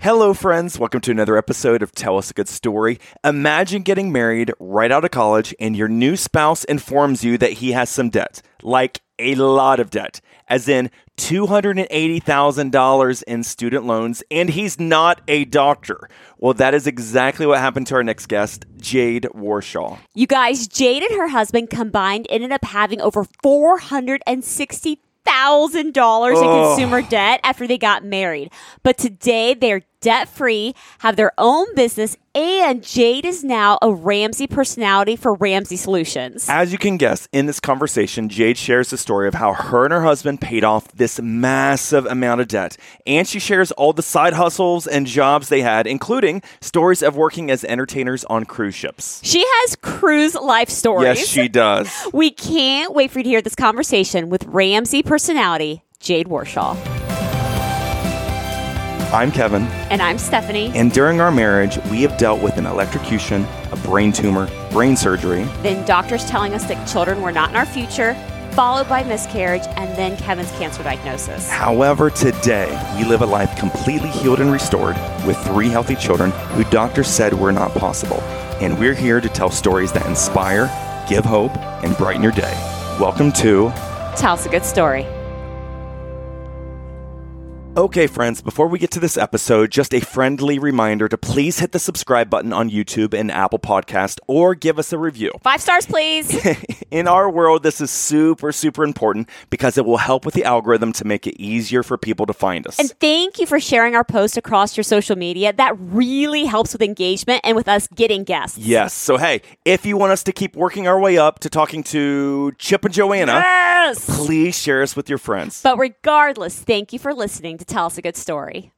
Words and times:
Hello, 0.00 0.32
friends. 0.32 0.78
Welcome 0.78 1.00
to 1.00 1.10
another 1.10 1.36
episode 1.36 1.82
of 1.82 1.90
Tell 1.90 2.18
Us 2.18 2.30
a 2.30 2.34
Good 2.34 2.48
Story. 2.48 3.00
Imagine 3.24 3.82
getting 3.82 4.12
married 4.12 4.52
right 4.60 4.92
out 4.92 5.04
of 5.04 5.10
college 5.10 5.52
and 5.58 5.76
your 5.76 5.88
new 5.88 6.16
spouse 6.16 6.62
informs 6.62 7.24
you 7.24 7.36
that 7.38 7.54
he 7.54 7.72
has 7.72 7.90
some 7.90 8.08
debt, 8.08 8.40
like 8.62 9.00
a 9.18 9.34
lot 9.34 9.80
of 9.80 9.90
debt, 9.90 10.20
as 10.46 10.68
in 10.68 10.92
$280,000 11.16 13.22
in 13.24 13.42
student 13.42 13.86
loans, 13.86 14.22
and 14.30 14.50
he's 14.50 14.78
not 14.78 15.20
a 15.26 15.44
doctor. 15.46 16.08
Well, 16.38 16.54
that 16.54 16.74
is 16.74 16.86
exactly 16.86 17.44
what 17.44 17.58
happened 17.58 17.88
to 17.88 17.96
our 17.96 18.04
next 18.04 18.26
guest, 18.26 18.66
Jade 18.76 19.24
Warshaw. 19.34 19.98
You 20.14 20.28
guys, 20.28 20.68
Jade 20.68 21.02
and 21.02 21.18
her 21.18 21.26
husband 21.26 21.70
combined 21.70 22.28
ended 22.30 22.52
up 22.52 22.64
having 22.64 23.00
over 23.00 23.24
four 23.42 23.78
hundred 23.78 24.22
and 24.28 24.44
sixty 24.44 25.00
thousand 25.28 25.94
dollars 25.94 26.38
in 26.38 26.44
consumer 26.44 27.02
debt 27.02 27.40
after 27.44 27.66
they 27.66 27.78
got 27.78 28.04
married. 28.04 28.50
But 28.82 28.98
today 28.98 29.54
they're 29.54 29.82
debt 30.00 30.28
free, 30.28 30.74
have 31.00 31.16
their 31.16 31.32
own 31.38 31.74
business, 31.74 32.16
and 32.34 32.84
Jade 32.84 33.24
is 33.24 33.42
now 33.42 33.78
a 33.82 33.92
Ramsey 33.92 34.46
personality 34.46 35.16
for 35.16 35.34
Ramsey 35.34 35.76
Solutions. 35.76 36.48
As 36.48 36.70
you 36.70 36.78
can 36.78 36.96
guess, 36.96 37.28
in 37.32 37.46
this 37.46 37.58
conversation, 37.58 38.28
Jade 38.28 38.56
shares 38.56 38.90
the 38.90 38.96
story 38.96 39.26
of 39.26 39.34
how 39.34 39.52
her 39.54 39.84
and 39.84 39.92
her 39.92 40.02
husband 40.02 40.40
paid 40.40 40.62
off 40.62 40.92
this 40.92 41.20
massive 41.20 42.06
amount 42.06 42.40
of 42.40 42.48
debt. 42.48 42.76
And 43.06 43.26
she 43.26 43.38
shares 43.40 43.72
all 43.72 43.92
the 43.92 44.02
side 44.02 44.34
hustles 44.34 44.86
and 44.86 45.06
jobs 45.06 45.48
they 45.48 45.62
had, 45.62 45.86
including 45.86 46.42
stories 46.60 47.02
of 47.02 47.16
working 47.16 47.50
as 47.50 47.64
entertainers 47.64 48.24
on 48.26 48.44
cruise 48.44 48.74
ships. 48.74 49.20
She 49.24 49.44
has 49.44 49.76
cruise 49.76 50.34
life 50.34 50.68
stories. 50.68 51.18
Yes, 51.18 51.28
she 51.28 51.48
does. 51.48 51.88
We 52.18 52.30
can't 52.30 52.94
wait 52.94 53.10
for 53.10 53.20
you 53.20 53.24
to 53.24 53.28
hear 53.28 53.42
this 53.42 53.54
conversation 53.54 54.28
with 54.28 54.44
Ramsey 54.46 55.02
personality 55.02 55.82
Jade 56.00 56.26
Warshaw. 56.26 56.97
I'm 59.10 59.32
Kevin, 59.32 59.62
And 59.90 60.02
I'm 60.02 60.18
Stephanie. 60.18 60.70
and 60.74 60.92
during 60.92 61.18
our 61.20 61.32
marriage, 61.32 61.78
we 61.90 62.02
have 62.02 62.18
dealt 62.18 62.42
with 62.42 62.58
an 62.58 62.66
electrocution, 62.66 63.46
a 63.72 63.76
brain 63.76 64.12
tumor, 64.12 64.48
brain 64.70 64.96
surgery. 64.96 65.44
then 65.62 65.84
doctors 65.86 66.26
telling 66.26 66.52
us 66.52 66.64
that 66.66 66.86
children 66.86 67.22
were 67.22 67.32
not 67.32 67.48
in 67.48 67.56
our 67.56 67.64
future, 67.64 68.12
followed 68.50 68.86
by 68.86 69.02
miscarriage, 69.04 69.62
and 69.76 69.96
then 69.96 70.14
Kevin's 70.18 70.50
cancer 70.52 70.82
diagnosis. 70.82 71.50
However, 71.50 72.10
today, 72.10 72.68
we 72.98 73.04
live 73.04 73.22
a 73.22 73.26
life 73.26 73.56
completely 73.56 74.10
healed 74.10 74.40
and 74.40 74.52
restored 74.52 74.96
with 75.26 75.38
three 75.38 75.70
healthy 75.70 75.94
children 75.94 76.30
who 76.52 76.64
doctors 76.64 77.08
said 77.08 77.32
were 77.32 77.52
not 77.52 77.72
possible. 77.72 78.20
And 78.60 78.78
we're 78.78 78.94
here 78.94 79.22
to 79.22 79.28
tell 79.30 79.50
stories 79.50 79.90
that 79.92 80.04
inspire, 80.06 80.66
give 81.08 81.24
hope, 81.24 81.56
and 81.82 81.96
brighten 81.96 82.22
your 82.22 82.32
day. 82.32 82.52
Welcome 83.00 83.32
to 83.32 83.72
Tell 84.16 84.34
us 84.34 84.44
a 84.46 84.48
good 84.50 84.64
story. 84.64 85.06
Okay, 87.78 88.08
friends, 88.08 88.42
before 88.42 88.66
we 88.66 88.80
get 88.80 88.90
to 88.90 88.98
this 88.98 89.16
episode, 89.16 89.70
just 89.70 89.94
a 89.94 90.00
friendly 90.00 90.58
reminder 90.58 91.08
to 91.08 91.16
please 91.16 91.60
hit 91.60 91.70
the 91.70 91.78
subscribe 91.78 92.28
button 92.28 92.52
on 92.52 92.68
YouTube 92.68 93.14
and 93.16 93.30
Apple 93.30 93.60
Podcast 93.60 94.18
or 94.26 94.56
give 94.56 94.80
us 94.80 94.92
a 94.92 94.98
review. 94.98 95.30
Five 95.44 95.60
stars, 95.60 95.86
please. 95.86 96.44
In 96.90 97.06
our 97.06 97.30
world, 97.30 97.62
this 97.62 97.80
is 97.80 97.92
super, 97.92 98.50
super 98.50 98.82
important 98.82 99.28
because 99.48 99.78
it 99.78 99.86
will 99.86 99.98
help 99.98 100.24
with 100.24 100.34
the 100.34 100.42
algorithm 100.42 100.92
to 100.94 101.04
make 101.04 101.28
it 101.28 101.40
easier 101.40 101.84
for 101.84 101.96
people 101.96 102.26
to 102.26 102.32
find 102.32 102.66
us. 102.66 102.80
and 102.80 102.90
thank 102.98 103.38
you 103.38 103.46
for 103.46 103.60
sharing 103.60 103.94
our 103.94 104.02
post 104.02 104.36
across 104.36 104.76
your 104.76 104.82
social 104.82 105.14
media. 105.14 105.52
That 105.52 105.76
really 105.78 106.46
helps 106.46 106.72
with 106.72 106.82
engagement 106.82 107.42
and 107.44 107.54
with 107.54 107.68
us 107.68 107.86
getting 107.94 108.24
guests. 108.24 108.58
yes, 108.58 108.92
so 108.92 109.18
hey, 109.18 109.40
if 109.64 109.86
you 109.86 109.96
want 109.96 110.10
us 110.10 110.24
to 110.24 110.32
keep 110.32 110.56
working 110.56 110.88
our 110.88 110.98
way 110.98 111.16
up 111.16 111.38
to 111.40 111.48
talking 111.48 111.84
to 111.84 112.50
Chip 112.58 112.84
and 112.84 112.92
Joanna, 112.92 113.34
Yes! 113.34 114.04
please 114.26 114.58
share 114.58 114.82
us 114.82 114.96
with 114.96 115.08
your 115.08 115.18
friends. 115.18 115.62
But 115.62 115.78
regardless, 115.78 116.58
thank 116.58 116.92
you 116.92 116.98
for 116.98 117.14
listening 117.14 117.56
to 117.58 117.67
Tell 117.68 117.86
Us 117.86 117.98
a 117.98 118.02
Good 118.02 118.16
Story. 118.16 118.72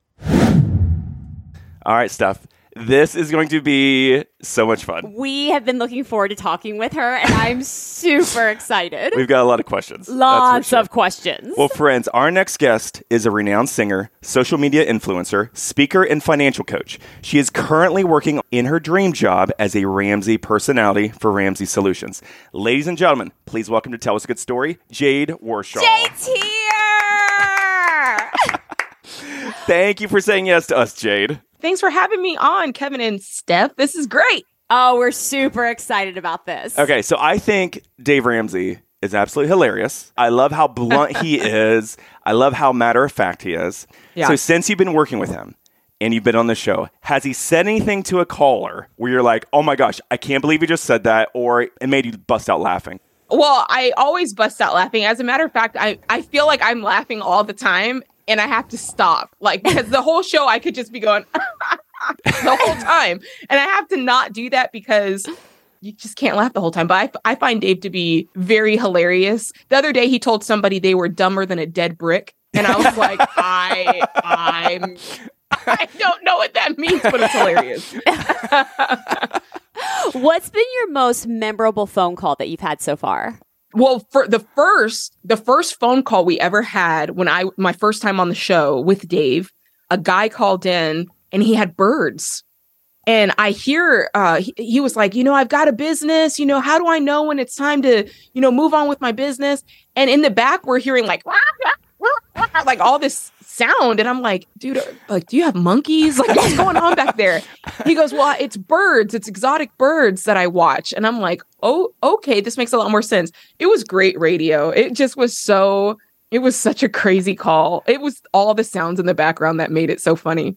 All 1.86 1.94
right, 1.94 2.10
Steph, 2.10 2.46
this 2.76 3.14
is 3.14 3.30
going 3.30 3.48
to 3.48 3.60
be 3.60 4.24
so 4.42 4.66
much 4.66 4.84
fun. 4.84 5.14
We 5.14 5.48
have 5.48 5.64
been 5.64 5.78
looking 5.78 6.04
forward 6.04 6.28
to 6.28 6.34
talking 6.34 6.78
with 6.78 6.92
her, 6.92 7.16
and 7.16 7.32
I'm 7.32 7.62
super 7.62 8.48
excited. 8.48 9.12
We've 9.16 9.26
got 9.26 9.42
a 9.42 9.48
lot 9.48 9.60
of 9.60 9.66
questions. 9.66 10.08
Lots 10.08 10.68
sure. 10.68 10.78
of 10.78 10.90
questions. 10.90 11.54
Well, 11.56 11.68
friends, 11.68 12.06
our 12.08 12.30
next 12.30 12.58
guest 12.58 13.02
is 13.10 13.26
a 13.26 13.30
renowned 13.30 13.70
singer, 13.70 14.10
social 14.22 14.58
media 14.58 14.86
influencer, 14.86 15.56
speaker, 15.56 16.02
and 16.02 16.22
financial 16.22 16.64
coach. 16.64 16.98
She 17.22 17.38
is 17.38 17.50
currently 17.50 18.04
working 18.04 18.40
in 18.50 18.66
her 18.66 18.78
dream 18.78 19.12
job 19.12 19.50
as 19.58 19.74
a 19.74 19.86
Ramsey 19.86 20.38
personality 20.38 21.08
for 21.08 21.32
Ramsey 21.32 21.66
Solutions. 21.66 22.22
Ladies 22.52 22.86
and 22.86 22.98
gentlemen, 22.98 23.32
please 23.46 23.70
welcome 23.70 23.92
to 23.92 23.98
Tell 23.98 24.16
Us 24.16 24.24
a 24.24 24.28
Good 24.28 24.38
Story, 24.38 24.78
Jade 24.90 25.30
Warshaw. 25.30 25.80
Jade's 25.80 26.26
here! 26.26 27.29
Thank 29.70 30.00
you 30.00 30.08
for 30.08 30.20
saying 30.20 30.46
yes 30.46 30.66
to 30.66 30.76
us, 30.76 30.94
Jade. 30.94 31.40
Thanks 31.60 31.78
for 31.78 31.90
having 31.90 32.20
me 32.20 32.36
on, 32.36 32.72
Kevin 32.72 33.00
and 33.00 33.22
Steph. 33.22 33.76
This 33.76 33.94
is 33.94 34.08
great. 34.08 34.44
Oh, 34.68 34.98
we're 34.98 35.12
super 35.12 35.64
excited 35.64 36.18
about 36.18 36.44
this. 36.44 36.76
Okay, 36.76 37.02
so 37.02 37.16
I 37.20 37.38
think 37.38 37.84
Dave 38.02 38.26
Ramsey 38.26 38.80
is 39.00 39.14
absolutely 39.14 39.46
hilarious. 39.46 40.12
I 40.18 40.30
love 40.30 40.50
how 40.50 40.66
blunt 40.66 41.18
he 41.18 41.38
is. 41.40 41.96
I 42.24 42.32
love 42.32 42.52
how 42.52 42.72
matter 42.72 43.04
of 43.04 43.12
fact 43.12 43.42
he 43.42 43.54
is. 43.54 43.86
Yeah. 44.16 44.26
So 44.26 44.34
since 44.34 44.68
you've 44.68 44.76
been 44.76 44.92
working 44.92 45.20
with 45.20 45.30
him 45.30 45.54
and 46.00 46.12
you've 46.12 46.24
been 46.24 46.34
on 46.34 46.48
the 46.48 46.56
show, 46.56 46.88
has 47.02 47.22
he 47.22 47.32
said 47.32 47.68
anything 47.68 48.02
to 48.02 48.18
a 48.18 48.26
caller 48.26 48.88
where 48.96 49.12
you're 49.12 49.22
like, 49.22 49.46
"Oh 49.52 49.62
my 49.62 49.76
gosh, 49.76 50.00
I 50.10 50.16
can't 50.16 50.40
believe 50.40 50.62
he 50.62 50.66
just 50.66 50.82
said 50.82 51.04
that," 51.04 51.28
or 51.32 51.62
it 51.62 51.88
made 51.88 52.06
you 52.06 52.18
bust 52.18 52.50
out 52.50 52.60
laughing? 52.60 52.98
Well, 53.28 53.66
I 53.68 53.92
always 53.96 54.34
bust 54.34 54.60
out 54.60 54.74
laughing. 54.74 55.04
As 55.04 55.20
a 55.20 55.24
matter 55.24 55.44
of 55.44 55.52
fact, 55.52 55.76
I, 55.78 56.00
I 56.08 56.22
feel 56.22 56.46
like 56.46 56.60
I'm 56.60 56.82
laughing 56.82 57.22
all 57.22 57.44
the 57.44 57.52
time 57.52 58.02
and 58.30 58.40
I 58.40 58.46
have 58.46 58.68
to 58.68 58.78
stop. 58.78 59.34
Like, 59.40 59.62
because 59.64 59.88
the 59.88 60.00
whole 60.00 60.22
show 60.22 60.46
I 60.46 60.58
could 60.60 60.74
just 60.74 60.92
be 60.92 61.00
going 61.00 61.24
the 62.24 62.56
whole 62.58 62.76
time. 62.76 63.20
And 63.50 63.60
I 63.60 63.64
have 63.64 63.88
to 63.88 63.96
not 63.96 64.32
do 64.32 64.48
that 64.50 64.72
because 64.72 65.26
you 65.80 65.92
just 65.92 66.16
can't 66.16 66.36
laugh 66.36 66.52
the 66.52 66.60
whole 66.60 66.70
time. 66.70 66.86
But 66.86 67.16
I, 67.24 67.32
I 67.32 67.34
find 67.34 67.60
Dave 67.60 67.80
to 67.80 67.90
be 67.90 68.28
very 68.36 68.76
hilarious. 68.76 69.52
The 69.68 69.76
other 69.76 69.92
day, 69.92 70.08
he 70.08 70.18
told 70.18 70.44
somebody 70.44 70.78
they 70.78 70.94
were 70.94 71.08
dumber 71.08 71.44
than 71.44 71.58
a 71.58 71.66
dead 71.66 71.98
brick. 71.98 72.34
And 72.54 72.66
I 72.66 72.76
was 72.76 72.96
like, 72.96 73.18
I, 73.36 74.02
I'm, 74.24 74.96
I 75.50 75.88
don't 75.98 76.24
know 76.24 76.36
what 76.36 76.54
that 76.54 76.78
means, 76.78 77.02
but 77.02 77.20
it's 77.20 77.32
hilarious. 77.32 77.94
What's 80.12 80.50
been 80.50 80.64
your 80.74 80.90
most 80.92 81.26
memorable 81.26 81.86
phone 81.86 82.14
call 82.16 82.36
that 82.36 82.48
you've 82.48 82.60
had 82.60 82.80
so 82.80 82.96
far? 82.96 83.40
Well, 83.72 84.06
for 84.10 84.26
the 84.26 84.40
first 84.56 85.16
the 85.24 85.36
first 85.36 85.78
phone 85.78 86.02
call 86.02 86.24
we 86.24 86.40
ever 86.40 86.62
had 86.62 87.10
when 87.10 87.28
I 87.28 87.44
my 87.56 87.72
first 87.72 88.02
time 88.02 88.18
on 88.18 88.28
the 88.28 88.34
show 88.34 88.80
with 88.80 89.06
Dave, 89.08 89.52
a 89.90 89.98
guy 89.98 90.28
called 90.28 90.66
in 90.66 91.08
and 91.32 91.42
he 91.42 91.54
had 91.54 91.76
birds. 91.76 92.42
And 93.06 93.32
I 93.38 93.50
hear 93.50 94.10
uh 94.14 94.40
he, 94.40 94.54
he 94.56 94.80
was 94.80 94.96
like, 94.96 95.14
"You 95.14 95.24
know, 95.24 95.34
I've 95.34 95.48
got 95.48 95.68
a 95.68 95.72
business, 95.72 96.38
you 96.38 96.46
know, 96.46 96.60
how 96.60 96.78
do 96.78 96.88
I 96.88 96.98
know 96.98 97.22
when 97.22 97.38
it's 97.38 97.54
time 97.54 97.80
to, 97.82 98.08
you 98.34 98.40
know, 98.40 98.50
move 98.50 98.74
on 98.74 98.88
with 98.88 99.00
my 99.00 99.12
business?" 99.12 99.62
And 99.96 100.10
in 100.10 100.22
the 100.22 100.30
back 100.30 100.66
we're 100.66 100.80
hearing 100.80 101.06
like 101.06 101.22
like 102.66 102.80
all 102.80 102.98
this 102.98 103.30
sound 103.50 104.00
and 104.00 104.08
I'm 104.08 104.22
like, 104.22 104.46
"Dude, 104.58 104.78
uh, 104.78 104.82
like 105.08 105.26
do 105.26 105.36
you 105.36 105.42
have 105.44 105.54
monkeys? 105.54 106.18
Like 106.18 106.28
what's 106.36 106.56
going 106.56 106.76
on 106.76 106.94
back 106.94 107.16
there?" 107.16 107.42
He 107.84 107.94
goes, 107.94 108.12
"Well, 108.12 108.36
it's 108.38 108.56
birds. 108.56 109.14
It's 109.14 109.28
exotic 109.28 109.76
birds 109.78 110.24
that 110.24 110.36
I 110.36 110.46
watch." 110.46 110.92
And 110.92 111.06
I'm 111.06 111.20
like, 111.20 111.42
"Oh, 111.62 111.92
okay, 112.02 112.40
this 112.40 112.56
makes 112.56 112.72
a 112.72 112.78
lot 112.78 112.90
more 112.90 113.02
sense." 113.02 113.32
It 113.58 113.66
was 113.66 113.84
great 113.84 114.18
radio. 114.18 114.70
It 114.70 114.94
just 114.94 115.16
was 115.16 115.36
so 115.36 115.98
it 116.30 116.38
was 116.38 116.54
such 116.54 116.82
a 116.82 116.88
crazy 116.88 117.34
call. 117.34 117.82
It 117.86 118.00
was 118.00 118.22
all 118.32 118.54
the 118.54 118.62
sounds 118.64 119.00
in 119.00 119.06
the 119.06 119.14
background 119.14 119.58
that 119.60 119.70
made 119.70 119.90
it 119.90 120.00
so 120.00 120.14
funny. 120.16 120.56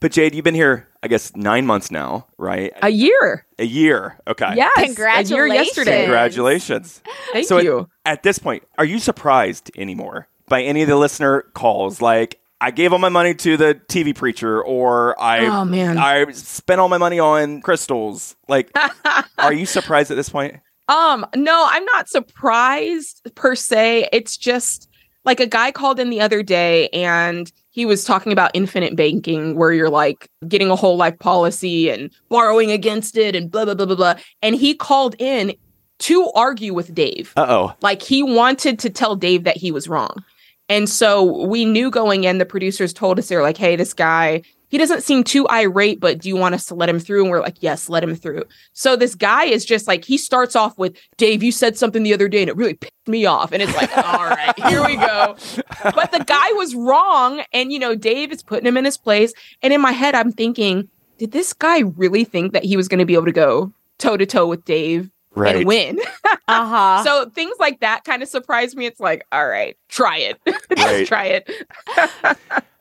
But 0.00 0.10
Jade, 0.10 0.34
you've 0.34 0.42
been 0.42 0.56
here, 0.56 0.88
I 1.04 1.06
guess, 1.06 1.30
nine 1.36 1.64
months 1.64 1.92
now, 1.92 2.26
right? 2.36 2.72
A 2.82 2.88
year. 2.88 3.46
A 3.60 3.64
year. 3.64 4.18
Okay. 4.26 4.52
Yes. 4.56 4.72
A 4.76 4.80
year 4.80 4.86
Congratulations. 4.88 5.66
yesterday. 5.68 6.02
Congratulations. 6.02 7.02
Thank 7.32 7.46
So 7.46 7.58
at- 7.58 7.64
you. 7.64 7.88
At 8.04 8.24
this 8.24 8.40
point, 8.40 8.64
are 8.78 8.84
you 8.84 8.98
surprised 8.98 9.70
anymore 9.76 10.26
by 10.48 10.62
any 10.62 10.82
of 10.82 10.88
the 10.88 10.96
listener 10.96 11.42
calls? 11.54 12.00
Like, 12.00 12.40
I 12.60 12.70
gave 12.70 12.92
all 12.92 12.98
my 12.98 13.08
money 13.08 13.34
to 13.34 13.56
the 13.56 13.74
TV 13.88 14.14
preacher, 14.14 14.62
or 14.62 15.20
I, 15.20 15.46
Oh, 15.46 15.64
man. 15.64 15.98
I 15.98 16.30
spent 16.32 16.80
all 16.80 16.88
my 16.88 16.98
money 16.98 17.18
on 17.18 17.60
crystals. 17.60 18.36
Like, 18.48 18.70
are 19.38 19.52
you 19.52 19.66
surprised 19.66 20.10
at 20.10 20.16
this 20.16 20.28
point? 20.28 20.60
Um, 20.88 21.26
no, 21.34 21.66
I'm 21.68 21.84
not 21.86 22.08
surprised 22.08 23.22
per 23.34 23.54
se. 23.54 24.08
It's 24.12 24.36
just 24.36 24.88
like 25.24 25.40
a 25.40 25.46
guy 25.46 25.70
called 25.70 25.98
in 26.00 26.10
the 26.10 26.20
other 26.20 26.42
day 26.42 26.88
and 26.88 27.50
he 27.70 27.86
was 27.86 28.04
talking 28.04 28.32
about 28.32 28.50
infinite 28.54 28.96
banking 28.96 29.56
where 29.56 29.72
you're 29.72 29.88
like 29.88 30.28
getting 30.48 30.68
a 30.70 30.76
whole 30.76 30.96
life 30.96 31.18
policy 31.20 31.88
and 31.88 32.10
borrowing 32.28 32.70
against 32.70 33.16
it 33.16 33.34
and 33.36 33.50
blah 33.50 33.64
blah 33.64 33.74
blah 33.74 33.86
blah 33.86 33.96
blah. 33.96 34.14
And 34.42 34.54
he 34.56 34.74
called 34.74 35.14
in 35.18 35.54
to 36.00 36.30
argue 36.34 36.74
with 36.74 36.92
Dave. 36.94 37.32
Uh 37.36 37.46
oh. 37.48 37.74
Like 37.80 38.02
he 38.02 38.22
wanted 38.22 38.78
to 38.80 38.90
tell 38.90 39.14
Dave 39.16 39.44
that 39.44 39.56
he 39.56 39.70
was 39.70 39.88
wrong. 39.88 40.22
And 40.68 40.88
so 40.88 41.46
we 41.46 41.64
knew 41.64 41.90
going 41.90 42.24
in, 42.24 42.38
the 42.38 42.46
producers 42.46 42.92
told 42.92 43.18
us 43.18 43.28
they're 43.28 43.42
like, 43.42 43.56
hey, 43.56 43.76
this 43.76 43.92
guy 43.92 44.42
he 44.72 44.78
doesn't 44.78 45.02
seem 45.02 45.22
too 45.22 45.46
irate, 45.50 46.00
but 46.00 46.18
do 46.18 46.30
you 46.30 46.36
want 46.36 46.54
us 46.54 46.64
to 46.64 46.74
let 46.74 46.88
him 46.88 46.98
through? 46.98 47.24
And 47.24 47.30
we're 47.30 47.42
like, 47.42 47.58
yes, 47.60 47.90
let 47.90 48.02
him 48.02 48.14
through. 48.14 48.44
So 48.72 48.96
this 48.96 49.14
guy 49.14 49.44
is 49.44 49.66
just 49.66 49.86
like, 49.86 50.02
he 50.02 50.16
starts 50.16 50.56
off 50.56 50.78
with, 50.78 50.96
Dave, 51.18 51.42
you 51.42 51.52
said 51.52 51.76
something 51.76 52.02
the 52.02 52.14
other 52.14 52.26
day 52.26 52.40
and 52.40 52.48
it 52.48 52.56
really 52.56 52.72
pissed 52.72 53.06
me 53.06 53.26
off. 53.26 53.52
And 53.52 53.62
it's 53.62 53.76
like, 53.76 53.94
all 53.98 54.24
right, 54.24 54.58
here 54.68 54.82
we 54.82 54.96
go. 54.96 55.36
But 55.94 56.12
the 56.12 56.24
guy 56.24 56.52
was 56.52 56.74
wrong. 56.74 57.42
And, 57.52 57.70
you 57.70 57.78
know, 57.78 57.94
Dave 57.94 58.32
is 58.32 58.42
putting 58.42 58.66
him 58.66 58.78
in 58.78 58.86
his 58.86 58.96
place. 58.96 59.34
And 59.60 59.74
in 59.74 59.80
my 59.82 59.92
head, 59.92 60.14
I'm 60.14 60.32
thinking, 60.32 60.88
did 61.18 61.32
this 61.32 61.52
guy 61.52 61.80
really 61.80 62.24
think 62.24 62.54
that 62.54 62.64
he 62.64 62.78
was 62.78 62.88
going 62.88 63.00
to 63.00 63.04
be 63.04 63.12
able 63.12 63.26
to 63.26 63.32
go 63.32 63.74
toe 63.98 64.16
to 64.16 64.24
toe 64.24 64.46
with 64.46 64.64
Dave 64.64 65.10
Right. 65.34 65.56
and 65.56 65.66
win? 65.66 65.98
Uh-huh. 66.48 67.02
so 67.04 67.30
things 67.30 67.56
like 67.58 67.80
that 67.80 68.04
kind 68.04 68.22
of 68.22 68.28
surprise 68.28 68.74
me. 68.76 68.84
It's 68.86 69.00
like, 69.00 69.24
all 69.32 69.46
right, 69.46 69.76
try 69.88 70.18
it. 70.18 70.38
Just 70.46 70.66
Right. 70.76 71.06
try 71.06 71.24
it. 71.26 71.50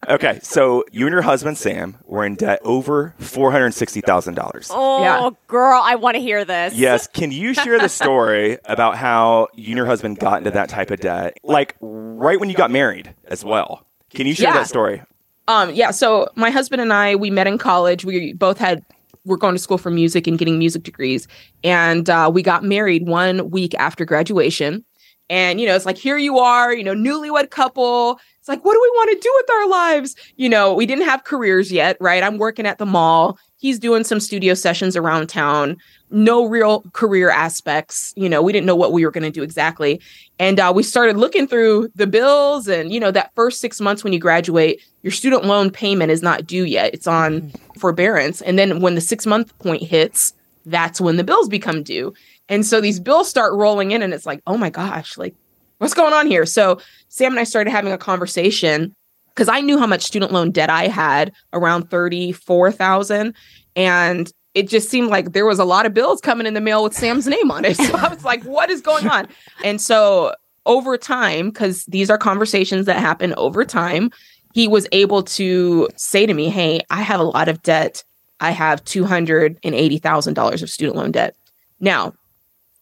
Okay, 0.09 0.39
so 0.41 0.83
you 0.91 1.05
and 1.05 1.13
your 1.13 1.21
husband 1.21 1.59
Sam 1.59 1.95
were 2.05 2.25
in 2.25 2.33
debt 2.33 2.59
over 2.63 3.13
four 3.19 3.51
hundred 3.51 3.71
sixty 3.75 4.01
thousand 4.01 4.33
dollars. 4.33 4.69
oh, 4.73 5.03
Yeah. 5.03 5.29
girl, 5.45 5.79
I 5.83 5.93
want 5.93 6.15
to 6.15 6.21
hear 6.21 6.43
this. 6.43 6.73
Yes, 6.73 7.05
can 7.05 7.31
you 7.31 7.53
share 7.53 7.77
the 7.79 7.87
story 7.87 8.57
about 8.65 8.97
how 8.97 9.49
you 9.53 9.67
and 9.67 9.77
your 9.77 9.85
husband 9.85 10.17
got 10.17 10.39
into 10.39 10.49
that 10.51 10.69
type 10.69 10.89
of 10.89 10.99
debt, 11.01 11.37
like 11.43 11.75
right 11.81 12.39
when 12.39 12.49
you 12.49 12.55
got 12.55 12.71
married 12.71 13.13
as 13.25 13.45
well? 13.45 13.85
Can 14.09 14.25
you 14.25 14.33
share 14.33 14.47
Yeah. 14.49 14.55
that 14.55 14.67
story? 14.67 15.03
Um, 15.47 15.71
yeah. 15.75 15.91
So 15.91 16.29
my 16.33 16.49
husband 16.49 16.81
and 16.81 16.91
I, 16.91 17.15
we 17.15 17.29
met 17.29 17.45
in 17.45 17.59
college. 17.59 18.03
We 18.03 18.33
both 18.33 18.57
had 18.57 18.83
we're 19.25 19.37
going 19.37 19.55
to 19.55 19.61
school 19.61 19.77
for 19.77 19.91
music 19.91 20.27
and 20.27 20.37
getting 20.37 20.57
music 20.57 20.83
degrees, 20.83 21.27
and 21.63 22.09
uh, 22.09 22.29
we 22.33 22.41
got 22.41 22.63
married 22.63 23.07
one 23.07 23.49
week 23.49 23.75
after 23.75 24.05
graduation. 24.05 24.83
And 25.29 25.61
you 25.61 25.67
know, 25.67 25.75
it's 25.75 25.85
like 25.85 25.97
here 25.97 26.17
you 26.17 26.39
are, 26.39 26.73
you 26.73 26.83
know, 26.83 26.93
newlywed 26.93 27.49
couple. 27.51 28.19
It's 28.39 28.49
like, 28.49 28.65
what 28.65 28.73
do 28.73 28.81
we 28.81 28.89
want 28.89 29.11
to 29.11 29.19
do 29.19 29.33
with 29.35 29.49
our 29.51 29.67
lives? 29.69 30.15
You 30.35 30.49
know, 30.49 30.73
we 30.73 30.85
didn't 30.85 31.05
have 31.05 31.23
careers 31.23 31.71
yet, 31.71 31.95
right? 32.01 32.23
I'm 32.23 32.37
working 32.37 32.65
at 32.65 32.79
the 32.79 32.85
mall. 32.85 33.37
He's 33.61 33.77
doing 33.77 34.03
some 34.03 34.19
studio 34.19 34.55
sessions 34.55 34.97
around 34.97 35.27
town. 35.27 35.77
No 36.09 36.47
real 36.47 36.81
career 36.93 37.29
aspects. 37.29 38.11
You 38.15 38.27
know, 38.27 38.41
we 38.41 38.51
didn't 38.51 38.65
know 38.65 38.75
what 38.75 38.91
we 38.91 39.05
were 39.05 39.11
going 39.11 39.23
to 39.23 39.29
do 39.29 39.43
exactly. 39.43 40.01
And 40.39 40.59
uh, 40.59 40.73
we 40.75 40.81
started 40.81 41.15
looking 41.15 41.47
through 41.47 41.89
the 41.93 42.07
bills. 42.07 42.67
And, 42.67 42.91
you 42.91 42.99
know, 42.99 43.11
that 43.11 43.31
first 43.35 43.61
six 43.61 43.79
months 43.79 44.03
when 44.03 44.13
you 44.13 44.19
graduate, 44.19 44.81
your 45.03 45.11
student 45.11 45.45
loan 45.45 45.69
payment 45.69 46.09
is 46.09 46.23
not 46.23 46.47
due 46.47 46.65
yet. 46.65 46.91
It's 46.95 47.05
on 47.05 47.51
forbearance. 47.77 48.41
And 48.41 48.57
then 48.57 48.81
when 48.81 48.95
the 48.95 49.01
six 49.01 49.27
month 49.27 49.55
point 49.59 49.83
hits, 49.83 50.33
that's 50.65 50.99
when 50.99 51.17
the 51.17 51.23
bills 51.23 51.47
become 51.47 51.83
due. 51.83 52.15
And 52.49 52.65
so 52.65 52.81
these 52.81 52.99
bills 52.99 53.29
start 53.29 53.53
rolling 53.53 53.91
in, 53.91 54.01
and 54.01 54.11
it's 54.11 54.25
like, 54.25 54.41
oh 54.47 54.57
my 54.57 54.71
gosh, 54.71 55.19
like, 55.19 55.35
what's 55.77 55.93
going 55.93 56.13
on 56.13 56.25
here? 56.25 56.47
So 56.47 56.81
Sam 57.09 57.33
and 57.33 57.39
I 57.39 57.43
started 57.43 57.69
having 57.69 57.93
a 57.93 57.97
conversation 57.97 58.95
because 59.33 59.49
I 59.49 59.61
knew 59.61 59.77
how 59.77 59.87
much 59.87 60.03
student 60.03 60.31
loan 60.31 60.51
debt 60.51 60.69
I 60.69 60.87
had 60.87 61.31
around 61.53 61.89
34,000 61.89 63.33
and 63.75 64.31
it 64.53 64.67
just 64.67 64.89
seemed 64.89 65.09
like 65.09 65.31
there 65.31 65.45
was 65.45 65.59
a 65.59 65.65
lot 65.65 65.85
of 65.85 65.93
bills 65.93 66.19
coming 66.19 66.45
in 66.45 66.53
the 66.53 66.61
mail 66.61 66.83
with 66.83 66.93
Sam's 66.93 67.25
name 67.25 67.49
on 67.51 67.63
it. 67.63 67.77
So 67.81 67.95
I 67.95 68.09
was 68.09 68.25
like, 68.25 68.43
what 68.43 68.69
is 68.69 68.81
going 68.81 69.07
on? 69.07 69.27
And 69.63 69.81
so 69.81 70.35
over 70.65 70.97
time 70.97 71.51
cuz 71.51 71.85
these 71.85 72.09
are 72.09 72.17
conversations 72.17 72.85
that 72.85 72.97
happen 72.97 73.33
over 73.37 73.65
time, 73.65 74.11
he 74.53 74.67
was 74.67 74.87
able 74.91 75.23
to 75.23 75.87
say 75.95 76.25
to 76.25 76.33
me, 76.33 76.49
"Hey, 76.49 76.81
I 76.89 77.01
have 77.01 77.19
a 77.19 77.23
lot 77.23 77.47
of 77.47 77.63
debt. 77.63 78.03
I 78.39 78.51
have 78.51 78.83
$280,000 78.83 80.61
of 80.61 80.69
student 80.69 80.97
loan 80.97 81.11
debt." 81.11 81.35
Now, 81.79 82.13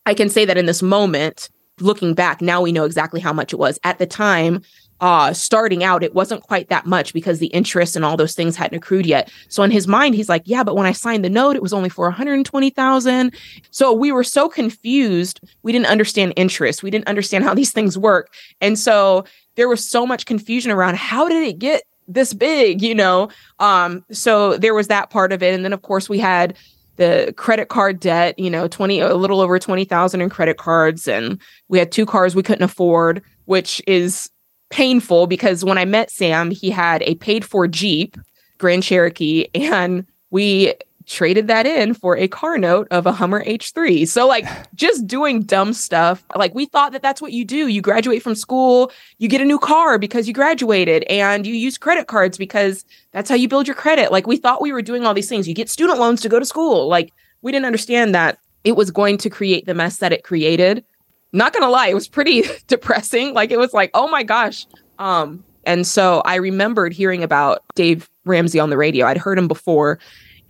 I 0.06 0.14
can 0.14 0.30
say 0.30 0.46
that 0.46 0.58
in 0.58 0.66
this 0.66 0.82
moment, 0.82 1.50
looking 1.80 2.14
back, 2.14 2.42
now 2.42 2.62
we 2.62 2.72
know 2.72 2.86
exactly 2.86 3.20
how 3.20 3.34
much 3.34 3.54
it 3.54 3.58
was. 3.58 3.80
At 3.84 4.00
the 4.00 4.08
time, 4.08 4.62
uh, 5.02 5.34
starting 5.34 5.84
out, 5.84 6.04
it 6.04 6.14
wasn't 6.14 6.44
quite 6.44 6.70
that 6.70 6.86
much 6.86 7.14
because 7.14 7.40
the 7.40 7.48
interest 7.48 7.96
and 7.96 8.04
all 8.04 8.18
those 8.18 8.36
things 8.36 8.56
hadn't 8.56 8.78
accrued 8.78 9.06
yet. 9.06 9.32
So 9.48 9.64
in 9.64 9.72
his 9.72 9.88
mind, 9.88 10.16
he's 10.16 10.30
like, 10.30 10.44
"Yeah, 10.46 10.64
but 10.64 10.76
when 10.76 10.86
I 10.86 10.92
signed 10.92 11.24
the 11.24 11.30
note, 11.30 11.56
it 11.56 11.62
was 11.62 11.74
only 11.74 11.90
for 11.90 12.06
120,000." 12.06 13.34
So 13.72 13.94
we 13.94 14.12
were 14.12 14.24
so 14.24 14.50
confused. 14.50 15.40
We 15.64 15.72
didn't 15.72 15.88
understand 15.88 16.34
interest. 16.36 16.84
We 16.84 16.92
didn't 16.92 17.08
understand 17.08 17.44
how 17.44 17.54
these 17.60 17.72
things 17.72 17.98
work, 17.98 18.34
and 18.62 18.78
so 18.78 19.26
there 19.56 19.70
was 19.70 19.90
so 19.90 20.06
much 20.06 20.26
confusion 20.26 20.72
around 20.72 20.98
how 20.98 21.28
did 21.28 21.44
it 21.44 21.60
get 21.60 21.84
this 22.08 22.34
big, 22.34 22.82
you 22.82 22.96
know? 22.96 23.30
Um, 23.60 24.04
so 24.12 24.58
there 24.58 24.74
was 24.74 24.88
that 24.88 25.10
part 25.10 25.32
of 25.32 25.44
it, 25.44 25.54
and 25.54 25.64
then 25.64 25.74
of 25.74 25.82
course 25.82 26.10
we 26.10 26.20
had 26.20 26.58
the 27.00 27.34
credit 27.38 27.70
card 27.70 28.00
debt, 28.00 28.38
you 28.38 28.50
know, 28.50 28.68
20 28.68 29.00
a 29.00 29.16
little 29.16 29.40
over 29.40 29.58
20,000 29.58 30.20
in 30.20 30.30
credit 30.30 30.58
cards 30.58 31.08
and 31.08 31.40
we 31.70 31.80
had 31.80 31.94
two 31.94 32.06
cars 32.06 32.36
we 32.36 32.44
couldn't 32.44 32.64
afford, 32.64 33.24
which 33.46 33.82
is 33.88 34.30
painful 34.70 35.28
because 35.28 35.66
when 35.66 35.78
I 35.78 35.86
met 35.86 36.12
Sam, 36.12 36.52
he 36.52 36.70
had 36.70 37.02
a 37.04 37.16
paid 37.16 37.44
for 37.46 37.68
Jeep, 37.68 38.18
Grand 38.58 38.84
Cherokee, 38.84 39.48
and 39.54 40.06
we 40.30 40.74
traded 41.10 41.48
that 41.48 41.66
in 41.66 41.94
for 41.96 42.16
a 42.16 42.28
car 42.28 42.58
note 42.58 42.88
of 42.92 43.08
a 43.08 43.12
Hummer 43.12 43.44
H3. 43.44 44.08
So 44.08 44.28
like 44.28 44.46
just 44.76 45.08
doing 45.08 45.42
dumb 45.42 45.74
stuff. 45.74 46.24
Like 46.36 46.54
we 46.54 46.68
thought 46.68 46.92
that 46.92 47.02
that's 47.02 47.22
what 47.22 47.34
you 47.34 47.44
do. 47.44 47.68
You 47.68 47.82
graduate 47.82 48.22
from 48.22 48.36
school, 48.36 48.92
you 49.18 49.28
get 49.28 49.42
a 49.42 49.46
new 49.46 49.60
car 49.60 49.98
because 49.98 50.28
you 50.28 50.34
graduated 50.34 51.04
and 51.04 51.46
you 51.46 51.54
use 51.54 51.78
credit 51.78 52.08
cards 52.08 52.38
because 52.38 52.86
that's 53.12 53.30
how 53.30 53.36
you 53.36 53.50
build 53.50 53.68
your 53.68 53.76
credit. 53.76 54.12
Like 54.12 54.28
we 54.28 54.38
thought 54.38 54.62
we 54.62 54.72
were 54.72 54.84
doing 54.84 55.04
all 55.04 55.14
these 55.14 55.30
things. 55.30 55.48
You 55.48 55.56
get 55.56 55.70
student 55.70 56.00
loans 56.00 56.22
to 56.22 56.30
go 56.30 56.40
to 56.40 56.46
school. 56.46 56.88
Like 56.88 57.12
we 57.42 57.52
didn't 57.52 57.66
understand 57.66 58.14
that 58.14 58.38
it 58.64 58.76
was 58.76 58.92
going 58.92 59.18
to 59.18 59.30
create 59.30 59.66
the 59.66 59.74
mess 59.74 59.98
that 59.98 60.14
it 60.14 60.24
created. 60.24 60.86
Not 61.32 61.54
to 61.54 61.68
lie, 61.68 61.88
it 61.88 61.94
was 61.94 62.08
pretty 62.08 62.44
depressing. 62.68 63.34
Like 63.34 63.52
it 63.52 63.60
was 63.60 63.74
like, 63.74 63.92
"Oh 63.94 64.08
my 64.08 64.24
gosh." 64.24 64.66
Um 64.98 65.44
and 65.66 65.86
so 65.86 66.22
I 66.26 66.36
remembered 66.36 66.94
hearing 66.94 67.22
about 67.24 67.64
Dave 67.76 68.10
Ramsey 68.26 68.60
on 68.60 68.70
the 68.70 68.78
radio. 68.78 69.06
I'd 69.06 69.18
heard 69.18 69.38
him 69.38 69.48
before 69.48 70.00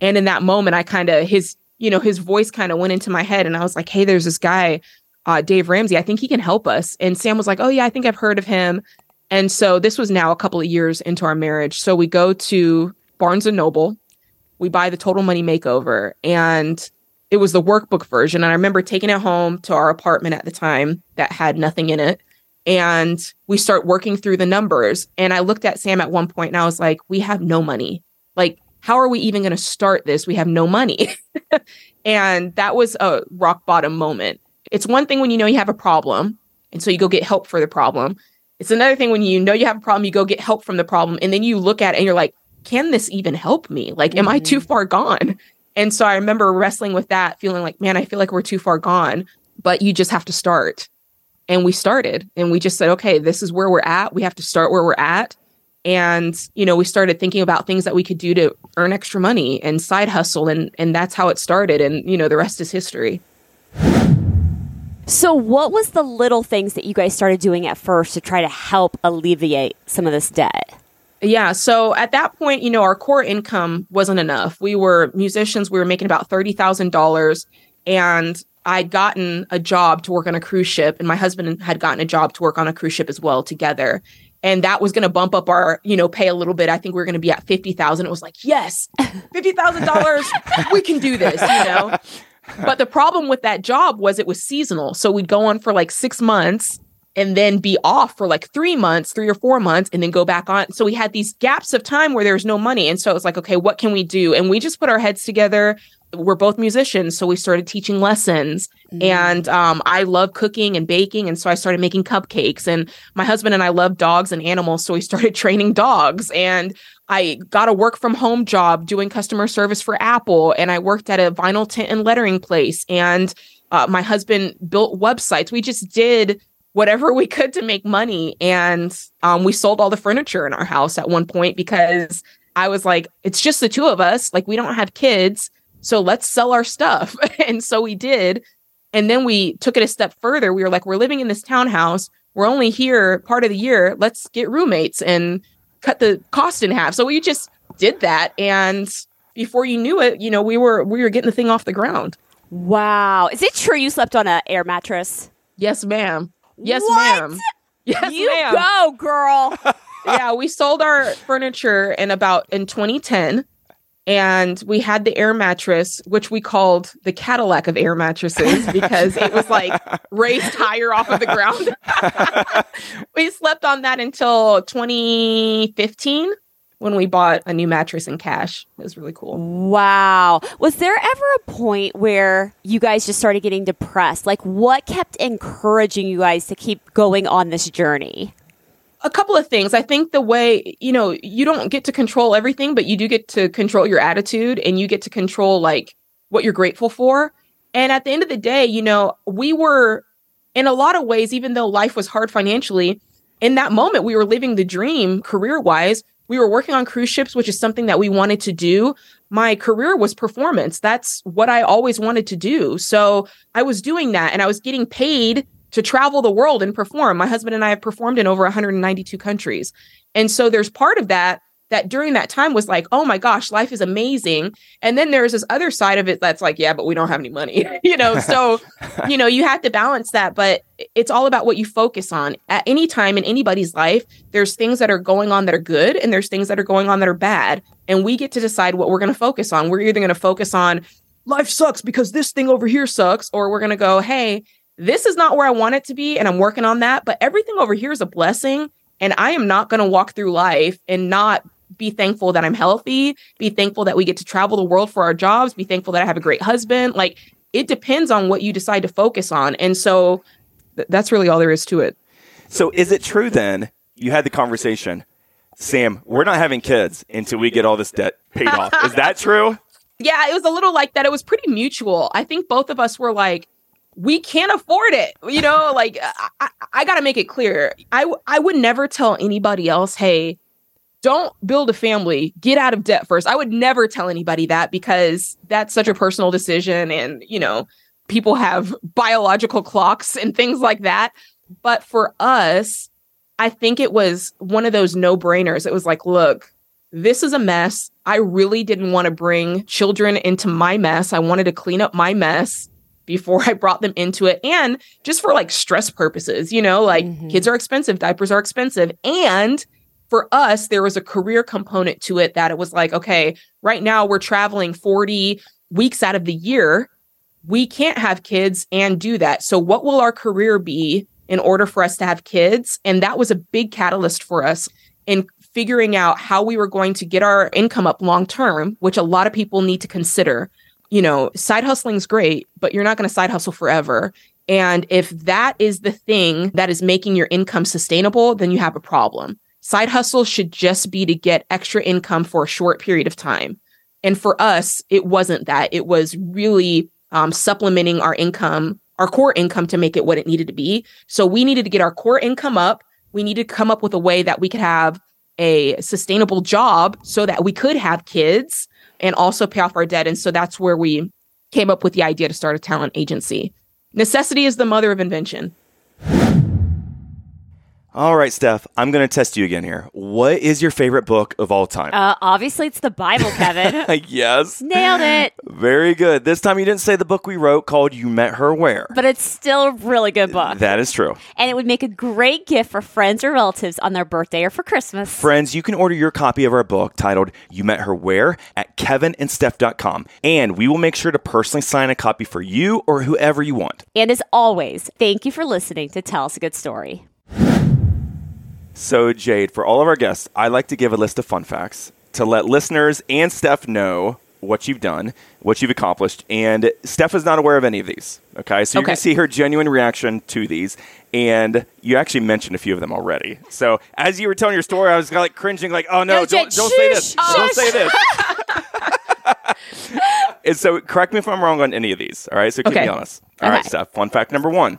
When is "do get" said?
192.98-193.28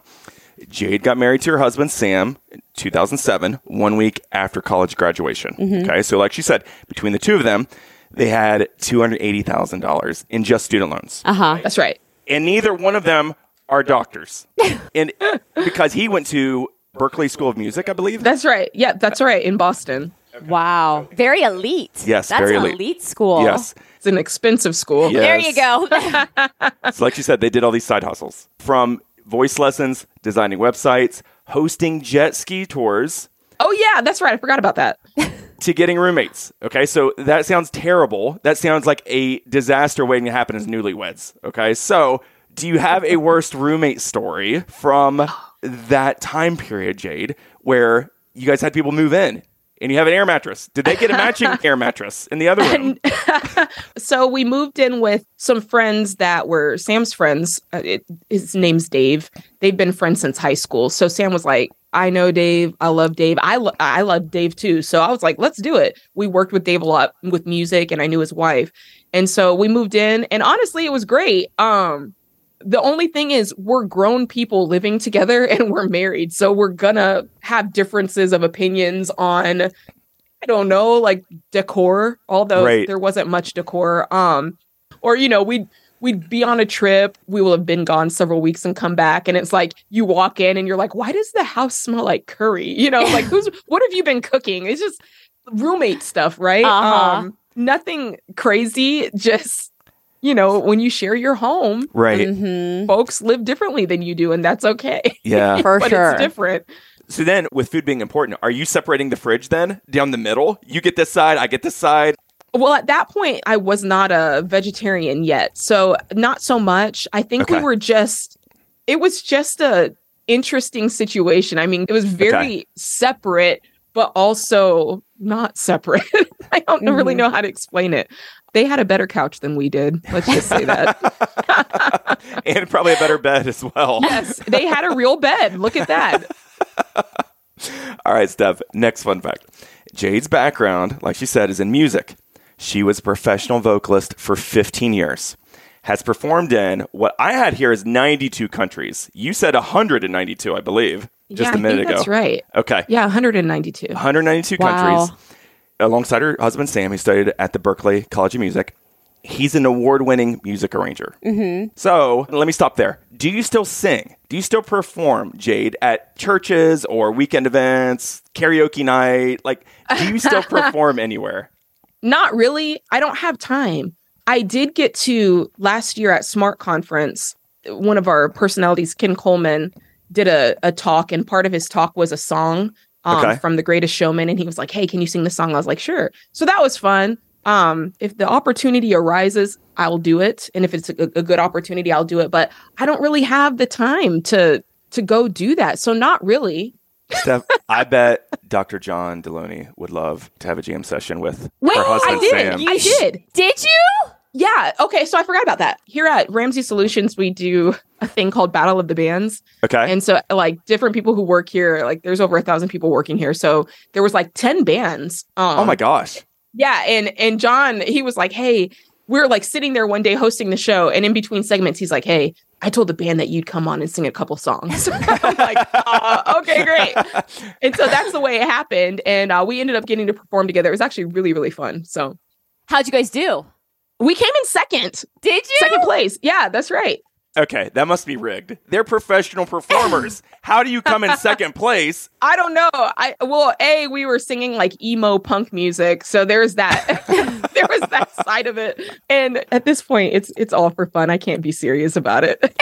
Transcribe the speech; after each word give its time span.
Jade 0.70 1.04
got 1.04 1.18
married 1.18 1.42
to 1.44 1.52
her 1.52 1.58
husband 1.58 1.92
Sam 1.92 2.38
in 2.52 2.62
2007, 2.76 3.60
one 3.66 3.96
week 3.98 4.22
after 4.32 4.62
college 4.62 4.96
graduation. 4.96 5.56
Mm-hmm. 5.56 5.90
Okay, 5.90 6.02
so 6.02 6.18
like 6.18 6.34
she 6.34 6.42
said, 6.42 6.64
between 6.88 7.14
the 7.14 7.20
two 7.20 7.36
of 7.36 7.44
them, 7.44 7.68
they 8.12 8.28
had 8.30 8.68
$280,000 8.80 10.26
in 10.30 10.44
just 10.44 10.66
student 10.66 10.92
loans. 10.92 11.22
Uh 11.26 11.34
huh. 11.34 11.60
That's 11.64 11.78
right. 11.78 12.00
And 12.28 12.46
neither 12.46 12.74
one 12.74 12.96
of 12.96 13.04
them 13.04 13.36
are 13.70 13.84
doctors. 13.84 14.48
and 14.96 15.12
because 15.56 15.94
he 15.94 16.08
went 16.08 16.28
to 16.28 16.68
Berklee 16.96 17.30
School 17.30 17.50
of 17.50 17.58
Music, 17.58 17.90
I 17.90 17.94
believe. 17.94 18.24
That's 18.24 18.46
right. 18.46 18.70
Yeah, 18.74 18.94
that's 18.94 19.22
right. 19.22 19.42
In 19.44 19.58
Boston, 19.58 20.12
Wow. 20.48 21.08
Very 21.14 21.42
elite. 21.42 22.04
Yes, 22.06 22.30
That's 22.30 22.40
very 22.40 22.56
an 22.56 22.64
elite. 22.64 22.74
elite, 22.76 23.02
school. 23.02 23.44
Yes. 23.44 23.76
it's 23.98 24.06
an 24.08 24.18
expensive 24.18 24.76
school. 24.76 25.12
Yeah. 25.12 25.20
There 25.22 25.40
you 25.40 25.54
go. 25.54 25.88
So, 26.92 27.06
like 27.06 27.16
you 27.16 27.24
said, 27.24 27.42
they 27.42 27.50
did 27.50 27.64
all 27.64 27.72
these 27.72 27.86
side 27.86 28.04
hustles 28.04 28.50
from 28.60 29.02
voice 29.26 29.60
lessons, 29.60 30.08
designing 30.22 30.60
websites, 30.60 31.22
hosting 31.46 32.02
jet 32.02 32.36
ski 32.36 32.66
tours, 32.66 33.30
Oh 33.64 33.72
yeah, 33.72 34.02
that's 34.02 34.22
right. 34.22 34.34
I 34.34 34.38
forgot 34.38 34.58
about 34.58 34.76
that. 34.76 35.00
to 35.62 35.74
getting 35.74 36.00
roommates. 36.00 36.52
Okay, 36.64 36.88
so 36.88 37.14
that 37.20 37.46
sounds 37.46 37.70
terrible. 37.70 38.40
That 38.42 38.58
sounds 38.58 38.88
like 38.88 39.04
a 39.06 39.40
disaster 39.42 40.04
waiting 40.04 40.26
to 40.26 40.32
happen 40.32 40.56
as 40.56 40.66
newlyweds. 40.66 41.36
Okay, 41.44 41.76
so 41.76 42.24
do 42.56 42.68
you 42.68 42.80
have 42.80 43.06
a 43.06 43.18
worst 43.18 43.54
roommate 43.54 44.02
story 44.02 44.62
from 44.62 45.30
that 45.62 46.22
time 46.22 46.58
period, 46.58 46.98
Jade, 46.98 47.36
where 47.60 48.12
you 48.34 48.48
guys 48.48 48.62
had 48.62 48.74
people 48.74 48.92
move 48.92 49.14
in 49.14 49.44
and 49.82 49.92
you 49.92 49.98
have 49.98 50.08
an 50.08 50.14
air 50.14 50.26
mattress? 50.26 50.70
Did 50.74 50.86
they 50.86 50.96
get 50.96 51.10
a 51.12 51.14
matching 51.14 51.50
air 51.64 51.76
mattress 51.76 52.28
in 52.28 52.40
the 52.40 52.48
other 52.48 52.64
room? 52.64 52.98
So 53.98 54.28
we 54.28 54.44
moved 54.44 54.80
in 54.80 55.00
with 55.00 55.26
some 55.38 55.62
friends 55.62 56.16
that 56.16 56.48
were 56.48 56.78
Sam's 56.78 57.14
friends. 57.14 57.62
Uh, 57.74 57.82
it, 57.84 58.06
his 58.30 58.56
name's 58.56 58.90
Dave. 58.90 59.30
They've 59.60 59.76
been 59.78 59.92
friends 59.92 60.20
since 60.20 60.38
high 60.38 60.56
school. 60.56 60.90
So 60.90 61.08
Sam 61.08 61.32
was 61.32 61.46
like, 61.46 61.70
"I 61.94 62.10
know 62.10 62.32
Dave. 62.32 62.74
I 62.82 62.88
love 62.90 63.16
Dave. 63.16 63.38
I 63.42 63.58
lo- 63.58 63.76
I 63.80 64.02
love 64.02 64.32
Dave 64.32 64.56
too." 64.56 64.82
So 64.82 65.02
I 65.02 65.10
was 65.12 65.24
like, 65.24 65.38
"Let's 65.40 65.62
do 65.62 65.78
it." 65.78 66.00
We 66.16 66.28
worked 66.28 66.52
with 66.52 66.64
Dave 66.64 66.82
a 66.82 66.86
lot 66.86 67.14
with 67.24 67.46
music, 67.46 67.92
and 67.92 68.02
I 68.02 68.08
knew 68.08 68.20
his 68.20 68.34
wife, 68.34 68.72
and 69.14 69.30
so 69.30 69.54
we 69.56 69.68
moved 69.68 69.96
in. 69.96 70.26
And 70.26 70.44
honestly, 70.44 70.86
it 70.86 70.92
was 70.92 71.06
great. 71.06 71.48
Um, 71.60 72.14
the 72.66 72.82
only 72.82 73.08
thing 73.08 73.32
is, 73.32 73.54
we're 73.58 73.86
grown 73.86 74.28
people 74.28 74.68
living 74.68 75.00
together, 75.00 75.46
and 75.52 75.72
we're 75.72 75.88
married, 75.88 76.34
so 76.34 76.52
we're 76.52 76.70
gonna 76.70 77.24
have 77.42 77.74
differences 77.74 78.34
of 78.34 78.44
opinions 78.44 79.10
on 79.18 79.64
I 80.44 80.48
don't 80.48 80.68
know, 80.68 80.94
like 80.94 81.24
decor, 81.52 82.18
although 82.28 82.66
Right. 82.66 82.88
there 82.88 82.98
wasn't 82.98 83.30
much 83.30 83.54
decor. 83.54 84.12
Um, 84.12 84.58
or 85.02 85.16
you 85.16 85.30
know, 85.30 85.44
we'd 85.44 85.68
we'd 86.00 86.28
be 86.30 86.44
on 86.44 86.60
a 86.60 86.66
trip, 86.66 87.16
we 87.28 87.44
will 87.44 87.52
have 87.52 87.64
been 87.66 87.86
gone 87.86 88.10
several 88.10 88.42
weeks 88.42 88.66
and 88.66 88.76
come 88.76 88.96
back, 88.96 89.28
and 89.28 89.38
it's 89.38 89.54
like 89.54 89.74
you 89.92 90.04
walk 90.04 90.40
in 90.40 90.58
and 90.58 90.68
you're 90.68 90.78
like, 90.78 90.96
why 90.96 91.12
does 91.12 91.32
the 91.34 91.44
house 91.44 91.76
smell 91.76 92.04
like 92.04 92.26
curry? 92.26 92.66
You 92.80 92.90
know, 92.90 93.04
like 93.04 93.26
who's 93.26 93.48
what 93.68 93.84
have 93.84 93.94
you 93.94 94.04
been 94.04 94.22
cooking? 94.22 94.66
It's 94.66 94.82
just 94.82 95.00
roommate 95.54 96.02
stuff, 96.02 96.40
right? 96.40 96.66
Uh-huh. 96.66 97.18
Um, 97.18 97.38
nothing 97.56 98.18
crazy, 98.36 99.12
just 99.16 99.71
you 100.22 100.34
know, 100.36 100.60
when 100.60 100.80
you 100.80 100.90
share 100.90 101.16
your 101.16 101.36
home, 101.36 101.88
right. 101.94 102.28
hmm 102.28 102.86
folks 102.86 103.22
live 103.22 103.44
differently 103.44 103.86
than 103.86 104.02
you 104.02 104.16
do, 104.16 104.32
and 104.32 104.44
that's 104.44 104.64
okay. 104.66 105.02
Yeah. 105.24 105.62
For 105.62 105.80
but 105.80 105.90
sure. 105.90 106.12
it's 106.12 106.22
different. 106.22 106.66
So 107.08 107.24
then, 107.24 107.48
with 107.52 107.70
food 107.70 107.84
being 107.86 108.00
important, 108.02 108.40
are 108.42 108.52
you 108.52 108.64
separating 108.66 109.10
the 109.10 109.18
fridge 109.18 109.50
then 109.50 109.82
down 109.90 110.12
the 110.12 110.18
middle? 110.18 110.60
You 110.66 110.80
get 110.82 110.96
this 110.96 111.12
side, 111.12 111.38
I 111.38 111.48
get 111.48 111.62
this 111.62 111.76
side. 111.76 112.16
Well, 112.54 112.74
at 112.74 112.88
that 112.88 113.10
point, 113.10 113.42
I 113.46 113.58
was 113.58 113.84
not 113.84 114.12
a 114.12 114.44
vegetarian 114.46 115.24
yet, 115.24 115.58
so 115.58 115.96
not 116.14 116.42
so 116.42 116.60
much. 116.60 117.08
I 117.14 117.22
think 117.22 117.50
we 117.50 117.60
were 117.62 117.76
just. 117.76 118.38
It 118.88 119.00
was 119.00 119.22
just 119.22 119.62
a 119.62 119.96
interesting 120.28 120.90
situation. 120.90 121.60
I 121.60 121.66
mean, 121.68 121.86
it 121.88 121.94
was 121.94 122.06
very 122.06 122.36
Okay. 122.36 122.66
separate, 122.76 123.62
but 123.94 124.12
also 124.16 125.04
not 125.20 125.58
separate. 125.58 126.04
I 126.52 126.60
don't 126.62 126.84
know 126.84 126.92
really 126.92 127.14
mm-hmm. 127.14 127.20
know 127.20 127.30
how 127.30 127.42
to 127.42 127.48
explain 127.48 127.94
it. 127.94 128.12
They 128.54 128.66
had 128.66 128.80
a 128.80 128.86
better 128.86 129.08
couch 129.08 129.40
than 129.40 129.56
we 129.56 129.70
did. 129.70 130.04
Let's 130.12 130.28
just 130.28 130.50
say 130.50 130.66
that. 130.66 132.22
and 132.46 132.70
probably 132.70 132.94
a 132.94 132.98
better 132.98 133.18
bed 133.18 133.48
as 133.48 133.64
well. 133.64 134.00
yes, 134.02 134.40
they 134.40 134.66
had 134.66 134.84
a 134.84 134.96
real 134.96 135.18
bed. 135.18 135.58
Look 135.58 135.78
at 135.78 135.88
that. 135.88 136.26
All 138.06 138.14
right, 138.14 138.30
Steph. 138.30 138.62
Next 138.74 139.04
fun 139.04 139.22
fact. 139.22 139.46
Jade's 139.94 140.28
background, 140.28 141.02
like 141.02 141.16
she 141.16 141.26
said, 141.26 141.50
is 141.50 141.60
in 141.60 141.72
music. 141.72 142.16
She 142.58 142.84
was 142.84 143.00
a 143.00 143.04
professional 143.04 143.60
vocalist 143.60 144.16
for 144.18 144.36
15 144.36 144.94
years. 144.94 145.38
Has 145.84 146.04
performed 146.04 146.54
in 146.54 146.86
what 146.92 147.16
I 147.18 147.34
had 147.34 147.56
here 147.56 147.72
is 147.72 147.86
92 147.86 148.48
countries. 148.50 149.10
You 149.14 149.34
said 149.34 149.56
192, 149.56 150.56
I 150.56 150.62
believe, 150.62 151.10
just 151.34 151.52
yeah, 151.52 151.58
a 151.58 151.62
minute 151.62 151.82
ago. 151.82 151.96
That's 151.96 152.08
right. 152.08 152.44
Okay. 152.56 152.86
Yeah, 152.88 153.02
192. 153.04 153.88
192 153.94 154.58
Wow. 154.60 154.68
countries. 155.08 155.18
Alongside 155.80 156.22
her 156.22 156.36
husband 156.40 156.70
Sam, 156.70 156.92
he 156.92 156.98
studied 156.98 157.34
at 157.40 157.54
the 157.54 157.60
Berklee 157.60 158.10
College 158.10 158.36
of 158.36 158.40
Music. 158.42 158.76
He's 159.24 159.54
an 159.56 159.66
award-winning 159.66 160.42
music 160.44 160.74
arranger. 160.74 161.16
Mm-hmm. 161.24 161.70
So 161.76 162.26
let 162.30 162.46
me 162.48 162.52
stop 162.52 162.76
there. 162.76 163.00
Do 163.16 163.30
you 163.30 163.44
still 163.44 163.66
sing? 163.66 164.16
Do 164.30 164.36
you 164.36 164.42
still 164.42 164.64
perform, 164.64 165.34
Jade, 165.38 165.76
at 165.82 166.16
churches 166.18 166.86
or 166.86 167.12
weekend 167.12 167.46
events, 167.46 168.24
karaoke 168.34 168.84
night? 168.84 169.42
Like, 169.46 169.64
do 169.98 170.08
you 170.08 170.18
still 170.20 170.42
perform 170.50 170.98
anywhere? 171.00 171.52
Not 172.02 172.36
really. 172.36 172.82
I 172.92 173.00
don't 173.00 173.18
have 173.18 173.38
time. 173.38 173.96
I 174.26 174.42
did 174.42 174.74
get 174.74 174.94
to 174.96 175.52
last 175.58 175.98
year 175.98 176.12
at 176.12 176.26
Smart 176.26 176.58
Conference. 176.60 177.36
One 177.68 177.98
of 177.98 178.08
our 178.08 178.30
personalities, 178.30 178.96
Ken 178.96 179.16
Coleman, 179.16 179.72
did 180.12 180.28
a, 180.28 180.56
a 180.64 180.72
talk, 180.72 181.12
and 181.12 181.26
part 181.26 181.46
of 181.46 181.52
his 181.54 181.68
talk 181.70 181.96
was 181.96 182.12
a 182.12 182.18
song 182.18 182.74
um, 183.04 183.26
Okay. 183.26 183.38
from 183.40 183.56
The 183.56 183.64
Greatest 183.64 183.94
Showman. 183.96 184.30
And 184.30 184.38
he 184.38 184.46
was 184.46 184.58
like, 184.58 184.72
Hey, 184.72 184.86
can 184.88 185.02
you 185.02 185.08
sing 185.08 185.24
the 185.24 185.30
song? 185.30 185.54
I 185.54 185.58
was 185.58 185.68
like, 185.68 185.80
Sure. 185.80 186.12
So 186.34 186.46
that 186.46 186.62
was 186.62 186.78
fun. 186.78 187.18
Um, 187.46 187.94
if 188.00 188.16
the 188.18 188.28
opportunity 188.30 188.94
arises, 188.94 189.58
I'll 189.78 189.98
do 189.98 190.22
it. 190.22 190.50
And 190.54 190.64
if 190.64 190.74
it's 190.76 190.90
a, 190.90 191.10
a 191.16 191.24
good 191.24 191.40
opportunity, 191.40 191.92
I'll 191.92 192.06
do 192.06 192.20
it. 192.20 192.30
But 192.30 192.52
I 192.78 192.86
don't 192.86 193.02
really 193.02 193.24
have 193.24 193.58
the 193.58 193.66
time 193.66 194.22
to 194.24 194.64
to 194.92 195.02
go 195.02 195.28
do 195.28 195.56
that. 195.56 195.80
So 195.80 195.94
not 195.94 196.24
really. 196.24 196.76
Steph, 197.14 197.44
I 197.68 197.84
bet 197.84 198.28
Dr. 198.48 198.78
John 198.80 199.22
Deloney 199.24 199.70
would 199.78 199.90
love 199.90 200.30
to 200.40 200.48
have 200.48 200.58
a 200.58 200.62
jam 200.62 200.84
session 200.84 201.20
with 201.20 201.50
Wait, 201.60 201.76
her 201.76 201.84
husband 201.84 202.18
I 202.18 202.20
did. 202.20 202.30
Sam. 202.32 202.68
I 202.68 202.78
did. 202.78 203.24
Did 203.34 203.64
you? 203.64 204.12
Yeah. 204.34 204.72
Okay. 204.80 205.06
So 205.06 205.18
I 205.18 205.24
forgot 205.24 205.44
about 205.44 205.58
that. 205.58 205.80
Here 205.86 206.06
at 206.06 206.30
Ramsey 206.32 206.62
Solutions, 206.62 207.18
we 207.18 207.30
do 207.30 207.76
a 208.00 208.08
thing 208.08 208.32
called 208.32 208.54
Battle 208.54 208.80
of 208.80 208.88
the 208.88 208.96
Bands. 208.96 209.42
Okay. 209.64 209.92
And 209.92 210.02
so, 210.02 210.22
like, 210.32 210.64
different 210.66 210.94
people 210.94 211.16
who 211.16 211.22
work 211.22 211.50
here, 211.50 211.84
like, 211.84 212.04
there's 212.04 212.22
over 212.22 212.38
a 212.38 212.42
thousand 212.42 212.70
people 212.70 212.90
working 212.90 213.18
here. 213.18 213.34
So 213.34 213.68
there 213.94 214.04
was 214.04 214.14
like 214.14 214.34
10 214.34 214.64
bands. 214.64 215.26
Um, 215.36 215.60
oh 215.60 215.66
my 215.66 215.76
gosh. 215.76 216.22
Yeah. 216.54 216.84
And, 216.88 217.18
and 217.20 217.40
John, 217.40 217.82
he 217.82 218.02
was 218.02 218.16
like, 218.16 218.32
hey, 218.32 218.70
we 219.08 219.20
are 219.20 219.28
like 219.28 219.44
sitting 219.44 219.74
there 219.74 219.86
one 219.86 220.02
day 220.02 220.14
hosting 220.14 220.50
the 220.50 220.58
show. 220.58 220.90
And 220.90 221.06
in 221.06 221.12
between 221.12 221.44
segments, 221.44 221.80
he's 221.80 221.92
like, 221.92 222.06
hey, 222.06 222.34
I 222.62 222.70
told 222.70 222.88
the 222.88 222.94
band 222.94 223.20
that 223.20 223.28
you'd 223.28 223.48
come 223.48 223.68
on 223.68 223.82
and 223.82 223.90
sing 223.90 224.08
a 224.08 224.12
couple 224.12 224.38
songs. 224.38 224.88
I'm 224.94 225.36
like, 225.36 225.58
uh, 225.74 226.34
okay, 226.40 226.64
great. 226.64 226.96
And 227.62 227.76
so 227.76 227.86
that's 227.88 228.12
the 228.12 228.20
way 228.20 228.38
it 228.38 228.44
happened. 228.44 229.02
And 229.06 229.32
uh, 229.32 229.44
we 229.48 229.60
ended 229.60 229.76
up 229.76 229.86
getting 229.86 230.08
to 230.08 230.14
perform 230.14 230.48
together. 230.48 230.70
It 230.70 230.72
was 230.72 230.82
actually 230.82 231.06
really, 231.06 231.34
really 231.34 231.50
fun. 231.50 231.84
So 231.86 232.18
How'd 232.68 232.88
you 232.88 232.94
guys 232.94 233.10
do? 233.10 233.46
We 234.02 234.16
came 234.16 234.32
in 234.36 234.46
second, 234.46 235.04
Did 235.22 235.48
you? 235.48 235.58
second 235.60 235.84
place. 235.84 236.18
Yeah, 236.22 236.50
that's 236.50 236.72
right. 236.72 237.00
Okay, 237.38 237.70
that 237.76 237.88
must 237.88 238.06
be 238.06 238.18
rigged. 238.18 238.58
They're 238.68 238.84
professional 238.84 239.46
performers. 239.46 240.22
How 240.42 240.64
do 240.64 240.70
you 240.70 240.82
come 240.82 241.06
in 241.06 241.16
second 241.16 241.56
place? 241.56 242.10
I 242.22 242.36
don't 242.36 242.54
know. 242.54 242.70
I 242.74 243.16
well, 243.22 243.54
a 243.62 243.88
we 243.88 244.06
were 244.06 244.20
singing 244.20 244.56
like 244.56 244.82
emo 244.84 245.18
punk 245.18 245.54
music, 245.54 246.04
so 246.04 246.26
there's 246.26 246.56
that. 246.56 247.06
there 247.54 247.68
was 247.70 247.90
that 247.90 248.12
side 248.26 248.48
of 248.48 248.58
it, 248.58 248.82
and 249.08 249.46
at 249.54 249.64
this 249.64 249.82
point, 249.82 250.14
it's 250.14 250.32
it's 250.36 250.52
all 250.52 250.72
for 250.72 250.88
fun. 250.88 251.10
I 251.10 251.18
can't 251.18 251.42
be 251.42 251.54
serious 251.54 251.96
about 251.96 252.26
it. 252.26 252.54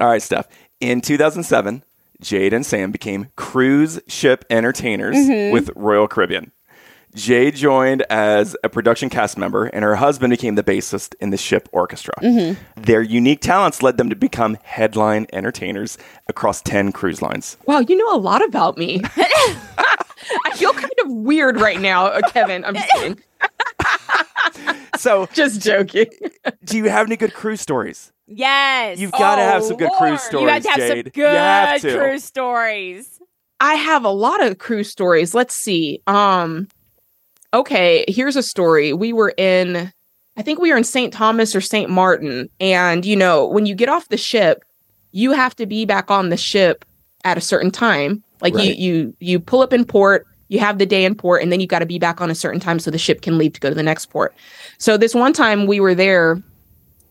All 0.00 0.08
right, 0.08 0.22
Steph. 0.22 0.48
In 0.80 1.00
2007, 1.00 1.84
Jade 2.20 2.52
and 2.52 2.66
Sam 2.66 2.90
became 2.90 3.28
cruise 3.36 4.00
ship 4.08 4.44
entertainers 4.50 5.16
mm-hmm. 5.16 5.52
with 5.52 5.70
Royal 5.76 6.08
Caribbean. 6.08 6.50
Jade 7.16 7.56
joined 7.56 8.02
as 8.10 8.54
a 8.62 8.68
production 8.68 9.08
cast 9.08 9.38
member, 9.38 9.64
and 9.64 9.82
her 9.82 9.96
husband 9.96 10.30
became 10.30 10.54
the 10.54 10.62
bassist 10.62 11.14
in 11.18 11.30
the 11.30 11.36
ship 11.38 11.68
orchestra. 11.72 12.12
Their 12.76 13.00
unique 13.02 13.40
talents 13.40 13.82
led 13.82 13.96
them 13.96 14.10
to 14.10 14.16
become 14.16 14.58
headline 14.62 15.26
entertainers 15.32 15.96
across 16.28 16.60
10 16.62 16.92
cruise 16.92 17.22
lines. 17.22 17.56
wow, 17.66 17.80
you 17.80 17.96
know 17.96 18.14
a 18.14 18.20
lot 18.20 18.44
about 18.44 18.76
me. 18.76 19.00
I 19.16 20.52
feel 20.56 20.72
kind 20.72 20.90
of 21.04 21.10
weird 21.10 21.58
right 21.60 21.80
now, 21.80 22.06
uh, 22.06 22.20
Kevin. 22.30 22.64
I'm 22.64 22.74
just 22.74 22.90
kidding. 22.92 23.18
so, 24.96 25.26
Just 25.32 25.60
joking. 25.62 26.06
do 26.64 26.76
you 26.76 26.84
have 26.90 27.06
any 27.06 27.16
good 27.16 27.32
cruise 27.34 27.60
stories? 27.60 28.12
Yes. 28.26 28.98
You've 28.98 29.12
got 29.12 29.36
to 29.36 29.42
have 29.42 29.62
Oh, 29.62 29.68
some 29.68 29.76
good 29.76 29.88
Lord. 29.88 29.98
cruise 29.98 30.20
stories. 30.22 30.42
you 30.42 30.48
have 30.50 30.62
to 30.64 30.68
have 30.70 30.80
some 30.80 30.88
Jade. 30.96 31.12
good 31.12 31.20
You 31.20 31.26
have 31.26 31.80
cruise 31.80 32.24
stories. 32.24 33.20
I 33.60 33.74
have 33.74 34.04
a 34.04 34.10
lot 34.10 34.44
of 34.44 34.58
cruise 34.58 34.90
stories. 34.90 35.34
Let's 35.34 35.54
see. 35.54 36.02
Um 36.06 36.68
okay, 37.56 38.04
here's 38.08 38.36
a 38.36 38.42
story. 38.42 38.92
We 38.92 39.12
were 39.12 39.34
in 39.36 39.92
I 40.38 40.42
think 40.42 40.58
we 40.58 40.70
were 40.70 40.76
in 40.76 40.84
St. 40.84 41.12
Thomas 41.12 41.56
or 41.56 41.60
St. 41.62 41.90
Martin 41.90 42.48
and 42.60 43.04
you 43.04 43.16
know, 43.16 43.46
when 43.46 43.66
you 43.66 43.74
get 43.74 43.88
off 43.88 44.08
the 44.08 44.16
ship, 44.18 44.64
you 45.12 45.32
have 45.32 45.56
to 45.56 45.66
be 45.66 45.84
back 45.86 46.10
on 46.10 46.28
the 46.28 46.36
ship 46.36 46.84
at 47.24 47.38
a 47.38 47.40
certain 47.40 47.70
time. 47.70 48.22
Like 48.40 48.54
Right. 48.54 48.76
you 48.76 48.92
you 48.92 49.16
you 49.20 49.40
pull 49.40 49.62
up 49.62 49.72
in 49.72 49.84
port, 49.84 50.26
you 50.48 50.58
have 50.58 50.78
the 50.78 50.86
day 50.86 51.04
in 51.04 51.14
port 51.14 51.42
and 51.42 51.50
then 51.50 51.60
you 51.60 51.66
got 51.66 51.78
to 51.80 51.86
be 51.86 51.98
back 51.98 52.20
on 52.20 52.30
a 52.30 52.34
certain 52.34 52.60
time 52.60 52.78
so 52.78 52.90
the 52.90 52.98
ship 52.98 53.22
can 53.22 53.38
leave 53.38 53.54
to 53.54 53.60
go 53.60 53.68
to 53.70 53.74
the 53.74 53.82
next 53.82 54.06
port. 54.06 54.34
So 54.78 54.96
this 54.96 55.14
one 55.14 55.32
time 55.32 55.66
we 55.66 55.80
were 55.80 55.94
there 55.94 56.42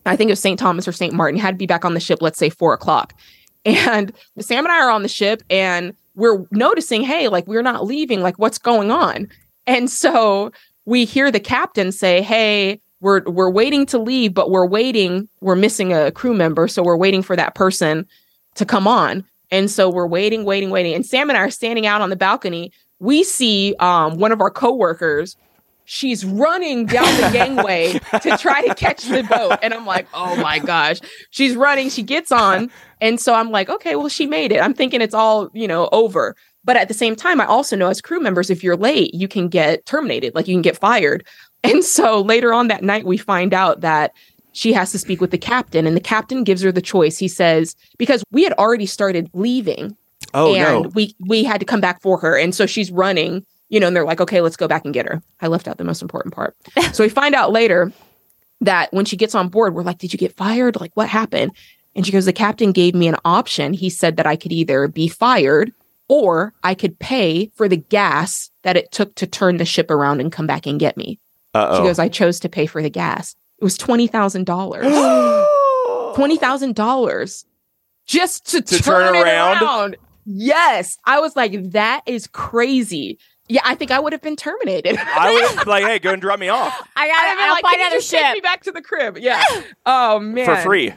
I 0.06 0.16
think 0.16 0.30
it 0.30 0.34
was 0.34 0.40
St. 0.40 0.60
Thomas 0.60 0.88
or 0.88 0.92
St. 0.92 1.14
Martin, 1.14 1.40
had 1.40 1.56
to 1.56 1.58
be 1.58 1.66
back 1.66 1.84
on 1.84 1.96
the 1.96 2.00
ship, 2.00 2.22
let's 2.22 2.38
say 2.38 2.50
four 2.50 2.74
o'clock. 2.74 3.14
And 3.68 4.14
Sam 4.40 4.64
and 4.64 4.72
I 4.72 4.80
are 4.86 4.92
on 4.92 5.02
the 5.02 5.10
ship 5.10 5.42
and 5.50 5.96
we're 6.14 6.46
noticing, 6.52 7.02
hey, 7.02 7.30
like 7.30 7.48
we're 7.48 7.64
not 7.64 7.84
leaving, 7.84 8.22
like 8.22 8.38
what's 8.38 8.60
going 8.60 8.92
on? 8.92 9.28
And 9.68 9.90
so 9.90 10.52
we 10.86 11.06
hear 11.06 11.32
the 11.32 11.40
captain 11.40 11.92
say, 11.92 12.22
Hey, 12.22 12.82
we're 13.02 13.24
we're 13.24 13.50
waiting 13.50 13.86
to 13.88 14.00
leave, 14.00 14.34
but 14.34 14.50
we're 14.50 14.66
waiting, 14.66 15.28
we're 15.42 15.56
missing 15.56 15.94
a 15.94 16.12
crew 16.12 16.34
member, 16.34 16.68
so 16.68 16.84
we're 16.84 16.98
waiting 16.98 17.22
for 17.22 17.36
that 17.36 17.56
person 17.56 18.08
to 18.56 18.66
come 18.66 18.88
on. 18.88 19.26
And 19.52 19.70
so 19.70 19.90
we're 19.90 20.08
waiting, 20.08 20.44
waiting, 20.44 20.70
waiting. 20.70 20.94
And 20.94 21.06
Sam 21.06 21.30
and 21.30 21.38
I 21.38 21.42
are 21.42 21.52
standing 21.52 21.86
out 21.86 22.02
on 22.02 22.10
the 22.10 22.16
balcony. 22.16 22.72
We 23.00 23.24
see 23.24 23.76
um, 23.80 24.18
one 24.18 24.32
of 24.32 24.42
our 24.42 24.50
coworkers 24.50 25.36
she's 25.86 26.26
running 26.26 26.86
down 26.86 27.06
the 27.22 27.30
gangway 27.34 27.94
to 28.22 28.38
try 28.38 28.68
to 28.68 28.76
catch 28.76 29.06
the 29.06 29.24
boat. 29.24 29.60
And 29.62 29.74
I'm 29.74 29.86
like, 29.86 30.08
oh 30.14 30.36
my 30.38 30.60
gosh. 30.60 31.00
She's 31.30 31.56
running, 31.56 31.90
she 31.90 32.04
gets 32.04 32.32
on. 32.32 32.70
And 33.00 33.20
so 33.22 33.34
I'm 33.34 33.52
like, 33.52 33.70
okay, 33.70 33.96
well, 33.96 34.10
she 34.10 34.26
made 34.26 34.52
it. 34.52 34.60
I'm 34.60 34.74
thinking 34.74 35.02
it's 35.02 35.14
all, 35.14 35.50
you 35.54 35.68
know, 35.68 35.88
over. 35.92 36.36
But 36.66 36.76
at 36.78 36.88
the 36.88 36.94
same 36.94 37.16
time, 37.16 37.40
I 37.40 37.46
also 37.46 37.76
know 37.76 37.88
as 37.88 38.02
crew 38.02 38.20
members, 38.20 38.50
if 38.50 38.64
you're 38.64 38.76
late, 38.76 39.14
you 39.14 39.28
can 39.28 39.48
get 39.48 39.86
terminated, 39.86 40.36
like 40.36 40.48
you 40.48 40.56
can 40.56 40.62
get 40.62 40.78
fired. 40.78 41.26
And 41.64 41.84
so 41.84 42.22
later 42.22 42.54
on 42.54 42.68
that 42.68 42.84
night, 42.84 43.08
we 43.08 43.18
find 43.18 43.52
out 43.52 43.82
that 43.82 44.14
she 44.52 44.72
has 44.74 44.92
to 44.92 45.00
speak 45.00 45.20
with 45.20 45.32
the 45.32 45.38
captain, 45.40 45.88
and 45.88 45.98
the 45.98 46.00
captain 46.02 46.44
gives 46.44 46.62
her 46.62 46.72
the 46.72 46.80
choice. 46.80 47.18
He 47.18 47.28
says, 47.28 47.76
because 47.98 48.24
we 48.30 48.44
had 48.44 48.54
already 48.54 48.86
started 48.86 49.32
leaving 49.34 49.98
Oh 50.36 50.54
and 50.54 50.84
no. 50.84 50.90
we 50.90 51.16
we 51.22 51.44
had 51.44 51.60
to 51.60 51.66
come 51.66 51.80
back 51.82 52.02
for 52.02 52.18
her 52.20 52.38
and 52.38 52.54
so 52.54 52.66
she's 52.66 52.92
running 52.92 53.46
you 53.70 53.80
know 53.80 53.88
and 53.88 53.96
they're 53.96 54.06
like 54.06 54.20
okay 54.20 54.42
let's 54.42 54.58
go 54.58 54.68
back 54.68 54.84
and 54.84 54.94
get 54.94 55.06
her 55.06 55.22
i 55.42 55.48
left 55.48 55.68
out 55.68 55.78
the 55.78 55.84
most 55.84 56.02
important 56.02 56.34
part 56.34 56.56
so 56.94 57.04
we 57.04 57.10
find 57.10 57.34
out 57.36 57.52
later 57.52 57.92
that 58.60 58.92
when 58.92 59.06
she 59.06 59.16
gets 59.16 59.34
on 59.34 59.48
board 59.48 59.74
we're 59.74 59.84
like 59.84 59.98
did 59.98 60.12
you 60.12 60.20
get 60.20 60.36
fired 60.36 60.80
like 60.80 60.92
what 60.96 61.08
happened 61.08 61.52
and 61.96 62.06
she 62.06 62.12
goes 62.12 62.26
the 62.26 62.34
captain 62.34 62.72
gave 62.74 62.94
me 62.96 63.08
an 63.08 63.16
option 63.24 63.72
he 63.74 63.90
said 63.90 64.18
that 64.18 64.28
i 64.28 64.36
could 64.36 64.52
either 64.52 64.88
be 64.88 65.08
fired 65.08 65.72
or 66.08 66.54
i 66.64 66.74
could 66.74 66.98
pay 67.00 67.52
for 67.56 67.68
the 67.68 67.78
gas 67.78 68.52
that 68.64 68.78
it 68.78 68.92
took 68.92 69.16
to 69.16 69.26
turn 69.28 69.58
the 69.58 69.66
ship 69.66 69.90
around 69.92 70.20
and 70.22 70.32
come 70.32 70.48
back 70.48 70.66
and 70.66 70.80
get 70.80 70.96
me 70.98 71.20
Uh 71.54 71.78
she 71.78 71.84
goes 71.84 72.00
i 72.00 72.08
chose 72.10 72.40
to 72.40 72.50
pay 72.50 72.66
for 72.66 72.82
the 72.82 72.90
gas 72.90 73.36
it 73.60 73.64
was 73.64 73.78
$20000 73.78 74.46
oh. 74.84 76.14
$20,000 76.18 77.46
just 78.06 78.46
to, 78.52 78.62
To 78.62 78.84
turn, 78.84 79.14
turn 79.14 79.16
it 79.16 79.22
around? 79.24 79.62
around. 79.62 79.98
Yes. 80.26 80.98
I 81.06 81.20
was 81.20 81.36
like, 81.36 81.72
that 81.72 82.02
is 82.06 82.28
crazy. 82.28 83.18
Yeah, 83.48 83.62
I 83.64 83.76
think 83.76 83.92
I 83.92 84.00
would 84.00 84.12
have 84.14 84.22
been 84.24 84.36
terminated. 84.36 84.98
I 84.98 85.32
would 85.32 85.58
have 85.58 85.68
like, 85.68 85.84
hey, 85.86 86.00
go 86.00 86.12
and 86.12 86.22
drop 86.22 86.40
me 86.40 86.50
off 86.50 86.74
I 86.96 87.04
I'd 87.04 87.08
got 87.08 87.16
have 87.16 87.30
to 87.30 87.36
been 87.36 87.44
I'll 87.46 87.54
like, 87.54 87.62
find 87.64 87.76
another 87.82 87.96
just 87.98 88.10
take 88.12 88.26
ship. 88.26 88.34
me 88.34 88.42
back 88.42 88.64
to 88.64 88.72
the 88.72 88.82
crib. 88.82 89.18
Yeah. 89.20 89.44
Oh 89.86 90.20
man. 90.20 90.46
for 90.46 90.56
free. 90.58 90.94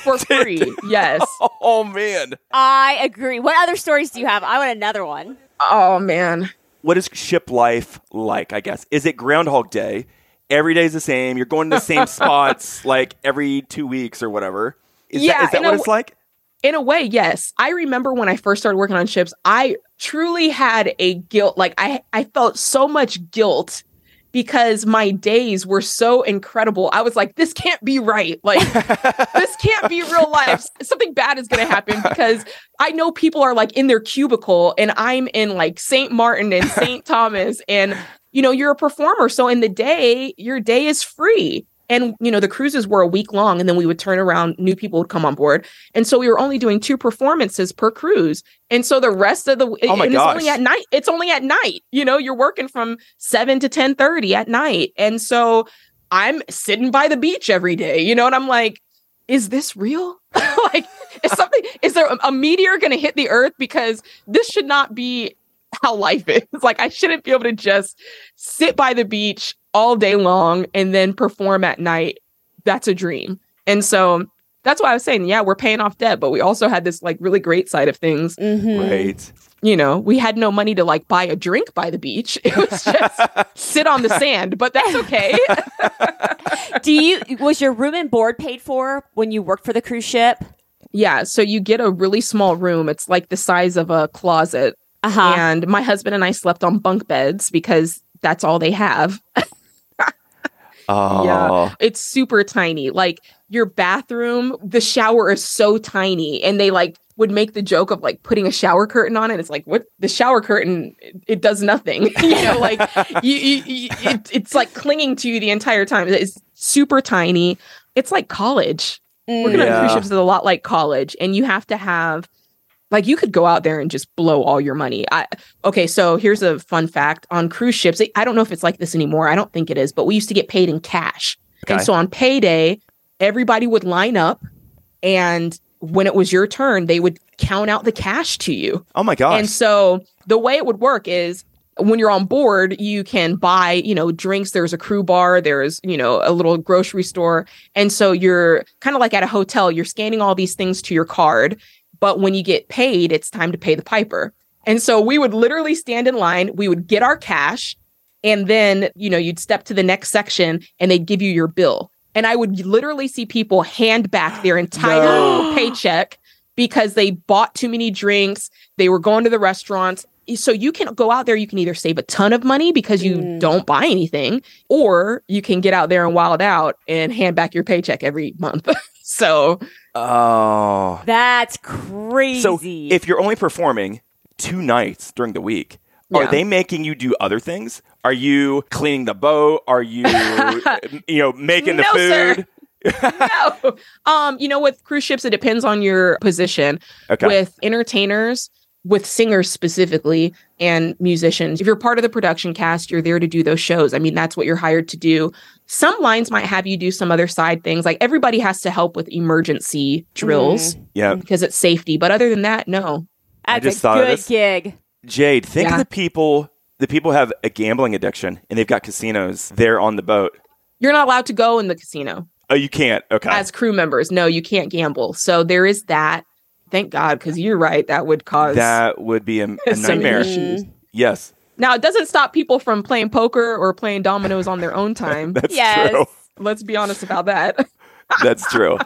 For 0.00 0.18
free. 0.42 0.74
Yes. 0.88 1.24
Oh 1.62 1.84
man. 1.84 2.34
I 2.52 2.98
agree. 3.02 3.38
What 3.40 3.56
other 3.62 3.76
stories 3.76 4.10
do 4.10 4.20
you 4.20 4.26
have? 4.26 4.42
I 4.42 4.58
want 4.58 4.76
another 4.76 5.04
one. 5.04 5.36
Oh 5.60 5.98
man. 6.00 6.50
What 6.82 6.98
is 6.98 7.08
ship 7.12 7.48
life 7.50 8.00
like? 8.12 8.52
I 8.52 8.60
guess 8.60 8.84
is 8.90 9.06
it 9.06 9.16
Groundhog 9.16 9.70
Day? 9.70 10.06
Every 10.50 10.74
day's 10.74 10.92
the 10.92 11.00
same. 11.00 11.36
You're 11.36 11.46
going 11.46 11.70
to 11.70 11.76
the 11.76 11.80
same 11.80 12.06
spots 12.06 12.84
like 12.84 13.14
every 13.24 13.62
two 13.62 13.86
weeks 13.86 14.22
or 14.22 14.28
whatever. 14.28 14.76
Is 15.08 15.22
Yeah, 15.22 15.38
that, 15.38 15.44
is 15.44 15.50
that 15.52 15.62
what 15.62 15.74
a 15.74 15.76
it's 15.76 15.86
like? 15.86 16.16
In 16.64 16.74
a 16.74 16.80
way, 16.80 17.02
yes. 17.02 17.52
I 17.58 17.68
remember 17.68 18.14
when 18.14 18.30
I 18.30 18.36
first 18.36 18.62
started 18.62 18.78
working 18.78 18.96
on 18.96 19.06
ships, 19.06 19.34
I 19.44 19.76
truly 19.98 20.48
had 20.48 20.94
a 20.98 21.16
guilt. 21.16 21.58
Like 21.58 21.74
I, 21.76 22.00
I 22.14 22.24
felt 22.24 22.58
so 22.58 22.88
much 22.88 23.30
guilt 23.30 23.84
because 24.32 24.86
my 24.86 25.10
days 25.10 25.66
were 25.66 25.82
so 25.82 26.22
incredible. 26.22 26.88
I 26.94 27.02
was 27.02 27.16
like, 27.16 27.34
this 27.34 27.52
can't 27.52 27.84
be 27.84 27.98
right. 27.98 28.40
Like 28.42 28.60
this 29.34 29.54
can't 29.56 29.90
be 29.90 30.02
real 30.04 30.30
life. 30.30 30.64
Something 30.82 31.12
bad 31.12 31.38
is 31.38 31.48
going 31.48 31.66
to 31.66 31.70
happen 31.70 32.00
because 32.00 32.46
I 32.80 32.92
know 32.92 33.12
people 33.12 33.42
are 33.42 33.54
like 33.54 33.72
in 33.74 33.86
their 33.86 34.00
cubicle 34.00 34.74
and 34.78 34.90
I'm 34.96 35.28
in 35.34 35.56
like 35.56 35.78
St. 35.78 36.10
Martin 36.12 36.50
and 36.54 36.66
St. 36.70 37.04
Thomas 37.04 37.60
and 37.68 37.94
you 38.32 38.40
know, 38.40 38.50
you're 38.50 38.72
a 38.72 38.76
performer. 38.76 39.28
So 39.28 39.48
in 39.48 39.60
the 39.60 39.68
day, 39.68 40.32
your 40.38 40.60
day 40.60 40.86
is 40.86 41.02
free. 41.02 41.66
And 41.88 42.14
you 42.20 42.30
know, 42.30 42.40
the 42.40 42.48
cruises 42.48 42.86
were 42.86 43.00
a 43.00 43.06
week 43.06 43.32
long 43.32 43.60
and 43.60 43.68
then 43.68 43.76
we 43.76 43.86
would 43.86 43.98
turn 43.98 44.18
around, 44.18 44.56
new 44.58 44.74
people 44.74 44.98
would 45.00 45.08
come 45.08 45.24
on 45.24 45.34
board. 45.34 45.66
And 45.94 46.06
so 46.06 46.18
we 46.18 46.28
were 46.28 46.38
only 46.38 46.58
doing 46.58 46.80
two 46.80 46.96
performances 46.96 47.72
per 47.72 47.90
cruise. 47.90 48.42
And 48.70 48.86
so 48.86 49.00
the 49.00 49.10
rest 49.10 49.48
of 49.48 49.58
the 49.58 49.66
Oh 49.66 49.96
my 49.96 50.06
and 50.06 50.14
it's 50.14 50.22
only 50.22 50.48
at 50.48 50.60
night. 50.60 50.84
It's 50.92 51.08
only 51.08 51.30
at 51.30 51.42
night. 51.42 51.82
You 51.92 52.04
know, 52.04 52.18
you're 52.18 52.36
working 52.36 52.68
from 52.68 52.96
7 53.18 53.60
to 53.60 53.68
10:30 53.68 54.32
at 54.32 54.48
night. 54.48 54.92
And 54.96 55.20
so 55.20 55.66
I'm 56.10 56.42
sitting 56.48 56.90
by 56.90 57.08
the 57.08 57.16
beach 57.16 57.50
every 57.50 57.76
day, 57.76 58.00
you 58.00 58.14
know, 58.14 58.26
and 58.26 58.34
I'm 58.34 58.48
like, 58.48 58.80
is 59.28 59.48
this 59.48 59.76
real? 59.76 60.16
like, 60.72 60.86
is 61.22 61.32
something, 61.32 61.62
is 61.82 61.94
there 61.94 62.06
a, 62.06 62.18
a 62.24 62.32
meteor 62.32 62.78
going 62.78 62.92
to 62.92 62.98
hit 62.98 63.16
the 63.16 63.30
earth? 63.30 63.52
Because 63.58 64.02
this 64.26 64.46
should 64.48 64.66
not 64.66 64.94
be 64.94 65.36
how 65.82 65.94
life 65.94 66.24
is. 66.28 66.62
Like, 66.62 66.80
I 66.80 66.88
shouldn't 66.88 67.24
be 67.24 67.32
able 67.32 67.44
to 67.44 67.52
just 67.52 67.98
sit 68.36 68.76
by 68.76 68.94
the 68.94 69.04
beach 69.04 69.56
all 69.74 69.96
day 69.96 70.16
long 70.16 70.66
and 70.72 70.94
then 70.94 71.12
perform 71.12 71.64
at 71.64 71.78
night. 71.78 72.18
That's 72.64 72.88
a 72.88 72.94
dream. 72.94 73.38
And 73.66 73.84
so 73.84 74.24
that's 74.64 74.80
why 74.80 74.90
I 74.90 74.94
was 74.94 75.04
saying, 75.04 75.26
yeah, 75.26 75.42
we're 75.42 75.54
paying 75.54 75.80
off 75.80 75.98
debt, 75.98 76.18
but 76.18 76.30
we 76.30 76.40
also 76.40 76.68
had 76.68 76.84
this 76.84 77.02
like 77.02 77.18
really 77.20 77.38
great 77.38 77.68
side 77.68 77.88
of 77.88 77.96
things. 77.96 78.36
Mm-hmm. 78.36 78.80
Right. 78.80 79.32
You 79.62 79.76
know, 79.76 79.98
we 79.98 80.18
had 80.18 80.36
no 80.36 80.50
money 80.50 80.74
to 80.74 80.84
like 80.84 81.06
buy 81.06 81.24
a 81.24 81.36
drink 81.36 81.72
by 81.74 81.90
the 81.90 81.98
beach. 81.98 82.38
It 82.44 82.56
was 82.56 82.84
just 82.84 83.20
sit 83.54 83.86
on 83.86 84.02
the 84.02 84.08
sand, 84.08 84.58
but 84.58 84.72
that's 84.72 84.94
okay. 84.94 85.38
Do 86.82 86.92
you 86.92 87.20
was 87.40 87.60
your 87.60 87.72
room 87.72 87.94
and 87.94 88.10
board 88.10 88.38
paid 88.38 88.60
for 88.60 89.04
when 89.14 89.30
you 89.30 89.42
worked 89.42 89.64
for 89.64 89.72
the 89.72 89.82
cruise 89.82 90.04
ship? 90.04 90.42
Yeah, 90.92 91.24
so 91.24 91.42
you 91.42 91.60
get 91.60 91.80
a 91.80 91.90
really 91.90 92.20
small 92.20 92.56
room. 92.56 92.88
It's 92.88 93.08
like 93.08 93.28
the 93.28 93.36
size 93.36 93.76
of 93.76 93.90
a 93.90 94.08
closet. 94.08 94.78
Uh 95.02 95.10
huh. 95.10 95.34
And 95.36 95.66
my 95.66 95.82
husband 95.82 96.14
and 96.14 96.24
I 96.24 96.30
slept 96.30 96.62
on 96.62 96.78
bunk 96.78 97.08
beds 97.08 97.50
because 97.50 98.02
that's 98.20 98.44
all 98.44 98.58
they 98.58 98.70
have. 98.70 99.20
Oh. 100.88 101.24
Yeah. 101.24 101.74
It's 101.80 102.00
super 102.00 102.44
tiny. 102.44 102.90
Like 102.90 103.20
your 103.48 103.66
bathroom, 103.66 104.56
the 104.62 104.80
shower 104.80 105.30
is 105.30 105.44
so 105.44 105.78
tiny 105.78 106.42
and 106.42 106.58
they 106.58 106.70
like 106.70 106.98
would 107.16 107.30
make 107.30 107.52
the 107.54 107.62
joke 107.62 107.90
of 107.90 108.02
like 108.02 108.22
putting 108.22 108.46
a 108.46 108.50
shower 108.52 108.86
curtain 108.86 109.16
on 109.16 109.30
it. 109.30 109.38
It's 109.38 109.50
like 109.50 109.64
what 109.66 109.84
the 110.00 110.08
shower 110.08 110.40
curtain 110.40 110.96
it, 111.00 111.16
it 111.28 111.40
does 111.40 111.62
nothing. 111.62 112.04
you 112.22 112.42
know, 112.42 112.58
like 112.58 112.80
you, 113.22 113.34
you, 113.36 113.62
you 113.64 113.88
it, 114.02 114.30
it's 114.32 114.54
like 114.54 114.74
clinging 114.74 115.16
to 115.16 115.28
you 115.28 115.38
the 115.40 115.50
entire 115.50 115.84
time. 115.84 116.08
It's 116.08 116.40
super 116.54 117.00
tiny. 117.00 117.58
It's 117.94 118.10
like 118.12 118.28
college. 118.28 119.00
Working 119.26 119.60
on 119.60 119.66
mm, 119.66 119.70
Yeah. 119.70 119.78
cruise 119.80 119.92
ships 119.92 120.06
is 120.06 120.12
a 120.12 120.20
lot 120.22 120.44
like 120.44 120.62
college, 120.64 121.16
and 121.18 121.34
you 121.34 121.44
have 121.44 121.66
to 121.68 121.78
have 121.78 122.28
like 122.90 123.06
you 123.06 123.16
could 123.16 123.32
go 123.32 123.46
out 123.46 123.62
there 123.62 123.80
and 123.80 123.90
just 123.90 124.14
blow 124.16 124.42
all 124.42 124.60
your 124.60 124.74
money. 124.74 125.04
I 125.10 125.26
okay, 125.64 125.86
so 125.86 126.16
here's 126.16 126.42
a 126.42 126.58
fun 126.58 126.86
fact 126.86 127.26
on 127.30 127.48
cruise 127.48 127.74
ships. 127.74 128.00
I 128.14 128.24
don't 128.24 128.34
know 128.34 128.42
if 128.42 128.52
it's 128.52 128.62
like 128.62 128.78
this 128.78 128.94
anymore. 128.94 129.28
I 129.28 129.34
don't 129.34 129.52
think 129.52 129.70
it 129.70 129.78
is, 129.78 129.92
but 129.92 130.04
we 130.04 130.14
used 130.14 130.28
to 130.28 130.34
get 130.34 130.48
paid 130.48 130.68
in 130.68 130.80
cash. 130.80 131.38
Okay. 131.64 131.74
And 131.74 131.82
so 131.82 131.92
on 131.92 132.08
payday, 132.08 132.80
everybody 133.20 133.66
would 133.66 133.84
line 133.84 134.16
up 134.16 134.44
and 135.02 135.58
when 135.80 136.06
it 136.06 136.14
was 136.14 136.32
your 136.32 136.46
turn, 136.46 136.86
they 136.86 136.98
would 137.00 137.18
count 137.36 137.68
out 137.68 137.84
the 137.84 137.92
cash 137.92 138.38
to 138.38 138.54
you. 138.54 138.84
Oh 138.94 139.02
my 139.02 139.14
gosh. 139.14 139.38
And 139.38 139.48
so 139.48 140.02
the 140.26 140.38
way 140.38 140.54
it 140.54 140.66
would 140.66 140.80
work 140.80 141.06
is 141.06 141.44
when 141.78 141.98
you're 141.98 142.10
on 142.10 142.24
board, 142.24 142.80
you 142.80 143.04
can 143.04 143.36
buy, 143.36 143.72
you 143.72 143.94
know, 143.94 144.12
drinks. 144.12 144.52
There's 144.52 144.72
a 144.72 144.78
crew 144.78 145.02
bar, 145.02 145.40
there's, 145.40 145.80
you 145.82 145.96
know, 145.96 146.20
a 146.24 146.32
little 146.32 146.56
grocery 146.56 147.02
store. 147.02 147.46
And 147.74 147.92
so 147.92 148.12
you're 148.12 148.64
kind 148.80 148.94
of 148.96 149.00
like 149.00 149.12
at 149.12 149.22
a 149.22 149.26
hotel, 149.26 149.70
you're 149.70 149.84
scanning 149.84 150.20
all 150.20 150.34
these 150.34 150.54
things 150.54 150.80
to 150.82 150.94
your 150.94 151.04
card. 151.04 151.60
But 152.04 152.20
when 152.20 152.34
you 152.34 152.42
get 152.42 152.68
paid, 152.68 153.12
it's 153.12 153.30
time 153.30 153.50
to 153.50 153.56
pay 153.56 153.74
the 153.74 153.82
piper. 153.82 154.34
And 154.66 154.82
so 154.82 155.00
we 155.00 155.16
would 155.16 155.32
literally 155.32 155.74
stand 155.74 156.06
in 156.06 156.16
line, 156.16 156.50
we 156.54 156.68
would 156.68 156.86
get 156.86 157.02
our 157.02 157.16
cash, 157.16 157.78
and 158.22 158.46
then, 158.46 158.90
you 158.94 159.08
know, 159.08 159.16
you'd 159.16 159.38
step 159.38 159.64
to 159.64 159.72
the 159.74 159.82
next 159.82 160.10
section 160.10 160.60
and 160.78 160.90
they'd 160.90 161.06
give 161.06 161.22
you 161.22 161.30
your 161.32 161.46
bill. 161.48 161.90
And 162.14 162.26
I 162.26 162.36
would 162.36 162.66
literally 162.66 163.08
see 163.08 163.24
people 163.24 163.62
hand 163.62 164.10
back 164.10 164.42
their 164.42 164.58
entire 164.58 165.02
No. 165.02 165.54
paycheck 165.54 166.18
because 166.56 166.92
they 166.92 167.12
bought 167.12 167.54
too 167.54 167.70
many 167.70 167.90
drinks, 167.90 168.50
they 168.76 168.90
were 168.90 168.98
going 168.98 169.24
to 169.24 169.30
the 169.30 169.38
restaurants. 169.38 170.04
so 170.34 170.52
you 170.52 170.72
can 170.72 170.92
go 170.92 171.10
out 171.10 171.24
there, 171.24 171.36
you 171.36 171.46
can 171.46 171.58
either 171.58 171.72
save 171.74 171.96
a 171.96 172.02
ton 172.02 172.34
of 172.34 172.44
money 172.44 172.70
because 172.70 173.02
you 173.02 173.16
Mm. 173.16 173.40
don't 173.40 173.64
buy 173.64 173.86
anything, 173.86 174.42
or 174.68 175.22
you 175.26 175.40
can 175.40 175.62
get 175.62 175.72
out 175.72 175.88
there 175.88 176.04
and 176.04 176.14
wild 176.14 176.42
out 176.42 176.76
and 176.86 177.14
hand 177.14 177.34
back 177.34 177.54
your 177.54 177.64
paycheck 177.64 178.02
every 178.04 178.34
month. 178.38 178.68
so 179.02 179.58
Oh. 179.94 181.02
That's 181.06 181.56
crazy. 181.58 182.40
So 182.40 182.58
if 182.62 183.06
you're 183.06 183.20
only 183.20 183.36
performing 183.36 184.00
two 184.38 184.60
nights 184.60 185.12
during 185.12 185.32
the 185.32 185.40
week, 185.40 185.78
are 186.12 186.30
they 186.30 186.44
making 186.44 186.84
you 186.84 186.94
do 186.94 187.14
other 187.20 187.40
things? 187.40 187.82
Are 188.04 188.12
you 188.12 188.62
cleaning 188.70 189.04
the 189.06 189.14
boat? 189.14 189.62
Are 189.66 189.82
you, 189.82 190.04
you 191.08 191.18
know, 191.18 191.32
making 191.32 191.76
the 191.76 191.82
No, 191.82 191.92
sir. 191.94 192.34
food? 192.34 192.46
no. 193.02 193.76
Um, 194.06 194.36
you 194.38 194.46
know, 194.46 194.60
with 194.60 194.84
cruise 194.84 195.02
ships, 195.04 195.24
it 195.24 195.30
depends 195.30 195.64
on 195.64 195.82
your 195.82 196.18
position. 196.20 196.78
Okay. 197.10 197.26
With 197.26 197.58
entertainers, 197.62 198.50
with 198.84 199.06
singers 199.06 199.50
specifically, 199.50 200.34
and 200.60 200.94
musicians, 201.00 201.60
if 201.60 201.66
you're 201.66 201.74
part 201.76 201.98
of 201.98 202.02
the 202.02 202.08
production 202.10 202.52
cast, 202.52 202.90
you're 202.90 203.00
there 203.02 203.18
to 203.18 203.26
do 203.26 203.42
those 203.42 203.58
shows. 203.60 203.94
I 203.94 203.98
mean, 203.98 204.14
that's 204.14 204.36
what 204.36 204.44
you're 204.46 204.56
hired 204.56 204.86
to 204.88 204.96
do. 204.98 205.32
Some 205.66 205.98
lines 206.00 206.30
might 206.30 206.44
have 206.44 206.66
you 206.66 206.76
do 206.76 206.90
some 206.90 207.10
other 207.10 207.26
side 207.26 207.64
things. 207.64 207.84
Like 207.84 207.98
everybody 208.00 208.38
has 208.38 208.60
to 208.62 208.70
help 208.70 208.96
with 208.96 209.08
emergency 209.08 210.06
drills 210.14 210.74
mm-hmm. 210.74 210.84
yeah. 210.94 211.14
because 211.14 211.42
it's 211.42 211.56
safety. 211.56 211.96
But 211.96 212.10
other 212.10 212.28
than 212.28 212.42
that, 212.42 212.68
no. 212.68 213.06
I 213.46 213.60
just 213.60 213.78
a 213.78 213.80
thought 213.80 213.98
of 213.98 214.06
good 214.06 214.18
this. 214.18 214.28
gig. 214.28 214.78
Jade, 215.06 215.46
think 215.46 215.68
Yeah. 215.68 215.74
of 215.74 215.78
the 215.78 215.86
people. 215.86 216.50
The 216.80 216.88
people 216.88 217.12
have 217.12 217.32
a 217.44 217.48
gambling 217.48 217.94
addiction, 217.94 218.40
and 218.50 218.58
they've 218.58 218.66
got 218.66 218.82
casinos 218.82 219.50
there 219.50 219.78
on 219.78 219.94
the 219.96 220.02
boat. 220.02 220.36
You're 220.80 220.92
not 220.92 221.06
allowed 221.06 221.26
to 221.26 221.32
go 221.32 221.58
in 221.60 221.68
the 221.68 221.76
casino 221.76 222.26
Oh, 222.50 222.54
you 222.54 222.68
can't. 222.68 223.04
Okay. 223.10 223.30
as 223.30 223.50
crew 223.50 223.72
members. 223.72 224.10
No, 224.10 224.26
you 224.26 224.42
can't 224.42 224.70
gamble. 224.70 225.14
So 225.14 225.44
there 225.44 225.64
is 225.66 225.84
that. 225.84 226.24
Thank 226.70 226.90
God, 226.90 227.18
because 227.18 227.38
you're 227.38 227.56
right. 227.56 227.86
That 227.86 228.06
would 228.06 228.24
cause 228.24 228.56
that 228.56 229.00
would 229.00 229.24
be 229.24 229.40
a, 229.40 229.44
a 229.44 229.76
nightmare. 229.76 230.20
issues. 230.20 230.64
Yes, 230.92 231.32
Now, 231.56 231.74
it 231.74 231.82
doesn't 231.82 232.06
stop 232.08 232.32
people 232.32 232.58
from 232.58 232.82
playing 232.82 233.10
poker 233.10 233.56
or 233.56 233.72
playing 233.72 234.02
dominoes 234.02 234.46
on 234.48 234.60
their 234.60 234.74
own 234.74 234.94
time. 235.06 235.32
that's 235.34 235.54
Yes. 235.54 235.90
true. 235.90 236.06
Let's 236.38 236.62
be 236.62 236.76
honest 236.76 237.02
about 237.04 237.26
that. 237.26 237.68
That's 238.22 238.44
true. 238.50 238.76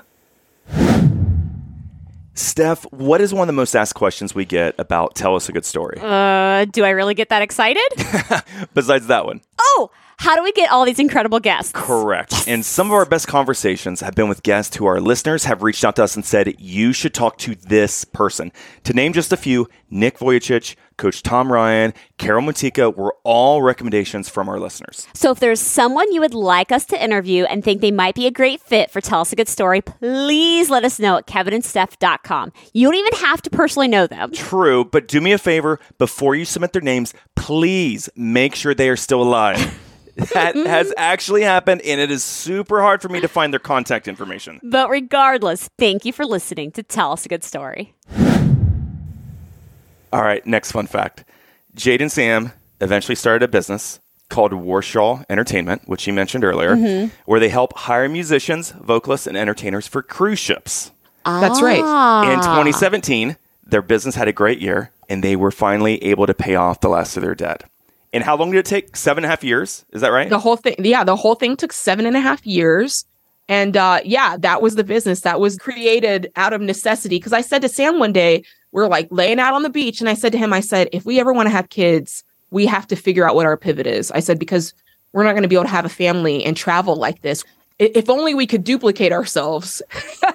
Steph, 2.35 2.85
what 2.93 3.21
is 3.21 3.35
one 3.35 3.43
of 3.43 3.47
the 3.49 3.53
most 3.53 3.75
asked 3.75 3.95
questions 3.97 4.33
we 4.35 4.45
get 4.45 4.75
about 4.79 5.17
Tell 5.17 5.35
Us 5.35 5.49
a 5.49 5.53
Good 5.53 5.65
Story? 5.65 5.99
Uh, 6.01 6.67
do 6.67 6.85
I 6.85 6.91
really 6.91 7.15
get 7.15 7.31
that 7.31 7.43
excited? 7.43 7.83
Besides 8.75 9.09
that 9.09 9.25
one. 9.27 9.41
oh, 9.59 9.91
how 10.19 10.35
do 10.35 10.43
we 10.43 10.51
get 10.51 10.71
all 10.73 10.85
these 10.85 10.99
incredible 10.99 11.39
guests? 11.39 11.71
Correct. 11.73 12.35
And 12.49 12.65
some 12.65 12.89
of 12.89 12.93
our 12.93 13.07
best 13.07 13.29
conversations 13.29 14.01
have 14.01 14.17
been 14.17 14.29
with 14.29 14.43
guests 14.43 14.77
who 14.77 14.85
our 14.85 15.01
listeners 15.01 15.45
have 15.45 15.63
reached 15.63 15.85
out 15.85 15.95
to 15.97 16.05
us 16.05 16.17
and 16.17 16.25
said, 16.25 16.57
you 16.59 16.93
should 16.93 17.15
talk 17.15 17.39
to 17.39 17.55
this 17.55 18.05
person. 18.05 18.51
To 18.85 18.93
name 18.93 19.13
just 19.13 19.33
a 19.33 19.37
few, 19.37 19.69
Nick 19.91 20.19
Vujicic, 20.19 20.75
Coach 20.97 21.23
Tom 21.23 21.53
Ryan, 21.53 21.95
Carol 22.19 22.43
Mutika 22.43 22.95
were 22.95 23.15
all 23.23 23.63
recommendations 23.63 24.29
from 24.29 24.49
our 24.49 24.59
listeners. 24.59 25.07
So 25.15 25.31
if 25.31 25.39
there's 25.39 25.61
someone 25.61 26.13
you 26.13 26.21
would 26.21 26.35
like 26.35 26.73
us 26.73 26.85
to 26.87 27.03
interview 27.03 27.45
and 27.45 27.63
think 27.63 27.81
they 27.81 27.93
might 27.93 28.17
be 28.17 28.27
a 28.27 28.33
great 28.33 28.61
fit 28.61 28.91
for 28.91 29.01
Tell 29.01 29.21
Us 29.21 29.33
a 29.33 29.37
Good 29.37 29.49
Story, 29.49 29.81
please 29.81 30.69
let 30.69 30.85
us 30.85 30.99
know 30.99 31.19
at 31.19 31.29
kevinandsteph.com. 31.29 32.53
You 32.73 32.89
don't 32.89 32.97
even 32.97 33.21
have 33.21 33.41
to 33.43 33.51
personally 33.51 33.89
know 33.89 34.09
them. 34.09 34.33
True, 34.33 34.85
but 34.85 35.07
do 35.07 35.21
me 35.21 35.31
a 35.31 35.39
favor 35.39 35.79
before 35.97 36.35
you 36.35 36.45
submit 36.45 36.73
their 36.73 36.83
names, 36.83 37.15
please 37.37 38.11
make 38.17 38.57
sure 38.57 38.75
they 38.75 38.89
are 38.89 38.97
still 38.97 39.23
alive. 39.23 39.79
that 40.35 40.57
has 40.57 40.93
actually 40.97 41.43
happened, 41.43 41.81
and 41.83 42.01
it 42.01 42.11
is 42.11 42.25
super 42.25 42.81
hard 42.83 43.01
for 43.01 43.09
me 43.09 43.21
to 43.21 43.29
find 43.29 43.53
their 43.53 43.61
contact 43.61 44.09
information. 44.09 44.59
But 44.63 44.91
regardless, 44.91 45.71
thank 45.79 46.05
you 46.05 46.13
for 46.13 46.27
listening 46.27 46.73
to 46.73 46.83
Tell 46.83 47.13
Us 47.13 47.25
a 47.25 47.29
Good 47.29 47.45
Story. 47.45 47.95
All 50.13 50.23
right, 50.23 50.45
next 50.47 50.73
fun 50.73 50.87
fact. 50.87 51.25
Jade 51.75 52.03
and 52.03 52.11
Sam 52.11 52.53
eventually 52.81 53.15
started 53.15 53.45
a 53.45 53.49
business 53.49 54.01
called 54.29 54.53
Warshaw 54.53 55.25
Entertainment, 55.31 55.83
which 55.87 56.07
you 56.07 56.13
mentioned 56.13 56.45
earlier, 56.45 57.09
where 57.27 57.41
they 57.41 57.49
help 57.49 57.77
hire 57.79 58.09
musicians, 58.09 58.73
vocalists, 58.73 59.27
and 59.27 59.37
entertainers 59.37 59.87
for 59.87 60.03
cruise 60.03 60.39
ships. 60.39 60.91
That's 61.25 61.63
right. 61.63 61.83
Ah. 61.83 62.33
In 62.33 62.39
2017, 62.41 63.37
their 63.67 63.83
business 63.83 64.15
had 64.15 64.29
a 64.29 64.33
great 64.33 64.61
year, 64.61 64.91
and 65.09 65.23
they 65.23 65.37
were 65.37 65.51
finally 65.51 66.03
able 66.03 66.27
to 66.27 66.35
pay 66.35 66.55
off 66.55 66.81
the 66.81 66.89
last 66.89 67.17
of 67.17 67.23
their 67.23 67.35
debt. 67.35 67.65
And 68.12 68.25
how 68.25 68.37
long 68.37 68.51
did 68.51 68.59
it 68.59 68.64
take? 68.66 68.97
Seven 68.97 69.25
and 69.25 69.27
a 69.27 69.31
half 69.31 69.44
years? 69.44 69.85
Is 69.92 70.01
that 70.01 70.12
right? 70.12 70.29
The 70.31 70.38
whole 70.38 70.57
thing, 70.57 70.77
yeah, 70.79 71.05
the 71.05 71.16
whole 71.16 71.35
thing 71.35 71.57
took 71.57 71.73
seven 71.73 72.07
and 72.07 72.16
a 72.16 72.21
half 72.21 72.47
years. 72.47 73.05
And 73.49 73.77
uh, 73.77 74.01
yeah, 74.05 74.37
that 74.38 74.61
was 74.62 74.75
the 74.75 74.85
business 74.85 75.21
that 75.23 75.40
was 75.40 75.57
created 75.57 76.31
out 76.37 76.53
of 76.53 76.61
necessity. 76.61 77.16
Because 77.16 77.33
I 77.33 77.40
said 77.40 77.62
to 77.62 77.68
Sam 77.68 77.99
one 77.99 78.12
day, 78.12 78.44
we're 78.73 78.88
like 78.88 79.09
laying 79.11 79.40
out 79.40 79.55
on 79.55 79.62
the 79.62 79.71
beach, 79.71 80.01
and 80.01 80.09
I 80.09 80.14
said 80.14 80.33
to 80.33 80.38
him, 80.38 80.53
I 80.53 80.61
said, 80.61 80.88
if 80.92 81.07
we 81.07 81.18
ever 81.18 81.33
want 81.33 81.47
to 81.47 81.51
have 81.51 81.71
kids, 81.71 82.23
we 82.51 82.66
have 82.66 82.87
to 82.88 82.97
figure 82.97 83.27
out 83.27 83.35
what 83.35 83.47
our 83.47 83.57
pivot 83.57 83.87
is. 83.87 84.11
I 84.11 84.21
said, 84.21 84.38
because 84.38 84.75
we're 85.12 85.25
not 85.25 85.33
going 85.33 85.42
to 85.42 85.49
be 85.49 85.57
able 85.57 85.64
to 85.64 85.71
have 85.71 85.87
a 85.87 85.90
family 85.90 86.44
and 86.44 86.57
travel 86.57 86.97
like 86.97 87.23
this. 87.23 87.42
If 87.79 88.11
only 88.11 88.35
we 88.35 88.47
could 88.47 88.64
duplicate 88.64 89.12
ourselves. 89.12 89.81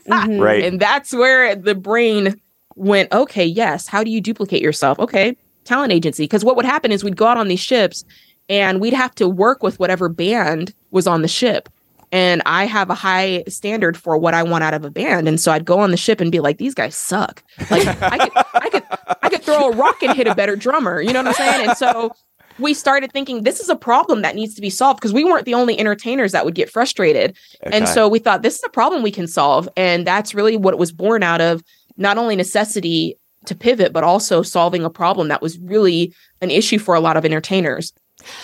Mhm. 0.08 0.42
Right. 0.42 0.64
And 0.66 0.80
that's 0.80 1.14
where 1.14 1.56
the 1.56 1.76
brain 1.76 2.40
went, 2.76 3.12
okay, 3.12 3.46
yes. 3.46 3.88
How 3.88 4.04
do 4.04 4.10
you 4.10 4.20
duplicate 4.22 4.62
yourself? 4.62 4.98
Okay, 5.00 5.38
talent 5.66 5.92
agency. 5.92 6.24
Because 6.24 6.44
what 6.44 6.56
would 6.56 6.66
happen 6.66 6.92
is 6.92 7.04
we'd 7.04 7.18
go 7.18 7.28
out 7.28 7.38
on 7.38 7.48
these 7.48 7.60
ships 7.60 8.04
and 8.50 8.82
we'd 8.82 8.94
have 8.94 9.16
to 9.16 9.28
work 9.28 9.64
with 9.64 9.80
whatever 9.80 10.10
band 10.10 10.74
was 10.92 11.08
on 11.08 11.22
the 11.22 11.28
ship. 11.28 11.70
And 12.12 12.44
I 12.46 12.66
have 12.66 12.92
a 12.92 12.96
high 12.96 13.44
standard 13.48 13.98
for 13.98 14.18
what 14.18 14.36
I 14.36 14.44
want 14.44 14.64
out 14.64 14.76
of 14.76 14.86
a 14.86 14.92
band. 14.92 15.28
And 15.28 15.40
so 15.40 15.52
I'd 15.52 15.66
go 15.66 15.80
on 15.80 15.90
the 15.90 15.98
ship 15.98 16.22
and 16.22 16.32
be 16.32 16.40
like, 16.40 16.60
these 16.60 16.76
guys 16.76 16.96
suck. 16.96 17.44
Like 17.72 17.88
I 17.88 18.18
could 18.18 18.32
I 18.54 18.70
could 18.70 18.84
I 19.24 19.30
could 19.30 19.42
throw 19.42 19.70
a 19.70 19.76
rock 19.76 20.04
and 20.04 20.16
hit 20.16 20.28
a 20.28 20.36
better 20.36 20.56
drummer. 20.56 21.02
You 21.02 21.12
know 21.12 21.24
what 21.24 21.30
I'm 21.30 21.34
saying? 21.34 21.70
And 21.70 21.78
so 21.78 22.12
we 22.60 22.76
started 22.76 23.12
thinking 23.12 23.44
this 23.44 23.60
is 23.60 23.70
a 23.70 23.76
problem 23.76 24.22
that 24.22 24.36
needs 24.36 24.54
to 24.56 24.62
be 24.62 24.70
solved 24.70 25.00
because 25.00 25.12
we 25.14 25.24
weren't 25.24 25.46
the 25.46 25.56
only 25.56 25.80
entertainers 25.80 26.34
that 26.34 26.46
would 26.46 26.54
get 26.54 26.70
frustrated. 26.70 27.36
And 27.64 27.88
so 27.88 28.08
we 28.08 28.20
thought 28.20 28.44
this 28.44 28.56
is 28.56 28.64
a 28.64 28.70
problem 28.70 29.02
we 29.02 29.12
can 29.12 29.26
solve. 29.26 29.68
And 29.76 30.06
that's 30.06 30.36
really 30.36 30.56
what 30.56 30.76
it 30.76 30.78
was 30.78 30.92
born 30.92 31.24
out 31.24 31.42
of 31.42 31.64
not 31.98 32.20
only 32.20 32.36
necessity 32.36 33.18
to 33.46 33.56
pivot, 33.56 33.94
but 33.94 34.04
also 34.04 34.42
solving 34.42 34.84
a 34.84 34.90
problem 34.90 35.28
that 35.28 35.42
was 35.42 35.58
really 35.60 36.14
an 36.42 36.52
issue 36.52 36.80
for 36.80 36.96
a 36.96 37.00
lot 37.00 37.18
of 37.18 37.26
entertainers. 37.26 37.94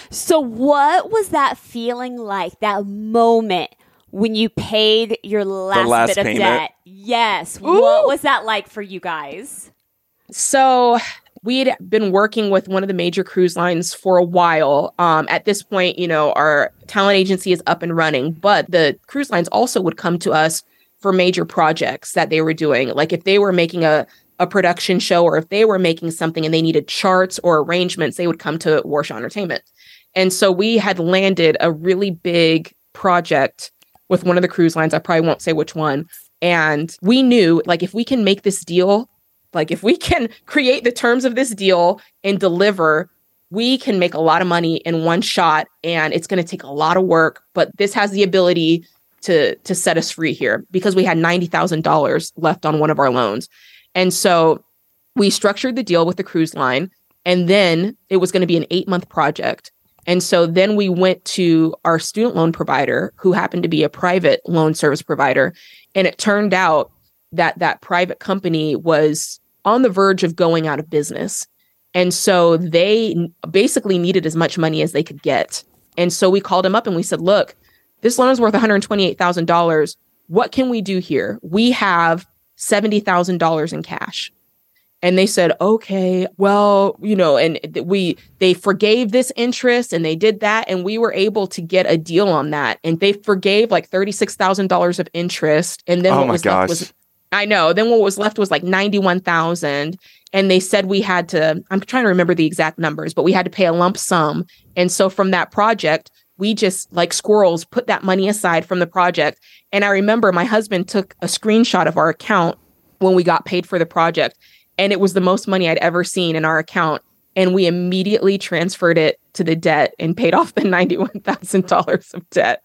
So, 0.10 0.40
what 0.40 1.12
was 1.12 1.30
that 1.30 1.58
feeling 1.58 2.18
like, 2.18 2.60
that 2.60 2.86
moment 2.86 3.70
when 4.12 4.36
you 4.36 4.50
paid 4.50 5.18
your 5.24 5.46
last, 5.46 5.88
last 5.88 6.08
bit 6.10 6.18
of 6.18 6.24
payment? 6.26 6.40
debt? 6.40 6.72
Yes. 6.86 7.60
Ooh. 7.62 7.82
What 7.82 8.08
was 8.08 8.22
that 8.22 8.46
like 8.46 8.68
for 8.68 8.82
you 8.82 9.00
guys? 9.00 9.72
So 10.32 11.00
we 11.44 11.60
had 11.60 11.78
been 11.90 12.12
working 12.12 12.50
with 12.50 12.68
one 12.68 12.84
of 12.84 12.88
the 12.88 12.94
major 12.94 13.24
cruise 13.24 13.56
lines 13.56 13.94
for 13.94 14.18
a 14.18 14.24
while. 14.24 14.94
Um, 15.00 15.26
at 15.30 15.46
this 15.46 15.64
point, 15.64 15.98
you 15.98 16.08
know, 16.08 16.34
our 16.34 16.72
talent 16.88 17.16
agency 17.16 17.52
is 17.52 17.64
up 17.66 17.82
and 17.82 17.96
running, 17.96 18.34
but 18.34 18.70
the 18.70 18.98
cruise 19.08 19.30
lines 19.30 19.48
also 19.50 19.82
would 19.82 19.98
come 19.98 20.20
to 20.20 20.32
us 20.32 20.64
for 21.00 21.14
major 21.14 21.46
projects 21.46 22.12
that 22.14 22.30
they 22.30 22.42
were 22.42 22.54
doing. 22.54 22.90
Like 22.90 23.14
if 23.14 23.24
they 23.24 23.40
were 23.40 23.54
making 23.54 23.86
a 23.86 24.06
a 24.40 24.48
production 24.48 25.00
show 25.00 25.24
or 25.24 25.38
if 25.38 25.50
they 25.50 25.66
were 25.66 25.80
making 25.80 26.12
something 26.12 26.46
and 26.46 26.54
they 26.54 26.62
needed 26.62 26.88
charts 26.88 27.40
or 27.40 27.60
arrangements, 27.60 28.18
they 28.18 28.28
would 28.28 28.40
come 28.40 28.58
to 28.60 28.82
Warshaw 28.84 29.18
Entertainment. 29.18 29.64
And 30.16 30.34
so 30.34 30.52
we 30.52 30.78
had 30.78 30.98
landed 30.98 31.58
a 31.60 31.72
really 31.72 32.12
big 32.12 32.74
project 32.94 33.72
with 34.08 34.24
one 34.24 34.38
of 34.38 34.42
the 34.42 34.48
cruise 34.48 34.76
lines. 34.76 34.94
I 34.94 35.00
probably 35.00 35.28
won't 35.28 35.42
say 35.42 35.54
which 35.54 35.76
one. 35.76 36.08
And 36.42 36.96
we 37.02 37.22
knew 37.22 37.62
like 37.66 37.84
if 37.84 37.94
we 37.94 38.04
can 38.04 38.24
make 38.24 38.44
this 38.44 38.64
deal 38.64 39.10
like 39.54 39.72
if 39.72 39.84
we 39.84 39.98
can 40.10 40.30
create 40.46 40.84
the 40.84 40.92
terms 40.92 41.26
of 41.26 41.36
this 41.36 41.52
deal 41.52 42.02
and 42.24 42.40
deliver, 42.40 43.10
we 43.52 43.78
can 43.78 44.00
make 44.00 44.14
a 44.14 44.20
lot 44.20 44.42
of 44.42 44.48
money 44.48 44.78
in 44.78 45.04
one 45.04 45.22
shot 45.22 45.68
and 45.84 46.14
it's 46.14 46.28
going 46.28 46.42
to 46.42 46.48
take 46.48 46.64
a 46.64 46.72
lot 46.72 46.98
of 46.98 47.04
work, 47.04 47.42
but 47.54 47.76
this 47.78 47.94
has 47.94 48.12
the 48.12 48.24
ability 48.24 48.86
to 49.22 49.56
to 49.56 49.76
set 49.76 49.98
us 49.98 50.12
free 50.12 50.32
here 50.32 50.66
because 50.72 50.96
we 50.96 51.04
had 51.04 51.18
$90,000 51.18 52.32
left 52.38 52.66
on 52.66 52.80
one 52.80 52.90
of 52.90 53.00
our 53.00 53.10
loans. 53.10 53.50
And 53.96 54.14
so 54.14 54.64
we 55.16 55.30
structured 55.30 55.76
the 55.76 55.84
deal 55.84 56.06
with 56.06 56.18
the 56.18 56.24
cruise 56.24 56.54
line 56.56 56.92
and 57.26 57.48
then 57.48 57.98
it 58.10 58.18
was 58.18 58.32
going 58.32 58.42
to 58.42 58.48
be 58.48 58.58
an 58.58 58.66
8-month 58.72 59.10
project. 59.10 59.72
And 60.08 60.24
so 60.24 60.46
then 60.48 60.76
we 60.76 60.90
went 60.90 61.24
to 61.26 61.76
our 61.86 62.00
student 62.00 62.36
loan 62.36 62.52
provider 62.52 63.14
who 63.18 63.34
happened 63.34 63.64
to 63.64 63.70
be 63.70 63.84
a 63.84 63.90
private 63.90 64.42
loan 64.48 64.74
service 64.74 65.02
provider 65.02 65.54
and 65.96 66.08
it 66.08 66.18
turned 66.18 66.54
out 66.54 66.92
that 67.32 67.60
that 67.60 67.82
private 67.82 68.20
company 68.20 68.76
was 68.76 69.40
on 69.66 69.82
the 69.82 69.90
verge 69.90 70.24
of 70.24 70.36
going 70.36 70.68
out 70.68 70.80
of 70.80 70.90
business. 70.90 71.46
And 71.94 72.14
so 72.14 72.58
they 72.58 73.30
basically 73.52 73.98
needed 73.98 74.26
as 74.26 74.36
much 74.36 74.58
money 74.58 74.82
as 74.82 74.94
they 74.94 75.04
could 75.04 75.22
get. 75.22 75.64
And 75.98 76.14
so 76.14 76.30
we 76.30 76.40
called 76.40 76.66
him 76.66 76.76
up 76.76 76.88
and 76.88 76.96
we 76.96 77.04
said, 77.04 77.22
look, 77.22 77.56
this 78.02 78.18
loan 78.18 78.32
is 78.32 78.40
worth 78.40 78.54
$128,000. 78.54 79.96
What 80.28 80.52
can 80.52 80.70
we 80.70 80.82
do 80.82 81.00
here? 81.00 81.40
We 81.42 81.72
have 81.72 82.26
$70,000 82.60 83.74
in 83.74 83.84
cash. 83.84 84.32
And 85.02 85.18
they 85.18 85.28
said, 85.28 85.54
okay, 85.62 86.28
well, 86.38 86.98
you 87.02 87.16
know, 87.16 87.38
and 87.38 87.58
we, 87.84 88.18
they 88.40 88.54
forgave 88.54 89.14
this 89.14 89.32
interest 89.38 89.94
and 89.94 90.04
they 90.04 90.16
did 90.16 90.42
that. 90.42 90.68
And 90.68 90.84
we 90.84 90.98
were 90.98 91.14
able 91.14 91.48
to 91.48 91.62
get 91.62 91.90
a 91.90 91.98
deal 91.98 92.28
on 92.28 92.50
that. 92.50 92.80
And 92.84 93.00
they 93.00 93.14
forgave 93.14 93.72
like 93.72 93.90
$36,000 93.90 95.00
of 95.00 95.08
interest. 95.14 95.84
And 95.88 96.04
then 96.04 96.14
Oh 96.14 96.18
what 96.18 96.28
my 96.28 96.32
was 96.34 96.46
left 96.46 96.56
gosh. 96.56 96.70
was 96.70 96.94
I 97.32 97.46
know. 97.46 97.74
Then 97.74 97.92
what 97.92 98.02
was 98.02 98.18
left 98.18 98.40
was 98.40 98.52
like 98.52 98.64
91,000 98.64 99.98
and 100.34 100.52
they 100.52 100.60
said 100.60 100.86
we 100.86 101.00
had 101.00 101.30
to 101.30 101.64
I'm 101.70 101.80
trying 101.80 102.04
to 102.04 102.10
remember 102.10 102.36
the 102.36 102.46
exact 102.46 102.78
numbers, 102.78 103.14
but 103.14 103.24
we 103.24 103.32
had 103.32 103.46
to 103.46 103.52
pay 103.52 103.66
a 103.66 103.74
lump 103.74 103.98
sum. 103.98 104.46
And 104.76 104.92
so 104.92 105.10
from 105.10 105.32
that 105.32 105.52
project, 105.52 106.12
we 106.40 106.56
just 106.56 106.92
like 106.94 107.14
squirrels 107.14 107.66
put 107.66 107.86
that 107.88 108.04
money 108.04 108.28
aside 108.28 108.66
from 108.66 108.80
the 108.80 108.88
project. 108.88 109.40
And 109.72 109.86
I 109.86 109.90
remember 109.90 110.32
my 110.32 110.46
husband 110.46 110.88
took 110.88 111.16
a 111.22 111.28
screenshot 111.28 111.86
of 111.86 111.98
our 111.98 112.10
account 112.10 112.58
when 113.00 113.14
we 113.14 113.24
got 113.24 113.46
paid 113.46 113.68
for 113.68 113.78
the 113.78 113.86
project 113.86 114.38
and 114.78 114.94
it 114.94 115.00
was 115.00 115.14
the 115.14 115.22
most 115.22 115.48
money 115.48 115.70
I'd 115.70 115.78
ever 115.80 116.04
seen 116.04 116.36
in 116.36 116.46
our 116.46 116.58
account 116.58 117.02
and 117.36 117.54
we 117.54 117.68
immediately 117.68 118.38
transferred 118.38 118.98
it 118.98 119.20
to 119.34 119.44
the 119.44 119.56
debt 119.56 119.94
and 120.00 120.18
paid 120.18 120.34
off 120.34 120.56
the 120.56 120.62
$91,000 120.62 122.14
of 122.14 122.30
debt. 122.30 122.64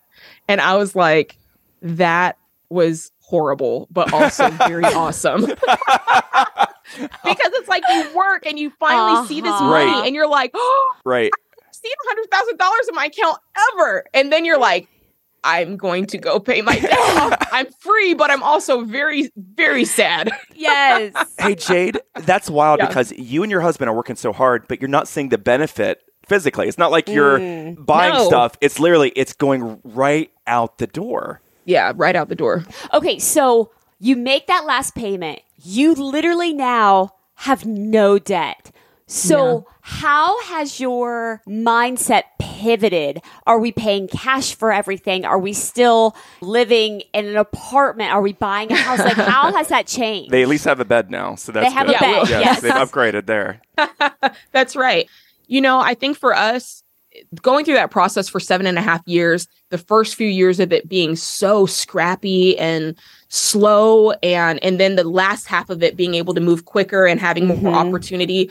And 0.49 0.61
I 0.61 0.77
was 0.77 0.95
like 0.95 1.37
that 1.83 2.39
was 2.71 3.11
horrible, 3.21 3.89
but 3.91 4.13
also 4.13 4.51
very 4.51 4.85
awesome. 4.95 5.43
because 5.45 7.17
it's 7.25 7.69
like 7.69 7.83
you 7.91 8.15
work 8.15 8.47
and 8.47 8.59
you 8.59 8.71
finally 8.79 9.19
uh-huh. 9.19 9.27
see 9.27 9.41
this 9.41 9.51
uh-huh. 9.51 9.65
money 9.65 9.91
right. 9.91 10.07
and 10.07 10.15
you're 10.15 10.29
like, 10.29 10.53
oh, 10.55 10.97
right. 11.05 11.33
I've 11.85 12.47
seen 12.49 12.59
$100,000 12.59 12.89
in 12.89 12.95
my 12.95 13.07
account 13.07 13.39
ever. 13.73 14.05
And 14.15 14.33
then 14.33 14.45
you're 14.45 14.59
like, 14.59 14.89
I'm 15.45 15.77
going 15.77 16.07
to 16.07 16.19
go 16.19 16.41
pay 16.41 16.63
my 16.63 16.79
debt 16.79 16.99
off. 16.99 17.37
I'm 17.53 17.67
free, 17.81 18.15
but 18.15 18.31
I'm 18.31 18.43
also 18.43 18.85
very, 18.85 19.31
very 19.37 19.85
sad. 19.85 20.31
Yes. 20.55 21.13
hey, 21.39 21.55
Jade, 21.55 22.01
that's 22.15 22.49
wild 22.49 22.81
yeah. 22.81 22.87
because 22.87 23.13
you 23.13 23.43
and 23.43 23.53
your 23.53 23.61
husband 23.61 23.91
are 23.91 23.95
working 23.95 24.17
so 24.17 24.33
hard, 24.33 24.67
but 24.69 24.81
you're 24.81 24.89
not 24.89 25.07
seeing 25.07 25.29
the 25.29 25.39
benefit 25.39 26.03
physically. 26.27 26.67
It's 26.67 26.79
not 26.79 26.91
like 26.91 27.09
you're 27.09 27.39
mm, 27.39 27.85
buying 27.85 28.15
no. 28.15 28.27
stuff. 28.27 28.57
It's 28.63 28.81
literally 28.81 29.13
it's 29.15 29.35
going 29.35 29.81
right 29.85 30.31
out 30.47 30.79
the 30.79 30.87
door. 30.87 31.43
Yeah, 31.67 31.93
right 31.95 32.17
out 32.17 32.29
the 32.29 32.35
door. 32.35 32.65
Okay, 32.93 33.19
so 33.19 33.71
you 34.01 34.17
make 34.17 34.47
that 34.47 34.65
last 34.65 34.95
payment. 34.95 35.41
You 35.63 35.95
literally 35.95 36.55
now 36.55 37.13
have 37.37 37.67
no 37.67 38.19
debt. 38.19 38.71
So, 39.07 39.67
yeah. 39.67 39.75
how 39.83 40.43
has 40.45 40.81
your 40.81 41.43
mindset 41.47 42.23
pivoted? 42.39 43.21
Are 43.47 43.59
we 43.59 43.71
paying 43.71 44.09
cash 44.09 44.55
for 44.55 44.73
everything? 44.73 45.27
Are 45.27 45.39
we 45.39 45.53
still 45.53 46.17
living 46.41 47.03
in 47.13 47.27
an 47.27 47.37
apartment? 47.37 48.13
Are 48.13 48.23
we 48.23 48.33
buying 48.33 48.73
a 48.73 48.77
house? 48.77 49.01
Like, 49.01 49.17
how 49.17 49.53
has 49.53 49.69
that 49.69 49.87
changed? 49.89 50.31
They 50.31 50.43
at 50.43 50.49
least 50.49 50.65
have 50.65 50.81
a 50.81 50.87
bed 50.87 51.11
now, 51.11 51.35
so 51.35 51.53
that's 51.53 51.69
they 51.69 51.75
have 51.75 51.87
good. 51.87 51.97
a 51.97 52.01
bed. 52.01 52.29
Yes, 52.29 52.31
yes. 52.31 52.61
they've 52.63 52.73
upgraded 52.73 53.27
there. 53.27 53.61
that's 54.53 54.75
right. 54.75 55.09
You 55.47 55.61
know, 55.61 55.79
I 55.81 55.93
think 55.95 56.17
for 56.17 56.35
us, 56.35 56.83
going 57.43 57.65
through 57.65 57.75
that 57.75 57.91
process 57.91 58.29
for 58.29 58.41
seven 58.41 58.67
and 58.67 58.79
a 58.79 58.83
half 58.83 59.03
years, 59.07 59.47
the 59.71 59.79
first 59.79 60.15
few 60.15 60.29
years 60.29 60.61
of 60.61 60.73
it 60.73 60.89
being 60.89 61.17
so 61.17 61.67
scrappy 61.67 62.59
and 62.59 62.99
slow, 63.29 64.13
and 64.23 64.63
and 64.65 64.81
then 64.81 64.97
the 64.97 65.05
last 65.05 65.47
half 65.47 65.71
of 65.71 65.83
it 65.83 65.97
being 65.97 66.15
able 66.15 66.35
to 66.35 66.41
move 66.41 66.65
quicker 66.65 67.07
and 67.07 67.21
having 67.21 67.49
mm-hmm. 67.49 67.67
more 67.67 67.75
opportunity, 67.75 68.51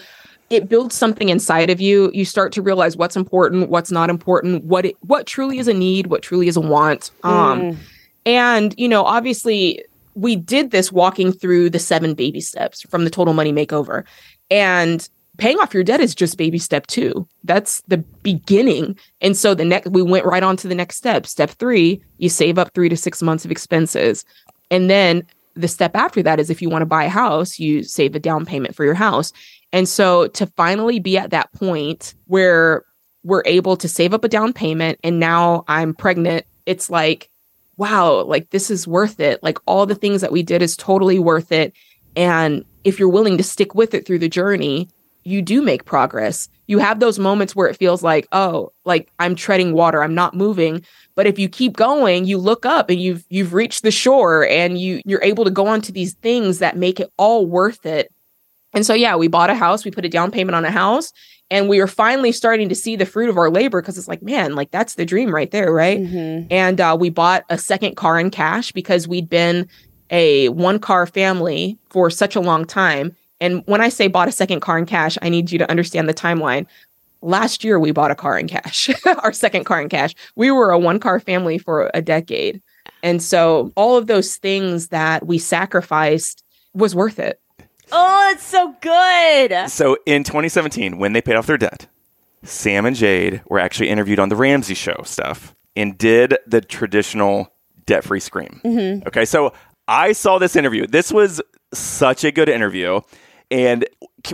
it 0.54 0.70
builds 0.70 0.96
something 0.96 1.30
inside 1.30 1.70
of 1.70 1.82
you. 1.82 2.12
You 2.14 2.26
start 2.26 2.52
to 2.54 2.62
realize 2.62 2.96
what's 2.96 3.16
important, 3.16 3.70
what's 3.70 3.92
not 3.92 4.10
important, 4.10 4.64
what 4.64 4.86
it, 4.86 4.96
what 5.02 5.26
truly 5.26 5.58
is 5.58 5.68
a 5.68 5.74
need, 5.74 6.08
what 6.08 6.22
truly 6.22 6.48
is 6.48 6.56
a 6.56 6.62
want. 6.62 7.12
Um, 7.24 7.62
mm. 7.62 7.78
and 8.26 8.76
you 8.78 8.88
know, 8.88 9.04
obviously, 9.04 9.84
we 10.16 10.36
did 10.36 10.72
this 10.72 10.92
walking 10.92 11.32
through 11.32 11.72
the 11.72 11.80
seven 11.80 12.14
baby 12.14 12.40
steps 12.40 12.82
from 12.84 13.04
the 13.04 13.10
Total 13.10 13.34
Money 13.34 13.52
Makeover, 13.52 14.04
and 14.52 15.10
paying 15.38 15.58
off 15.58 15.74
your 15.74 15.84
debt 15.84 16.00
is 16.00 16.14
just 16.14 16.38
baby 16.38 16.60
step 16.60 16.86
two. 16.88 17.28
That's 17.44 17.82
the 17.88 17.98
beginning. 17.98 18.98
And 19.22 19.36
so 19.36 19.56
the 19.56 19.66
next, 19.66 19.90
we 19.90 20.04
went 20.04 20.26
right 20.26 20.44
on 20.44 20.56
to 20.58 20.68
the 20.68 20.76
next 20.76 20.98
step. 20.98 21.26
Step 21.26 21.50
three, 21.50 22.02
you 22.20 22.30
save 22.30 22.60
up 22.60 22.74
three 22.74 22.90
to 22.90 22.96
six 22.96 23.24
months 23.24 23.44
of 23.44 23.50
expenses. 23.50 24.24
And 24.70 24.90
then 24.90 25.26
the 25.56 25.68
step 25.68 25.96
after 25.96 26.22
that 26.24 26.40
is 26.40 26.50
if 26.50 26.62
you 26.62 26.70
want 26.70 26.84
to 26.84 26.88
buy 26.88 27.06
a 27.06 27.10
house, 27.10 27.60
you 27.60 27.84
save 27.84 28.16
a 28.16 28.20
down 28.20 28.46
payment 28.46 28.76
for 28.76 28.86
your 28.86 28.94
house. 28.94 29.34
And 29.74 29.90
so 29.90 30.28
to 30.28 30.46
finally 30.46 31.00
be 31.00 31.18
at 31.18 31.32
that 31.32 31.52
point 31.52 32.14
where 32.28 32.84
we're 33.24 33.44
able 33.46 33.76
to 33.78 33.88
save 33.88 34.14
up 34.14 34.24
a 34.24 34.30
down 34.30 34.54
payment 34.54 35.00
and 35.04 35.20
now 35.20 35.66
I'm 35.68 35.94
pregnant, 35.94 36.46
it's 36.66 36.90
like, 36.90 37.30
wow, 37.78 38.22
like 38.22 38.52
this 38.52 38.70
is 38.70 38.88
worth 38.88 39.20
it. 39.20 39.42
Like 39.42 39.58
all 39.66 39.86
the 39.86 39.96
things 39.96 40.22
that 40.22 40.32
we 40.32 40.44
did 40.44 40.62
is 40.62 40.78
totally 40.78 41.18
worth 41.18 41.52
it. 41.52 41.74
And 42.16 42.64
if 42.84 43.00
you're 43.00 43.10
willing 43.10 43.38
to 43.38 43.44
stick 43.44 43.74
with 43.74 43.96
it 43.96 44.06
through 44.06 44.20
the 44.20 44.30
journey, 44.30 44.90
you 45.24 45.42
do 45.42 45.62
make 45.62 45.86
progress. 45.86 46.50
You 46.68 46.80
have 46.80 47.00
those 47.00 47.18
moments 47.18 47.56
where 47.56 47.68
it 47.68 47.78
feels 47.78 48.04
like, 48.04 48.28
oh, 48.32 48.72
like 48.86 49.10
I'm 49.20 49.36
treading 49.36 49.74
water, 49.74 50.04
I'm 50.04 50.14
not 50.14 50.36
moving. 50.36 50.86
But 51.16 51.28
if 51.28 51.40
you 51.40 51.48
keep 51.50 51.76
going, 51.76 52.26
you 52.26 52.38
look 52.38 52.66
up 52.66 52.90
and 52.90 53.02
you've 53.02 53.24
you've 53.30 53.54
reached 53.54 53.84
the 53.84 53.92
shore 53.92 54.46
and 54.48 54.78
you 54.78 55.02
you're 55.06 55.24
able 55.24 55.46
to 55.46 55.52
go 55.52 55.68
on 55.68 55.82
to 55.82 55.92
these 55.92 56.14
things 56.16 56.60
that 56.60 56.78
make 56.78 57.00
it 57.00 57.12
all 57.18 57.46
worth 57.46 57.86
it. 57.86 58.12
And 58.74 58.86
so 58.86 58.94
yeah, 58.94 59.16
we 59.16 59.28
bought 59.28 59.50
a 59.50 59.56
house, 59.56 59.86
we 59.86 59.92
put 59.92 60.06
a 60.06 60.10
down 60.10 60.32
payment 60.32 60.56
on 60.56 60.66
a 60.66 60.72
house, 60.72 61.14
and 61.52 61.70
we 61.70 61.80
are 61.80 61.88
finally 61.88 62.32
starting 62.32 62.70
to 62.70 62.76
see 62.76 62.96
the 62.96 63.06
fruit 63.06 63.30
of 63.30 63.38
our 63.38 63.50
labor 63.50 63.82
because 63.82 63.98
it's 63.98 64.08
like, 64.08 64.24
man, 64.24 64.56
like 64.56 64.72
that's 64.72 64.96
the 64.96 65.06
dream 65.06 65.34
right 65.34 65.52
there, 65.52 65.72
right? 65.72 66.00
Mm-hmm. 66.00 66.48
And 66.50 66.82
uh, 66.82 66.98
we 67.00 67.10
bought 67.10 67.44
a 67.50 67.58
second 67.58 67.96
car 67.96 68.20
in 68.20 68.30
cash 68.32 68.72
because 68.72 69.08
we'd 69.08 69.30
been 69.30 69.68
a 70.10 70.50
one 70.50 70.80
car 70.80 71.06
family 71.06 71.78
for 71.90 72.10
such 72.10 72.36
a 72.36 72.42
long 72.42 72.66
time 72.66 73.16
and 73.44 73.62
when 73.66 73.82
I 73.82 73.90
say 73.90 74.08
bought 74.08 74.30
a 74.30 74.32
second 74.32 74.62
car 74.62 74.78
in 74.78 74.86
cash, 74.86 75.18
I 75.22 75.28
need 75.28 75.52
you 75.52 75.58
to 75.58 75.70
understand 75.70 76.08
the 76.08 76.14
timeline. 76.14 76.66
Last 77.22 77.62
year, 77.66 77.78
we 77.78 77.92
bought 77.92 78.10
a 78.10 78.16
car 78.16 78.40
in 78.40 78.48
cash, 78.48 78.90
our 79.22 79.34
second 79.34 79.66
car 79.66 79.82
in 79.82 79.90
cash. 79.90 80.16
We 80.38 80.50
were 80.50 80.72
a 80.72 80.80
one 80.80 80.98
car 80.98 81.20
family 81.20 81.58
for 81.58 81.92
a 81.94 82.02
decade. 82.02 82.62
And 83.04 83.22
so 83.22 83.74
all 83.76 83.98
of 83.98 84.08
those 84.08 84.38
things 84.38 84.88
that 84.88 85.28
we 85.28 85.38
sacrificed 85.38 86.42
was 86.74 86.96
worth 86.96 87.20
it. 87.20 87.42
Oh, 87.94 88.32
it's 88.34 88.46
so 88.46 88.76
good. 88.82 89.70
So 89.70 89.98
in 90.06 90.24
2017, 90.24 90.98
when 90.98 91.14
they 91.14 91.22
paid 91.22 91.36
off 91.36 91.46
their 91.46 91.58
debt, 91.58 91.88
Sam 92.44 92.86
and 92.86 92.96
Jade 92.96 93.42
were 93.48 93.60
actually 93.60 93.90
interviewed 93.90 94.20
on 94.20 94.30
the 94.30 94.36
Ramsey 94.36 94.74
show 94.74 95.02
stuff 95.06 95.56
and 95.76 95.98
did 95.98 96.36
the 96.48 96.60
traditional 96.60 97.54
debt 97.86 98.04
free 98.04 98.20
scream. 98.20 98.62
Mm-hmm. 98.64 99.08
Okay. 99.08 99.26
So 99.26 99.54
I 99.88 100.14
saw 100.14 100.40
this 100.40 100.56
interview. 100.56 100.88
This 100.88 101.12
was 101.12 101.42
such 101.74 102.24
a 102.24 102.32
good 102.32 102.50
interview. 102.50 103.02
And 103.52 103.86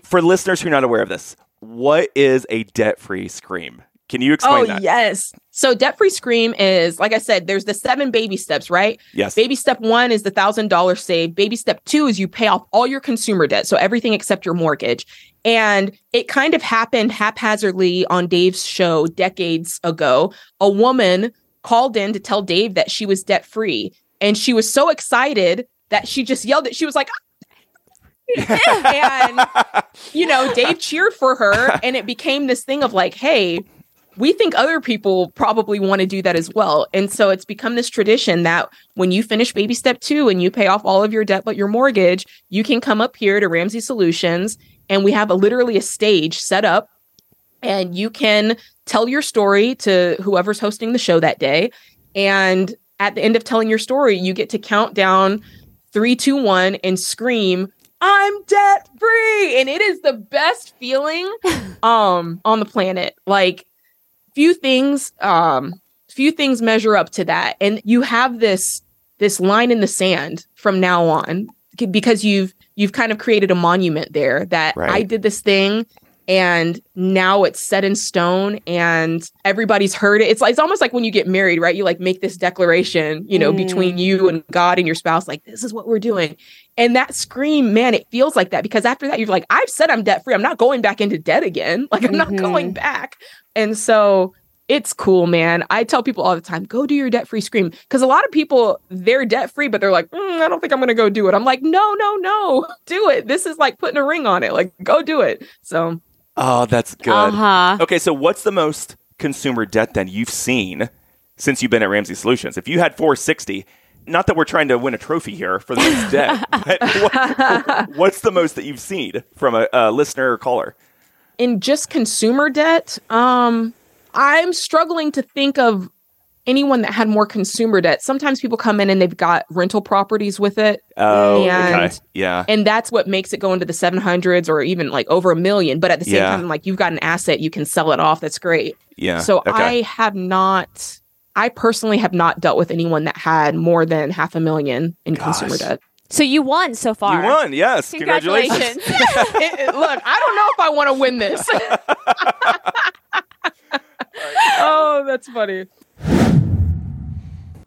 for 0.03 0.21
listeners 0.21 0.61
who 0.61 0.69
are 0.69 0.71
not 0.71 0.83
aware 0.83 1.01
of 1.01 1.09
this, 1.09 1.35
what 1.59 2.09
is 2.15 2.47
a 2.49 2.63
debt 2.63 2.99
free 2.99 3.27
scream? 3.27 3.83
Can 4.07 4.21
you 4.21 4.33
explain 4.33 4.63
oh, 4.63 4.65
that? 4.65 4.81
yes. 4.81 5.33
So 5.59 5.75
debt 5.75 5.97
free 5.97 6.09
scream 6.09 6.53
is 6.57 7.01
like 7.01 7.11
I 7.11 7.17
said, 7.17 7.45
there's 7.45 7.65
the 7.65 7.73
seven 7.73 8.11
baby 8.11 8.37
steps, 8.37 8.69
right? 8.69 8.97
Yes. 9.13 9.35
Baby 9.35 9.55
step 9.55 9.77
one 9.81 10.09
is 10.09 10.23
the 10.23 10.31
thousand 10.31 10.69
dollars 10.69 11.03
saved. 11.03 11.35
Baby 11.35 11.57
step 11.57 11.83
two 11.83 12.07
is 12.07 12.17
you 12.17 12.29
pay 12.29 12.47
off 12.47 12.63
all 12.71 12.87
your 12.87 13.01
consumer 13.01 13.45
debt. 13.45 13.67
So 13.67 13.75
everything 13.75 14.13
except 14.13 14.45
your 14.45 14.55
mortgage. 14.55 15.05
And 15.43 15.91
it 16.13 16.29
kind 16.29 16.53
of 16.53 16.61
happened 16.61 17.11
haphazardly 17.11 18.05
on 18.05 18.27
Dave's 18.27 18.65
show 18.65 19.07
decades 19.07 19.81
ago. 19.83 20.31
A 20.61 20.69
woman 20.69 21.33
called 21.63 21.97
in 21.97 22.13
to 22.13 22.21
tell 22.21 22.41
Dave 22.41 22.75
that 22.75 22.89
she 22.89 23.05
was 23.05 23.21
debt 23.21 23.45
free. 23.45 23.91
And 24.21 24.37
she 24.37 24.53
was 24.53 24.71
so 24.73 24.87
excited 24.87 25.67
that 25.89 26.07
she 26.07 26.23
just 26.23 26.45
yelled 26.45 26.67
it. 26.67 26.75
She 26.77 26.85
was 26.85 26.95
like, 26.95 27.09
ah! 28.37 28.37
and 29.75 29.85
you 30.13 30.25
know, 30.25 30.53
Dave 30.53 30.79
cheered 30.79 31.13
for 31.13 31.35
her, 31.35 31.79
and 31.83 31.97
it 31.97 32.05
became 32.05 32.47
this 32.47 32.63
thing 32.63 32.83
of 32.83 32.93
like, 32.93 33.15
hey, 33.15 33.59
we 34.19 34.33
think 34.33 34.53
other 34.55 34.81
people 34.81 35.31
probably 35.31 35.79
want 35.79 36.01
to 36.01 36.05
do 36.05 36.21
that 36.21 36.35
as 36.35 36.53
well. 36.53 36.87
And 36.93 37.09
so 37.09 37.29
it's 37.29 37.45
become 37.45 37.75
this 37.75 37.89
tradition 37.89 38.43
that 38.43 38.69
when 38.95 39.11
you 39.11 39.23
finish 39.23 39.53
baby 39.53 39.73
step 39.73 40.01
two 40.01 40.27
and 40.27 40.43
you 40.43 40.51
pay 40.51 40.67
off 40.67 40.83
all 40.83 41.01
of 41.01 41.13
your 41.13 41.23
debt 41.23 41.45
but 41.45 41.55
your 41.55 41.69
mortgage, 41.69 42.25
you 42.49 42.61
can 42.61 42.81
come 42.81 42.99
up 42.99 43.15
here 43.15 43.39
to 43.39 43.47
Ramsey 43.47 43.79
Solutions 43.79 44.57
and 44.89 45.05
we 45.05 45.13
have 45.13 45.31
a 45.31 45.35
literally 45.35 45.77
a 45.77 45.81
stage 45.81 46.37
set 46.37 46.65
up 46.65 46.89
and 47.63 47.95
you 47.95 48.09
can 48.09 48.57
tell 48.85 49.07
your 49.07 49.21
story 49.21 49.75
to 49.75 50.17
whoever's 50.21 50.59
hosting 50.59 50.91
the 50.91 50.99
show 50.99 51.21
that 51.21 51.39
day. 51.39 51.71
And 52.13 52.75
at 52.99 53.15
the 53.15 53.21
end 53.21 53.37
of 53.37 53.45
telling 53.45 53.69
your 53.69 53.79
story, 53.79 54.17
you 54.17 54.33
get 54.33 54.49
to 54.49 54.59
count 54.59 54.95
down 54.95 55.41
three, 55.93 56.17
two, 56.17 56.35
one, 56.35 56.75
and 56.83 56.99
scream, 56.99 57.71
I'm 58.01 58.43
debt 58.43 58.89
free. 58.99 59.61
And 59.61 59.69
it 59.69 59.81
is 59.81 60.01
the 60.01 60.13
best 60.13 60.75
feeling 60.77 61.33
um 61.83 62.41
on 62.43 62.59
the 62.59 62.65
planet. 62.65 63.15
Like 63.25 63.65
few 64.39 64.53
things 64.53 65.11
um 65.19 65.73
few 66.07 66.31
things 66.31 66.61
measure 66.61 66.95
up 66.95 67.09
to 67.09 67.25
that. 67.25 67.57
And 67.59 67.81
you 67.83 68.01
have 68.03 68.39
this 68.39 68.81
this 69.17 69.39
line 69.41 69.69
in 69.69 69.81
the 69.81 69.87
sand 69.87 70.45
from 70.55 70.79
now 70.79 71.03
on 71.03 71.49
because 71.91 72.23
you've 72.23 72.53
you've 72.75 72.93
kind 72.93 73.11
of 73.11 73.17
created 73.17 73.51
a 73.51 73.55
monument 73.55 74.13
there 74.13 74.45
that 74.45 74.77
right. 74.77 74.91
I 74.91 75.01
did 75.03 75.23
this 75.23 75.41
thing 75.41 75.85
and 76.29 76.79
now 76.93 77.43
it's 77.43 77.59
set 77.59 77.83
in 77.83 77.95
stone 77.95 78.59
and 78.67 79.31
everybody's 79.45 79.95
heard 79.95 80.21
it. 80.21 80.25
It's 80.25 80.43
it's 80.43 80.59
almost 80.59 80.79
like 80.79 80.93
when 80.93 81.03
you 81.03 81.09
get 81.09 81.27
married, 81.27 81.59
right? 81.59 81.75
You 81.75 81.83
like 81.83 81.99
make 81.99 82.21
this 82.21 82.37
declaration, 82.37 83.25
you 83.27 83.39
know, 83.39 83.51
mm. 83.51 83.57
between 83.57 83.97
you 83.97 84.29
and 84.29 84.43
God 84.51 84.77
and 84.77 84.87
your 84.87 84.93
spouse, 84.93 85.27
like 85.27 85.43
this 85.45 85.63
is 85.63 85.73
what 85.73 85.87
we're 85.87 85.97
doing. 85.97 86.37
And 86.77 86.95
that 86.95 87.15
scream, 87.15 87.73
man, 87.73 87.95
it 87.95 88.07
feels 88.11 88.35
like 88.35 88.51
that 88.51 88.61
because 88.61 88.85
after 88.85 89.07
that, 89.07 89.17
you're 89.17 89.27
like, 89.27 89.47
I've 89.49 89.69
said 89.69 89.89
I'm 89.89 90.03
debt 90.03 90.23
free. 90.23 90.35
I'm 90.35 90.43
not 90.43 90.59
going 90.59 90.81
back 90.81 91.01
into 91.01 91.17
debt 91.17 91.41
again. 91.41 91.87
Like 91.91 92.03
I'm 92.03 92.11
mm-hmm. 92.11 92.35
not 92.35 92.35
going 92.35 92.73
back. 92.73 93.17
And 93.55 93.75
so 93.75 94.35
it's 94.67 94.93
cool, 94.93 95.25
man. 95.25 95.63
I 95.71 95.83
tell 95.83 96.03
people 96.03 96.23
all 96.23 96.35
the 96.35 96.41
time, 96.41 96.63
go 96.63 96.85
do 96.85 96.93
your 96.93 97.09
debt 97.09 97.27
free 97.27 97.41
scream. 97.41 97.69
Because 97.69 98.03
a 98.03 98.07
lot 98.07 98.23
of 98.23 98.29
people, 98.29 98.79
they're 98.89 99.25
debt 99.25 99.49
free, 99.49 99.67
but 99.67 99.81
they're 99.81 99.91
like, 99.91 100.11
mm, 100.11 100.41
I 100.41 100.47
don't 100.47 100.59
think 100.59 100.71
I'm 100.71 100.77
going 100.77 100.89
to 100.89 100.93
go 100.93 101.09
do 101.09 101.27
it. 101.27 101.33
I'm 101.33 101.43
like, 101.43 101.63
no, 101.63 101.95
no, 101.95 102.15
no, 102.17 102.67
do 102.85 103.09
it. 103.09 103.27
This 103.27 103.47
is 103.47 103.57
like 103.57 103.79
putting 103.79 103.97
a 103.97 104.05
ring 104.05 104.27
on 104.27 104.43
it. 104.43 104.53
Like, 104.53 104.71
go 104.83 105.01
do 105.01 105.21
it. 105.21 105.43
So, 105.63 105.99
Oh, 106.41 106.65
that's 106.65 106.95
good. 106.95 107.13
Uh-huh. 107.13 107.77
Okay, 107.81 107.99
so 107.99 108.13
what's 108.13 108.43
the 108.43 108.51
most 108.51 108.95
consumer 109.17 109.65
debt 109.65 109.93
then 109.93 110.07
you've 110.07 110.29
seen 110.29 110.89
since 111.35 111.61
you've 111.61 111.71
been 111.71 111.83
at 111.83 111.89
Ramsey 111.89 112.15
Solutions? 112.15 112.57
If 112.57 112.67
you 112.67 112.79
had 112.79 112.95
460, 112.95 113.65
not 114.07 114.25
that 114.27 114.35
we're 114.35 114.45
trying 114.45 114.69
to 114.69 114.77
win 114.77 114.93
a 114.93 114.97
trophy 114.97 115.35
here 115.35 115.59
for 115.59 115.75
the 115.75 115.81
most 115.81 116.11
debt, 116.11 116.45
but 116.51 116.79
what, 116.81 117.95
what's 117.97 118.21
the 118.21 118.31
most 118.31 118.55
that 118.55 118.63
you've 118.63 118.79
seen 118.79 119.23
from 119.35 119.53
a, 119.53 119.67
a 119.73 119.91
listener 119.91 120.31
or 120.31 120.37
caller? 120.37 120.75
in 121.39 121.61
just 121.61 121.89
consumer 121.89 122.49
debt, 122.49 122.99
um, 123.09 123.73
I'm 124.13 124.53
struggling 124.53 125.11
to 125.13 125.23
think 125.23 125.57
of 125.57 125.89
anyone 126.49 126.81
that 126.81 126.91
had 126.91 127.07
more 127.07 127.25
consumer 127.25 127.79
debt. 127.79 128.01
Sometimes 128.01 128.41
people 128.41 128.57
come 128.57 128.79
in 128.79 128.89
and 128.89 129.01
they've 129.01 129.15
got 129.15 129.45
rental 129.51 129.81
properties 129.81 130.39
with 130.39 130.57
it. 130.57 130.81
Oh, 130.97 131.45
And- 131.47 131.75
okay. 131.91 131.95
Yeah. 132.13 132.43
And 132.49 132.65
that's 132.65 132.91
what 132.91 133.07
makes 133.07 133.31
it 133.31 133.39
go 133.39 133.53
into 133.53 133.65
the 133.65 133.73
700s 133.73 134.49
or 134.49 134.61
even 134.61 134.89
like 134.89 135.07
over 135.09 135.31
a 135.31 135.35
million. 135.35 135.79
But 135.79 135.91
at 135.91 135.99
the 135.99 136.05
same 136.05 136.15
Yeah. 136.15 136.35
time, 136.35 136.47
like 136.47 136.65
you've 136.65 136.77
got 136.77 136.91
an 136.91 136.99
asset, 136.99 137.39
you 137.39 137.49
can 137.49 137.65
sell 137.65 137.91
it 137.91 137.99
off. 137.99 138.19
That's 138.19 138.39
great. 138.39 138.75
Yeah. 138.97 139.19
So 139.19 139.39
okay. 139.39 139.51
I 139.51 139.81
have 139.83 140.15
not, 140.15 140.99
I 141.35 141.49
personally 141.49 141.97
have 141.99 142.13
not 142.13 142.39
dealt 142.41 142.57
with 142.57 142.71
anyone 142.71 143.03
that 143.05 143.15
had 143.15 143.55
more 143.55 143.85
than 143.85 144.09
half 144.09 144.35
a 144.35 144.39
million 144.39 144.95
in 145.05 145.15
consumer 145.15 145.55
debt. 145.57 145.79
So 146.09 146.23
you 146.23 146.41
won 146.41 146.73
so 146.73 146.95
far. 146.95 147.21
You 147.21 147.27
won, 147.29 147.53
yes. 147.53 147.91
Congratulations. 147.91 148.57
Congratulations. 148.59 148.87
It- 148.87 149.59
it- 149.69 149.75
look, 149.75 150.01
I 150.03 150.19
don't 150.19 150.35
know 150.35 150.47
if 150.53 150.59
I 150.59 150.69
want 150.71 150.87
to 150.87 150.93
win 150.95 151.19
this. 151.19 151.47
oh, 154.59 155.03
that's 155.05 155.27
funny. 155.29 155.67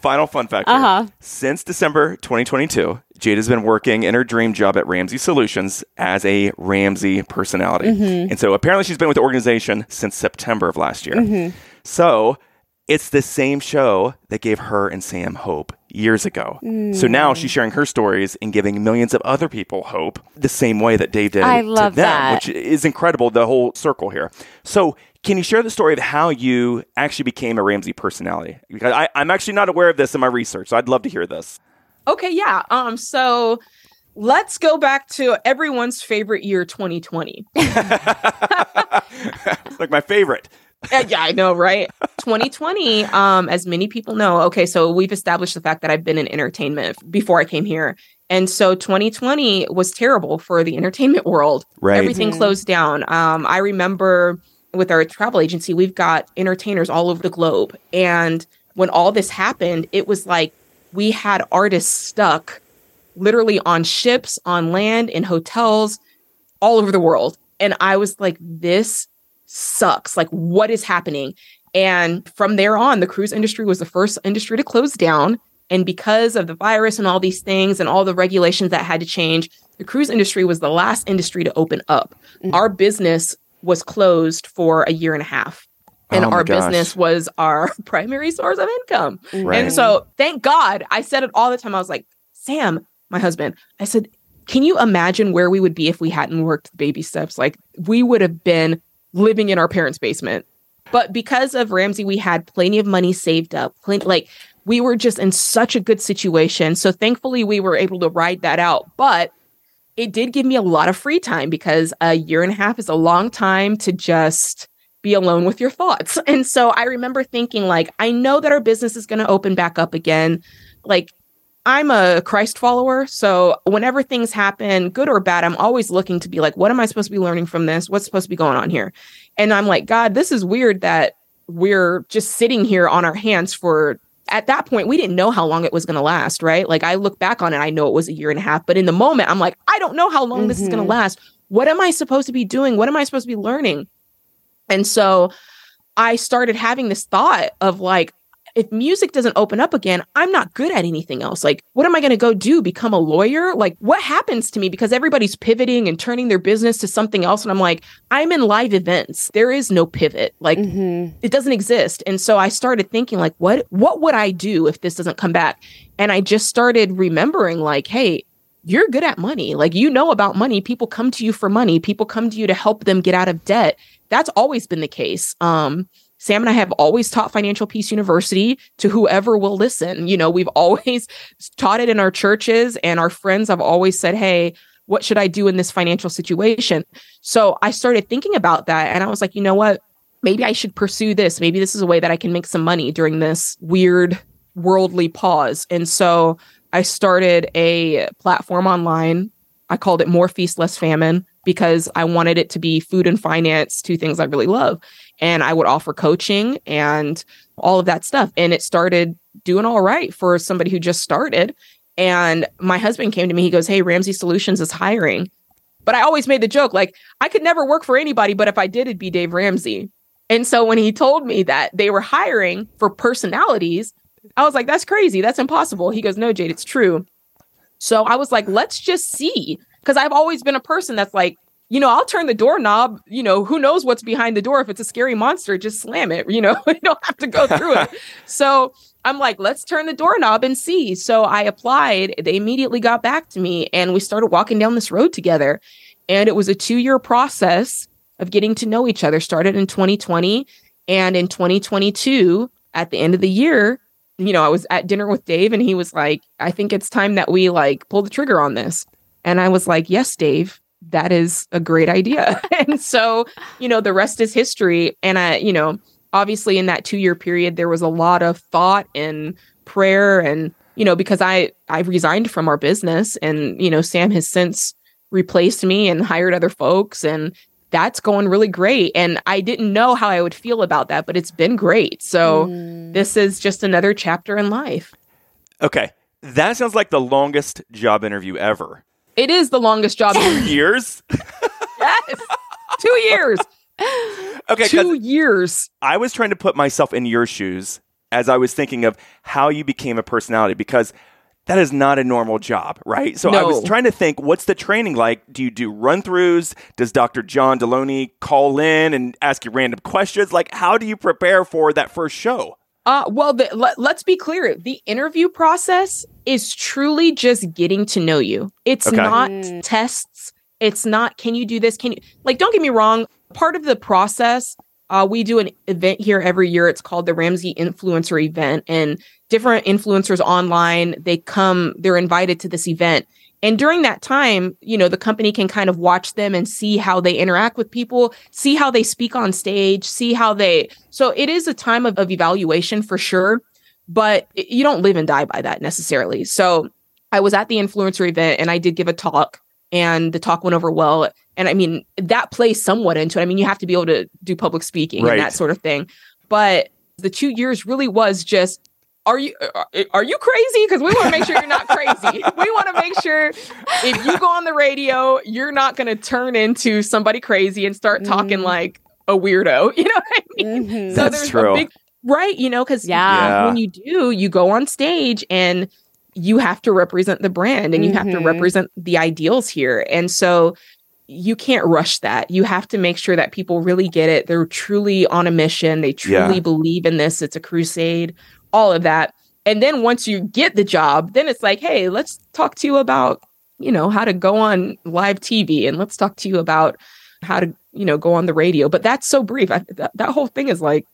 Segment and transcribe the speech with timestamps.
[0.00, 0.68] Final fun fact.
[0.68, 1.06] Uh-huh.
[1.20, 6.24] Since December 2022, Jade has been working in her dream job at Ramsey Solutions as
[6.24, 7.88] a Ramsey personality.
[7.88, 8.30] Mm-hmm.
[8.30, 11.16] And so apparently she's been with the organization since September of last year.
[11.16, 11.56] Mm-hmm.
[11.84, 12.36] So
[12.86, 16.58] it's the same show that gave her and Sam hope years ago.
[16.94, 17.36] So now Mm.
[17.36, 21.10] she's sharing her stories and giving millions of other people hope the same way that
[21.12, 22.34] Dave did I to them, that.
[22.34, 24.30] which is incredible, the whole circle here.
[24.64, 24.96] So
[25.28, 28.58] can you share the story of how you actually became a Ramsey personality?
[28.70, 31.10] Because I, I'm actually not aware of this in my research, so I'd love to
[31.10, 31.60] hear this.
[32.06, 32.62] Okay, yeah.
[32.70, 33.60] Um, so
[34.14, 37.44] let's go back to everyone's favorite year, 2020.
[39.66, 40.48] It's like my favorite.
[40.92, 41.90] Uh, yeah, I know, right?
[42.18, 46.18] 2020, um, as many people know, okay, so we've established the fact that I've been
[46.18, 47.96] in entertainment before I came here.
[48.30, 51.66] And so 2020 was terrible for the entertainment world.
[51.82, 51.98] Right.
[51.98, 53.02] Everything closed down.
[53.12, 54.40] Um, I remember
[54.74, 57.76] with our travel agency, we've got entertainers all over the globe.
[57.92, 60.52] And when all this happened, it was like
[60.92, 62.60] we had artists stuck
[63.16, 65.98] literally on ships, on land, in hotels,
[66.60, 67.36] all over the world.
[67.60, 69.08] And I was like, this
[69.46, 70.16] sucks.
[70.16, 71.34] Like, what is happening?
[71.74, 75.38] And from there on, the cruise industry was the first industry to close down.
[75.70, 79.00] And because of the virus and all these things and all the regulations that had
[79.00, 82.14] to change, the cruise industry was the last industry to open up.
[82.42, 82.54] Mm-hmm.
[82.54, 85.66] Our business was closed for a year and a half.
[86.10, 86.64] And Oh our gosh.
[86.64, 89.20] business was our primary source of income.
[89.32, 89.62] Right.
[89.62, 91.74] And so, thank God, I said it all the time.
[91.74, 94.08] I was like, Sam, my husband, I said,
[94.46, 97.36] can you imagine where we would be if we hadn't worked baby steps?
[97.36, 98.80] Like, we would have been
[99.12, 100.46] living in our parents' basement.
[100.90, 103.74] But because of Ramsey, we had plenty of money saved up.
[103.84, 104.28] Plenty, like,
[104.64, 106.74] we were just in such a good situation.
[106.74, 108.90] So, thankfully, we were able to ride that out.
[108.96, 109.30] But
[109.98, 112.78] it did give me a lot of free time because a year and a half
[112.78, 114.68] is a long time to just
[115.02, 116.16] be alone with your thoughts.
[116.28, 119.56] And so I remember thinking like I know that our business is going to open
[119.56, 120.40] back up again.
[120.84, 121.12] Like
[121.66, 126.28] I'm a Christ follower, so whenever things happen, good or bad, I'm always looking to
[126.28, 127.90] be like what am I supposed to be learning from this?
[127.90, 128.92] What's supposed to be going on here?
[129.36, 131.14] And I'm like, God, this is weird that
[131.48, 133.98] we're just sitting here on our hands for
[134.30, 136.68] at that point we didn't know how long it was going to last right?
[136.68, 138.64] Like i look back on it i know it was a year and a half
[138.66, 140.82] but in the moment i'm like i don't know how long this is going to
[140.82, 140.90] mm-hmm.
[140.90, 141.18] last.
[141.48, 142.76] What am i supposed to be doing?
[142.76, 143.86] What am i supposed to be learning?
[144.68, 145.32] And so
[145.96, 148.12] i started having this thought of like
[148.58, 151.44] if music doesn't open up again i'm not good at anything else.
[151.44, 152.60] Like what am i going to go do?
[152.60, 153.54] Become a lawyer?
[153.54, 157.42] Like what happens to me because everybody's pivoting and turning their business to something else?
[157.44, 159.30] And i'm like i'm in live events.
[159.32, 160.34] There is no pivot.
[160.40, 160.58] Like
[161.22, 162.02] it doesn't exist.
[162.06, 165.32] And so i started thinking like what what would i do if this doesn't come
[165.32, 165.62] back?
[165.98, 168.24] And i just started remembering like hey
[168.64, 169.54] you're good at money.
[169.54, 170.60] Like you know about money.
[170.60, 171.78] People come to you for money.
[171.78, 173.78] People come to you to help them get out of debt.
[174.10, 175.36] That's always been the case.
[175.40, 175.88] Um
[176.18, 180.08] Sam and I have always taught Financial Peace University to whoever will listen.
[180.08, 181.08] You know, we've always
[181.56, 184.54] taught it in our churches, and our friends have always said, Hey,
[184.86, 186.84] what should I do in this financial situation?
[187.20, 189.82] So I started thinking about that, and I was like, you know what?
[190.22, 191.40] maybe I should pursue this.
[191.40, 194.18] Maybe this is a way that I can make some money during this weird
[194.54, 195.66] worldly pause.
[195.70, 196.38] And so
[196.72, 199.30] I started a platform online.
[199.70, 201.24] I called it More Feast, Less Famine.
[201.44, 204.82] because I wanted it to be food and finance, two things I really love.
[205.20, 207.24] And I would offer coaching and
[207.56, 208.32] all of that stuff.
[208.36, 211.54] And it started doing all right for somebody who just started.
[211.96, 215.30] And my husband came to me, he goes, Hey, Ramsey Solutions is hiring.
[215.84, 218.58] But I always made the joke like, I could never work for anybody, but if
[218.58, 219.90] I did, it'd be Dave Ramsey.
[220.30, 223.94] And so when he told me that they were hiring for personalities,
[224.36, 225.20] I was like, that's crazy.
[225.20, 225.90] That's impossible.
[225.90, 227.06] He goes, no, Jade, it's true.
[227.78, 229.58] So I was like, let's just see.
[229.84, 231.38] Cause I've always been a person that's like,
[231.70, 234.60] you know, I'll turn the doorknob, you know, who knows what's behind the door.
[234.60, 237.46] If it's a scary monster, just slam it, you know, you don't have to go
[237.46, 237.90] through it.
[238.26, 238.72] So
[239.04, 240.94] I'm like, let's turn the doorknob and see.
[240.94, 242.14] So I applied.
[242.22, 245.60] They immediately got back to me and we started walking down this road together.
[246.08, 247.88] And it was a two year process
[248.18, 249.20] of getting to know each other.
[249.20, 250.46] Started in 2020.
[250.88, 253.80] And in 2022, at the end of the year,
[254.18, 256.90] you know, I was at dinner with Dave and he was like, I think it's
[256.90, 258.86] time that we like pull the trigger on this.
[259.24, 262.40] And I was like, yes, Dave, that is a great idea.
[262.66, 263.26] and so,
[263.58, 264.96] you know, the rest is history.
[265.02, 265.78] And I, you know,
[266.12, 270.54] obviously in that two year period, there was a lot of thought and prayer and,
[270.76, 274.74] you know, because I, I resigned from our business and, you know, Sam has since
[275.10, 277.34] replaced me and hired other folks and
[277.70, 278.92] that's going really great.
[278.94, 282.02] And I didn't know how I would feel about that, but it's been great.
[282.02, 282.92] So mm.
[282.94, 284.94] this is just another chapter in life.
[285.60, 285.90] Okay.
[286.22, 288.84] That sounds like the longest job interview ever.
[289.18, 290.14] It is the longest job.
[290.14, 291.02] Two years?
[291.80, 292.20] yes.
[292.80, 293.38] Two years.
[294.50, 294.66] Okay.
[294.66, 295.68] Two years.
[295.82, 299.50] I was trying to put myself in your shoes as I was thinking of how
[299.50, 300.94] you became a personality because
[301.46, 303.18] that is not a normal job, right?
[303.18, 303.38] So no.
[303.38, 305.22] I was trying to think, what's the training like?
[305.32, 306.54] Do you do run throughs?
[306.76, 307.22] Does Dr.
[307.22, 310.32] John Deloney call in and ask you random questions?
[310.32, 312.57] Like, how do you prepare for that first show?
[312.88, 314.54] Uh, well, the, let, let's be clear.
[314.54, 318.50] The interview process is truly just getting to know you.
[318.64, 318.96] It's okay.
[318.96, 319.60] not mm.
[319.62, 320.32] tests.
[320.58, 321.76] It's not, can you do this?
[321.76, 323.04] Can you, like, don't get me wrong.
[323.34, 324.56] Part of the process,
[324.88, 326.66] uh, we do an event here every year.
[326.66, 328.64] It's called the Ramsey Influencer Event.
[328.68, 333.06] And different influencers online they come they're invited to this event
[333.42, 336.76] and during that time you know the company can kind of watch them and see
[336.76, 341.12] how they interact with people see how they speak on stage see how they so
[341.16, 343.42] it is a time of, of evaluation for sure
[343.88, 346.24] but you don't live and die by that necessarily.
[346.24, 346.68] So
[347.10, 349.40] i was at the influencer event and i did give a talk
[349.72, 351.10] and the talk went over well.
[351.36, 353.22] And i mean that plays somewhat into it.
[353.22, 355.12] I mean you have to be able to do public speaking right.
[355.12, 355.88] and that sort of thing.
[356.28, 356.68] But
[356.98, 358.67] the two years really was just
[359.08, 360.66] are you uh, uh, are you crazy?
[360.66, 362.22] Because we want to make sure you're not crazy.
[362.36, 365.96] we want to make sure if you go on the radio, you're not going to
[365.96, 368.44] turn into somebody crazy and start talking mm-hmm.
[368.44, 369.72] like a weirdo.
[369.78, 370.68] You know what I mean?
[370.68, 370.94] Mm-hmm.
[370.94, 371.52] So That's there's true.
[371.52, 371.70] a big
[372.04, 372.36] right.
[372.36, 373.28] You know, because yeah.
[373.28, 373.46] yeah.
[373.46, 375.68] when you do, you go on stage and
[376.14, 377.98] you have to represent the brand and you mm-hmm.
[377.98, 378.26] have to mm-hmm.
[378.26, 379.86] represent the ideals here.
[379.88, 380.54] And so
[381.06, 382.30] you can't rush that.
[382.30, 384.26] You have to make sure that people really get it.
[384.26, 385.80] They're truly on a mission.
[385.80, 386.40] They truly yeah.
[386.40, 387.22] believe in this.
[387.22, 388.14] It's a crusade
[388.58, 389.14] all of that.
[389.46, 392.76] And then once you get the job, then it's like, hey, let's talk to you
[392.76, 393.22] about,
[393.58, 396.76] you know, how to go on live TV and let's talk to you about
[397.22, 398.68] how to, you know, go on the radio.
[398.68, 399.50] But that's so brief.
[399.50, 400.86] I, that, that whole thing is like,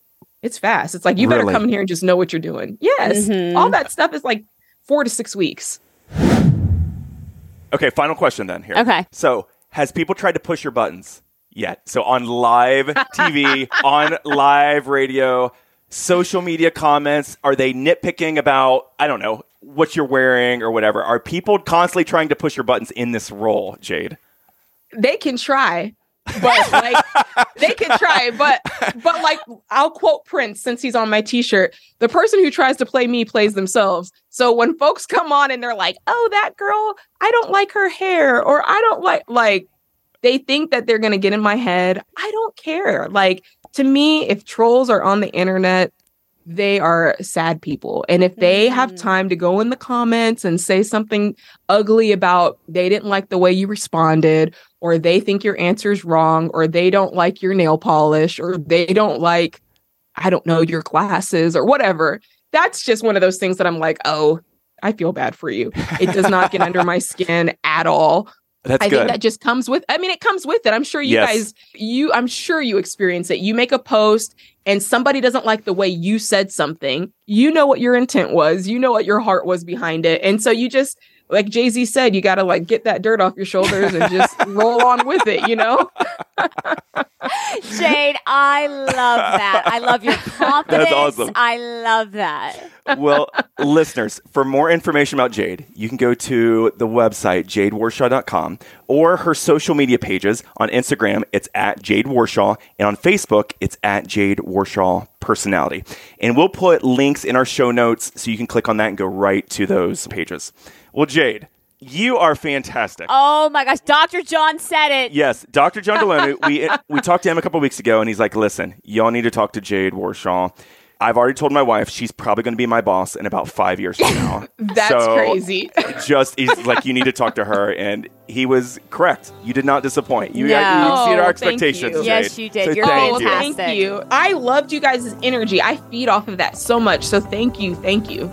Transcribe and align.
it's 0.43 0.59
fast. 0.59 0.95
It's 0.95 1.07
like, 1.07 1.17
you 1.17 1.27
better 1.27 1.51
come 1.51 1.65
in 1.65 1.69
here 1.71 1.81
and 1.81 1.89
just 1.89 2.03
know 2.03 2.17
what 2.17 2.33
you're 2.33 2.41
doing. 2.41 2.77
Yes. 2.81 3.29
Mm-hmm. 3.29 3.57
All 3.57 3.71
that 3.71 3.91
stuff 3.91 4.13
is 4.13 4.23
like 4.25 4.45
four 4.83 5.03
to 5.03 5.11
six 5.11 5.35
weeks. 5.35 5.81
Okay. 7.73 7.91
Final 7.91 8.15
question 8.15 8.47
then 8.47 8.63
here. 8.63 8.77
Okay. 8.77 9.07
So 9.11 9.49
has 9.71 9.91
people 9.91 10.15
tried 10.15 10.33
to 10.33 10.41
push 10.41 10.63
your 10.63 10.71
buttons 10.71 11.23
yet? 11.51 11.89
So 11.89 12.03
on 12.03 12.27
live 12.27 12.89
TV, 13.17 13.69
on 13.85 14.19
live 14.25 14.87
radio, 14.87 15.51
social 15.95 16.43
media 16.43 16.71
comments? 16.71 17.37
Are 17.45 17.55
they 17.55 17.73
nitpicking 17.73 18.37
about, 18.37 18.91
I 18.99 19.07
don't 19.07 19.21
know, 19.21 19.43
what 19.61 19.97
you're 19.97 20.05
wearing 20.05 20.63
or 20.63 20.71
whatever? 20.71 21.03
Are 21.03 21.21
people 21.21 21.59
constantly 21.59 22.05
trying 22.05 22.29
to 22.29 22.37
push 22.37 22.57
your 22.57 22.65
buttons 22.65 22.91
in 22.91 23.13
this 23.13 23.31
role, 23.31 23.77
Jade? 23.81 24.19
They 24.97 25.17
can 25.17 25.37
try. 25.37 25.95
but 26.41 26.73
like 26.73 27.05
they 27.59 27.75
can 27.75 27.99
try 27.99 28.31
but 28.39 28.63
but 29.03 29.23
like 29.23 29.39
i'll 29.71 29.91
quote 29.91 30.25
prince 30.25 30.59
since 30.59 30.81
he's 30.81 30.95
on 30.95 31.11
my 31.11 31.21
t-shirt 31.21 31.75
the 31.99 32.09
person 32.09 32.43
who 32.43 32.51
tries 32.51 32.79
to 32.79 32.87
play 32.87 33.07
me 33.07 33.27
plays 33.27 33.53
themselves 33.53 34.11
so 34.31 34.51
when 34.51 34.75
folks 34.79 35.05
come 35.05 35.31
on 35.33 35.51
and 35.51 35.63
they're 35.63 35.75
like 35.75 35.99
oh 36.07 36.29
that 36.31 36.57
girl 36.57 36.95
i 37.21 37.31
don't 37.31 37.51
like 37.51 37.71
her 37.73 37.91
hair 37.91 38.43
or 38.43 38.67
i 38.67 38.81
don't 38.81 39.03
like 39.03 39.23
like 39.29 39.69
they 40.25 40.39
think 40.39 40.73
that 40.73 40.87
they're 40.87 40.99
gonna 40.99 41.19
get 41.19 41.33
in 41.33 41.41
my 41.41 41.55
head 41.55 42.03
i 42.17 42.31
don't 42.33 42.57
care 42.57 43.09
like 43.11 43.45
to 43.75 43.85
me, 43.85 44.29
if 44.29 44.45
trolls 44.45 44.89
are 44.89 45.03
on 45.03 45.21
the 45.21 45.33
internet, 45.33 45.93
they 46.47 46.79
are 46.79 47.17
sad 47.21 47.61
people. 47.61 48.05
And 48.09 48.23
if 48.23 48.37
they 48.37 48.67
mm-hmm. 48.67 48.75
have 48.75 48.95
time 48.95 49.29
to 49.29 49.37
go 49.37 49.61
in 49.61 49.71
the 49.71 49.77
comments 49.77 50.45
and 50.45 50.61
say 50.61 50.83
something 50.83 51.35
ugly 51.69 52.13
about 52.13 52.59
they 52.69 52.89
didn't 52.89 53.09
like 53.09 53.29
the 53.29 53.39
way 53.39 53.51
you 53.51 53.67
responded, 53.67 54.55
or 54.81 54.99
they 54.99 55.21
think 55.21 55.43
your 55.43 55.59
answer 55.59 55.91
is 55.91 56.05
wrong, 56.05 56.51
or 56.55 56.69
they 56.69 56.91
don't 56.91 57.15
like 57.15 57.43
your 57.43 57.55
nail 57.55 57.79
polish, 57.79 58.39
or 58.39 58.59
they 58.59 58.87
don't 58.87 59.21
like, 59.21 59.61
I 60.17 60.31
don't 60.31 60.47
know, 60.47 60.61
your 60.61 60.83
glasses 60.83 61.57
or 61.57 61.65
whatever, 61.65 62.21
that's 62.53 62.85
just 62.85 63.03
one 63.03 63.17
of 63.17 63.23
those 63.23 63.39
things 63.39 63.57
that 63.57 63.67
I'm 63.67 63.79
like, 63.79 63.99
oh, 64.05 64.41
I 64.83 64.93
feel 64.93 65.13
bad 65.13 65.35
for 65.35 65.51
you. 65.51 65.73
It 65.99 66.13
does 66.13 66.29
not 66.29 66.53
get 66.53 66.61
under 66.61 66.85
my 66.85 66.99
skin 67.01 67.57
at 67.65 67.87
all. 67.87 68.29
That's 68.65 68.85
I 68.85 68.89
good. 68.89 68.97
think 68.97 69.11
that 69.11 69.21
just 69.21 69.41
comes 69.41 69.69
with 69.69 69.85
I 69.89 69.99
mean 69.99 70.11
it 70.11 70.21
comes 70.21 70.47
with 70.47 70.65
it. 70.65 70.73
I'm 70.73 70.85
sure 70.85 71.03
you 71.03 71.15
yes. 71.15 71.29
guys 71.29 71.55
you 71.75 72.13
I'm 72.13 72.27
sure 72.27 72.61
you 72.61 72.79
experience 72.79 73.31
it. 73.31 73.39
You 73.39 73.55
make 73.55 73.73
a 73.73 73.79
post 73.79 74.35
and 74.67 74.83
somebody 74.83 75.21
doesn't 75.21 75.45
like 75.45 75.65
the 75.65 75.73
way 75.73 75.89
you 75.89 76.19
said 76.19 76.51
something. 76.51 77.13
You 77.27 77.51
know 77.51 77.67
what 77.67 77.81
your 77.81 77.95
intent 77.95 78.33
was. 78.33 78.67
You 78.67 78.79
know 78.79 78.93
what 78.93 79.05
your 79.05 79.21
heart 79.21 79.45
was 79.45 79.65
behind 79.65 80.07
it. 80.07 80.23
And 80.23 80.43
so 80.43 80.51
you 80.51 80.69
just 80.69 80.99
like 81.29 81.49
Jay-Z 81.49 81.85
said, 81.87 82.15
you 82.15 82.21
got 82.21 82.37
to 82.37 82.45
like 82.45 82.67
get 82.67 82.85
that 82.85 83.03
dirt 83.03 83.21
off 83.21 83.35
your 83.37 83.47
shoulders 83.47 83.95
and 83.95 84.11
just 84.13 84.35
roll 84.47 84.85
on 84.85 85.07
with 85.07 85.27
it, 85.27 85.49
you 85.49 85.57
know? 85.57 85.91
Jade, 87.79 88.17
I 88.27 88.67
love 88.67 88.89
that. 88.95 89.63
I 89.67 89.79
love 89.79 90.05
your 90.05 90.15
confidence. 90.17 90.85
That's 90.85 90.93
awesome. 90.93 91.31
I 91.35 91.57
love 91.57 92.13
that. 92.13 92.71
well, 92.99 93.31
listeners, 93.59 94.21
for 94.31 94.45
more 94.45 94.71
information 94.71 95.19
about 95.19 95.33
Jade, 95.33 95.65
you 95.75 95.89
can 95.89 95.97
go 95.97 96.13
to 96.13 96.73
the 96.77 96.87
website 96.87 97.45
jadewarshaw.com 97.47 98.59
or 98.87 99.17
her 99.17 99.35
social 99.35 99.75
media 99.75 99.99
pages. 99.99 100.43
On 100.59 100.69
Instagram, 100.69 101.25
it's 101.33 101.49
at 101.55 101.83
Jade 101.83 102.07
Warshaw, 102.07 102.57
and 102.79 102.87
on 102.87 102.97
Facebook, 102.97 103.53
it's 103.61 103.79
at 103.83 104.07
Jade 104.07 104.39
Warshaw 104.39 105.07
Personality. 105.21 105.85
And 106.21 106.37
we'll 106.37 106.51
put 106.51 106.83
links 106.85 107.25
in 107.25 107.37
our 107.37 107.47
show 107.47 107.71
notes 107.71 108.13
so 108.17 108.31
you 108.31 108.37
can 108.37 108.47
click 108.47 108.69
on 108.69 108.77
that 108.77 108.89
and 108.89 108.99
go 108.99 109.07
right 109.07 109.49
to 109.51 109.67
those 109.67 110.07
pages. 110.09 110.53
Well, 110.95 111.07
Jade, 111.07 111.49
you 111.81 112.17
are 112.19 112.35
fantastic. 112.37 113.07
Oh 113.09 113.51
my 113.51 113.65
gosh, 113.65 113.81
Dr. 113.81 114.23
John 114.23 114.59
said 114.61 114.89
it. 114.91 115.13
Yes, 115.13 115.45
Dr. 115.51 115.81
John 115.81 115.99
Deloney. 116.05 116.37
we 116.47 116.69
we 116.89 117.01
talked 117.01 117.25
to 117.25 117.31
him 117.31 117.37
a 117.37 117.43
couple 117.43 117.59
weeks 117.61 117.79
ago, 117.81 118.01
and 118.01 118.09
he's 118.09 118.21
like, 118.21 118.37
"Listen, 118.37 118.75
y'all 118.85 119.11
need 119.11 119.23
to 119.23 119.31
talk 119.31 119.53
to 119.55 119.61
Jade 119.61 119.93
Warshaw." 119.93 120.57
I've 121.01 121.17
already 121.19 121.35
told 121.35 121.51
my 121.51 121.61
wife 121.61 121.91
she's 121.91 122.13
probably 122.13 122.45
going 122.45 122.55
to 122.55 122.57
be 122.57 122.67
my 122.67 122.81
boss 122.81 123.17
in 123.17 123.27
about 123.27 123.49
five 123.49 123.81
years 123.81 123.99
from 123.99 124.15
now. 124.15 124.47
That's 124.59 124.89
So, 124.89 125.17
crazy. 125.17 125.69
Just 126.07 126.39
he's 126.39 126.57
like, 126.65 126.85
you 126.87 126.93
need 126.95 127.05
to 127.05 127.13
talk 127.13 127.35
to 127.35 127.45
her, 127.45 127.75
and 127.75 128.09
he 128.29 128.47
was 128.47 128.79
correct. 128.91 129.33
You 129.43 129.53
did 129.53 129.65
not 129.65 129.83
disappoint. 129.83 130.37
You, 130.37 130.47
No. 130.47 130.55
you 130.55 130.93
exceeded 130.93 131.19
our 131.19 131.31
Oh, 131.31 131.33
thank 131.33 131.61
expectations. 131.61 131.97
you. 131.97 132.03
Yes, 132.05 132.39
you 132.39 132.49
did. 132.49 132.67
So 132.67 132.71
You're 132.71 132.87
thank 132.87 133.21
you. 133.21 133.27
fantastic. 133.29 133.57
thank 133.57 133.79
you. 133.81 134.03
I 134.13 134.33
loved 134.35 134.71
you 134.73 134.79
guys' 134.81 135.15
energy. 135.23 135.61
I 135.61 135.77
feed 135.91 136.09
off 136.09 136.29
of 136.29 136.39
that 136.39 136.57
so 136.57 136.79
much. 136.79 137.05
So 137.05 137.21
thank 137.21 137.61
you. 137.61 137.75
Thank 137.75 138.09
you. 138.09 138.33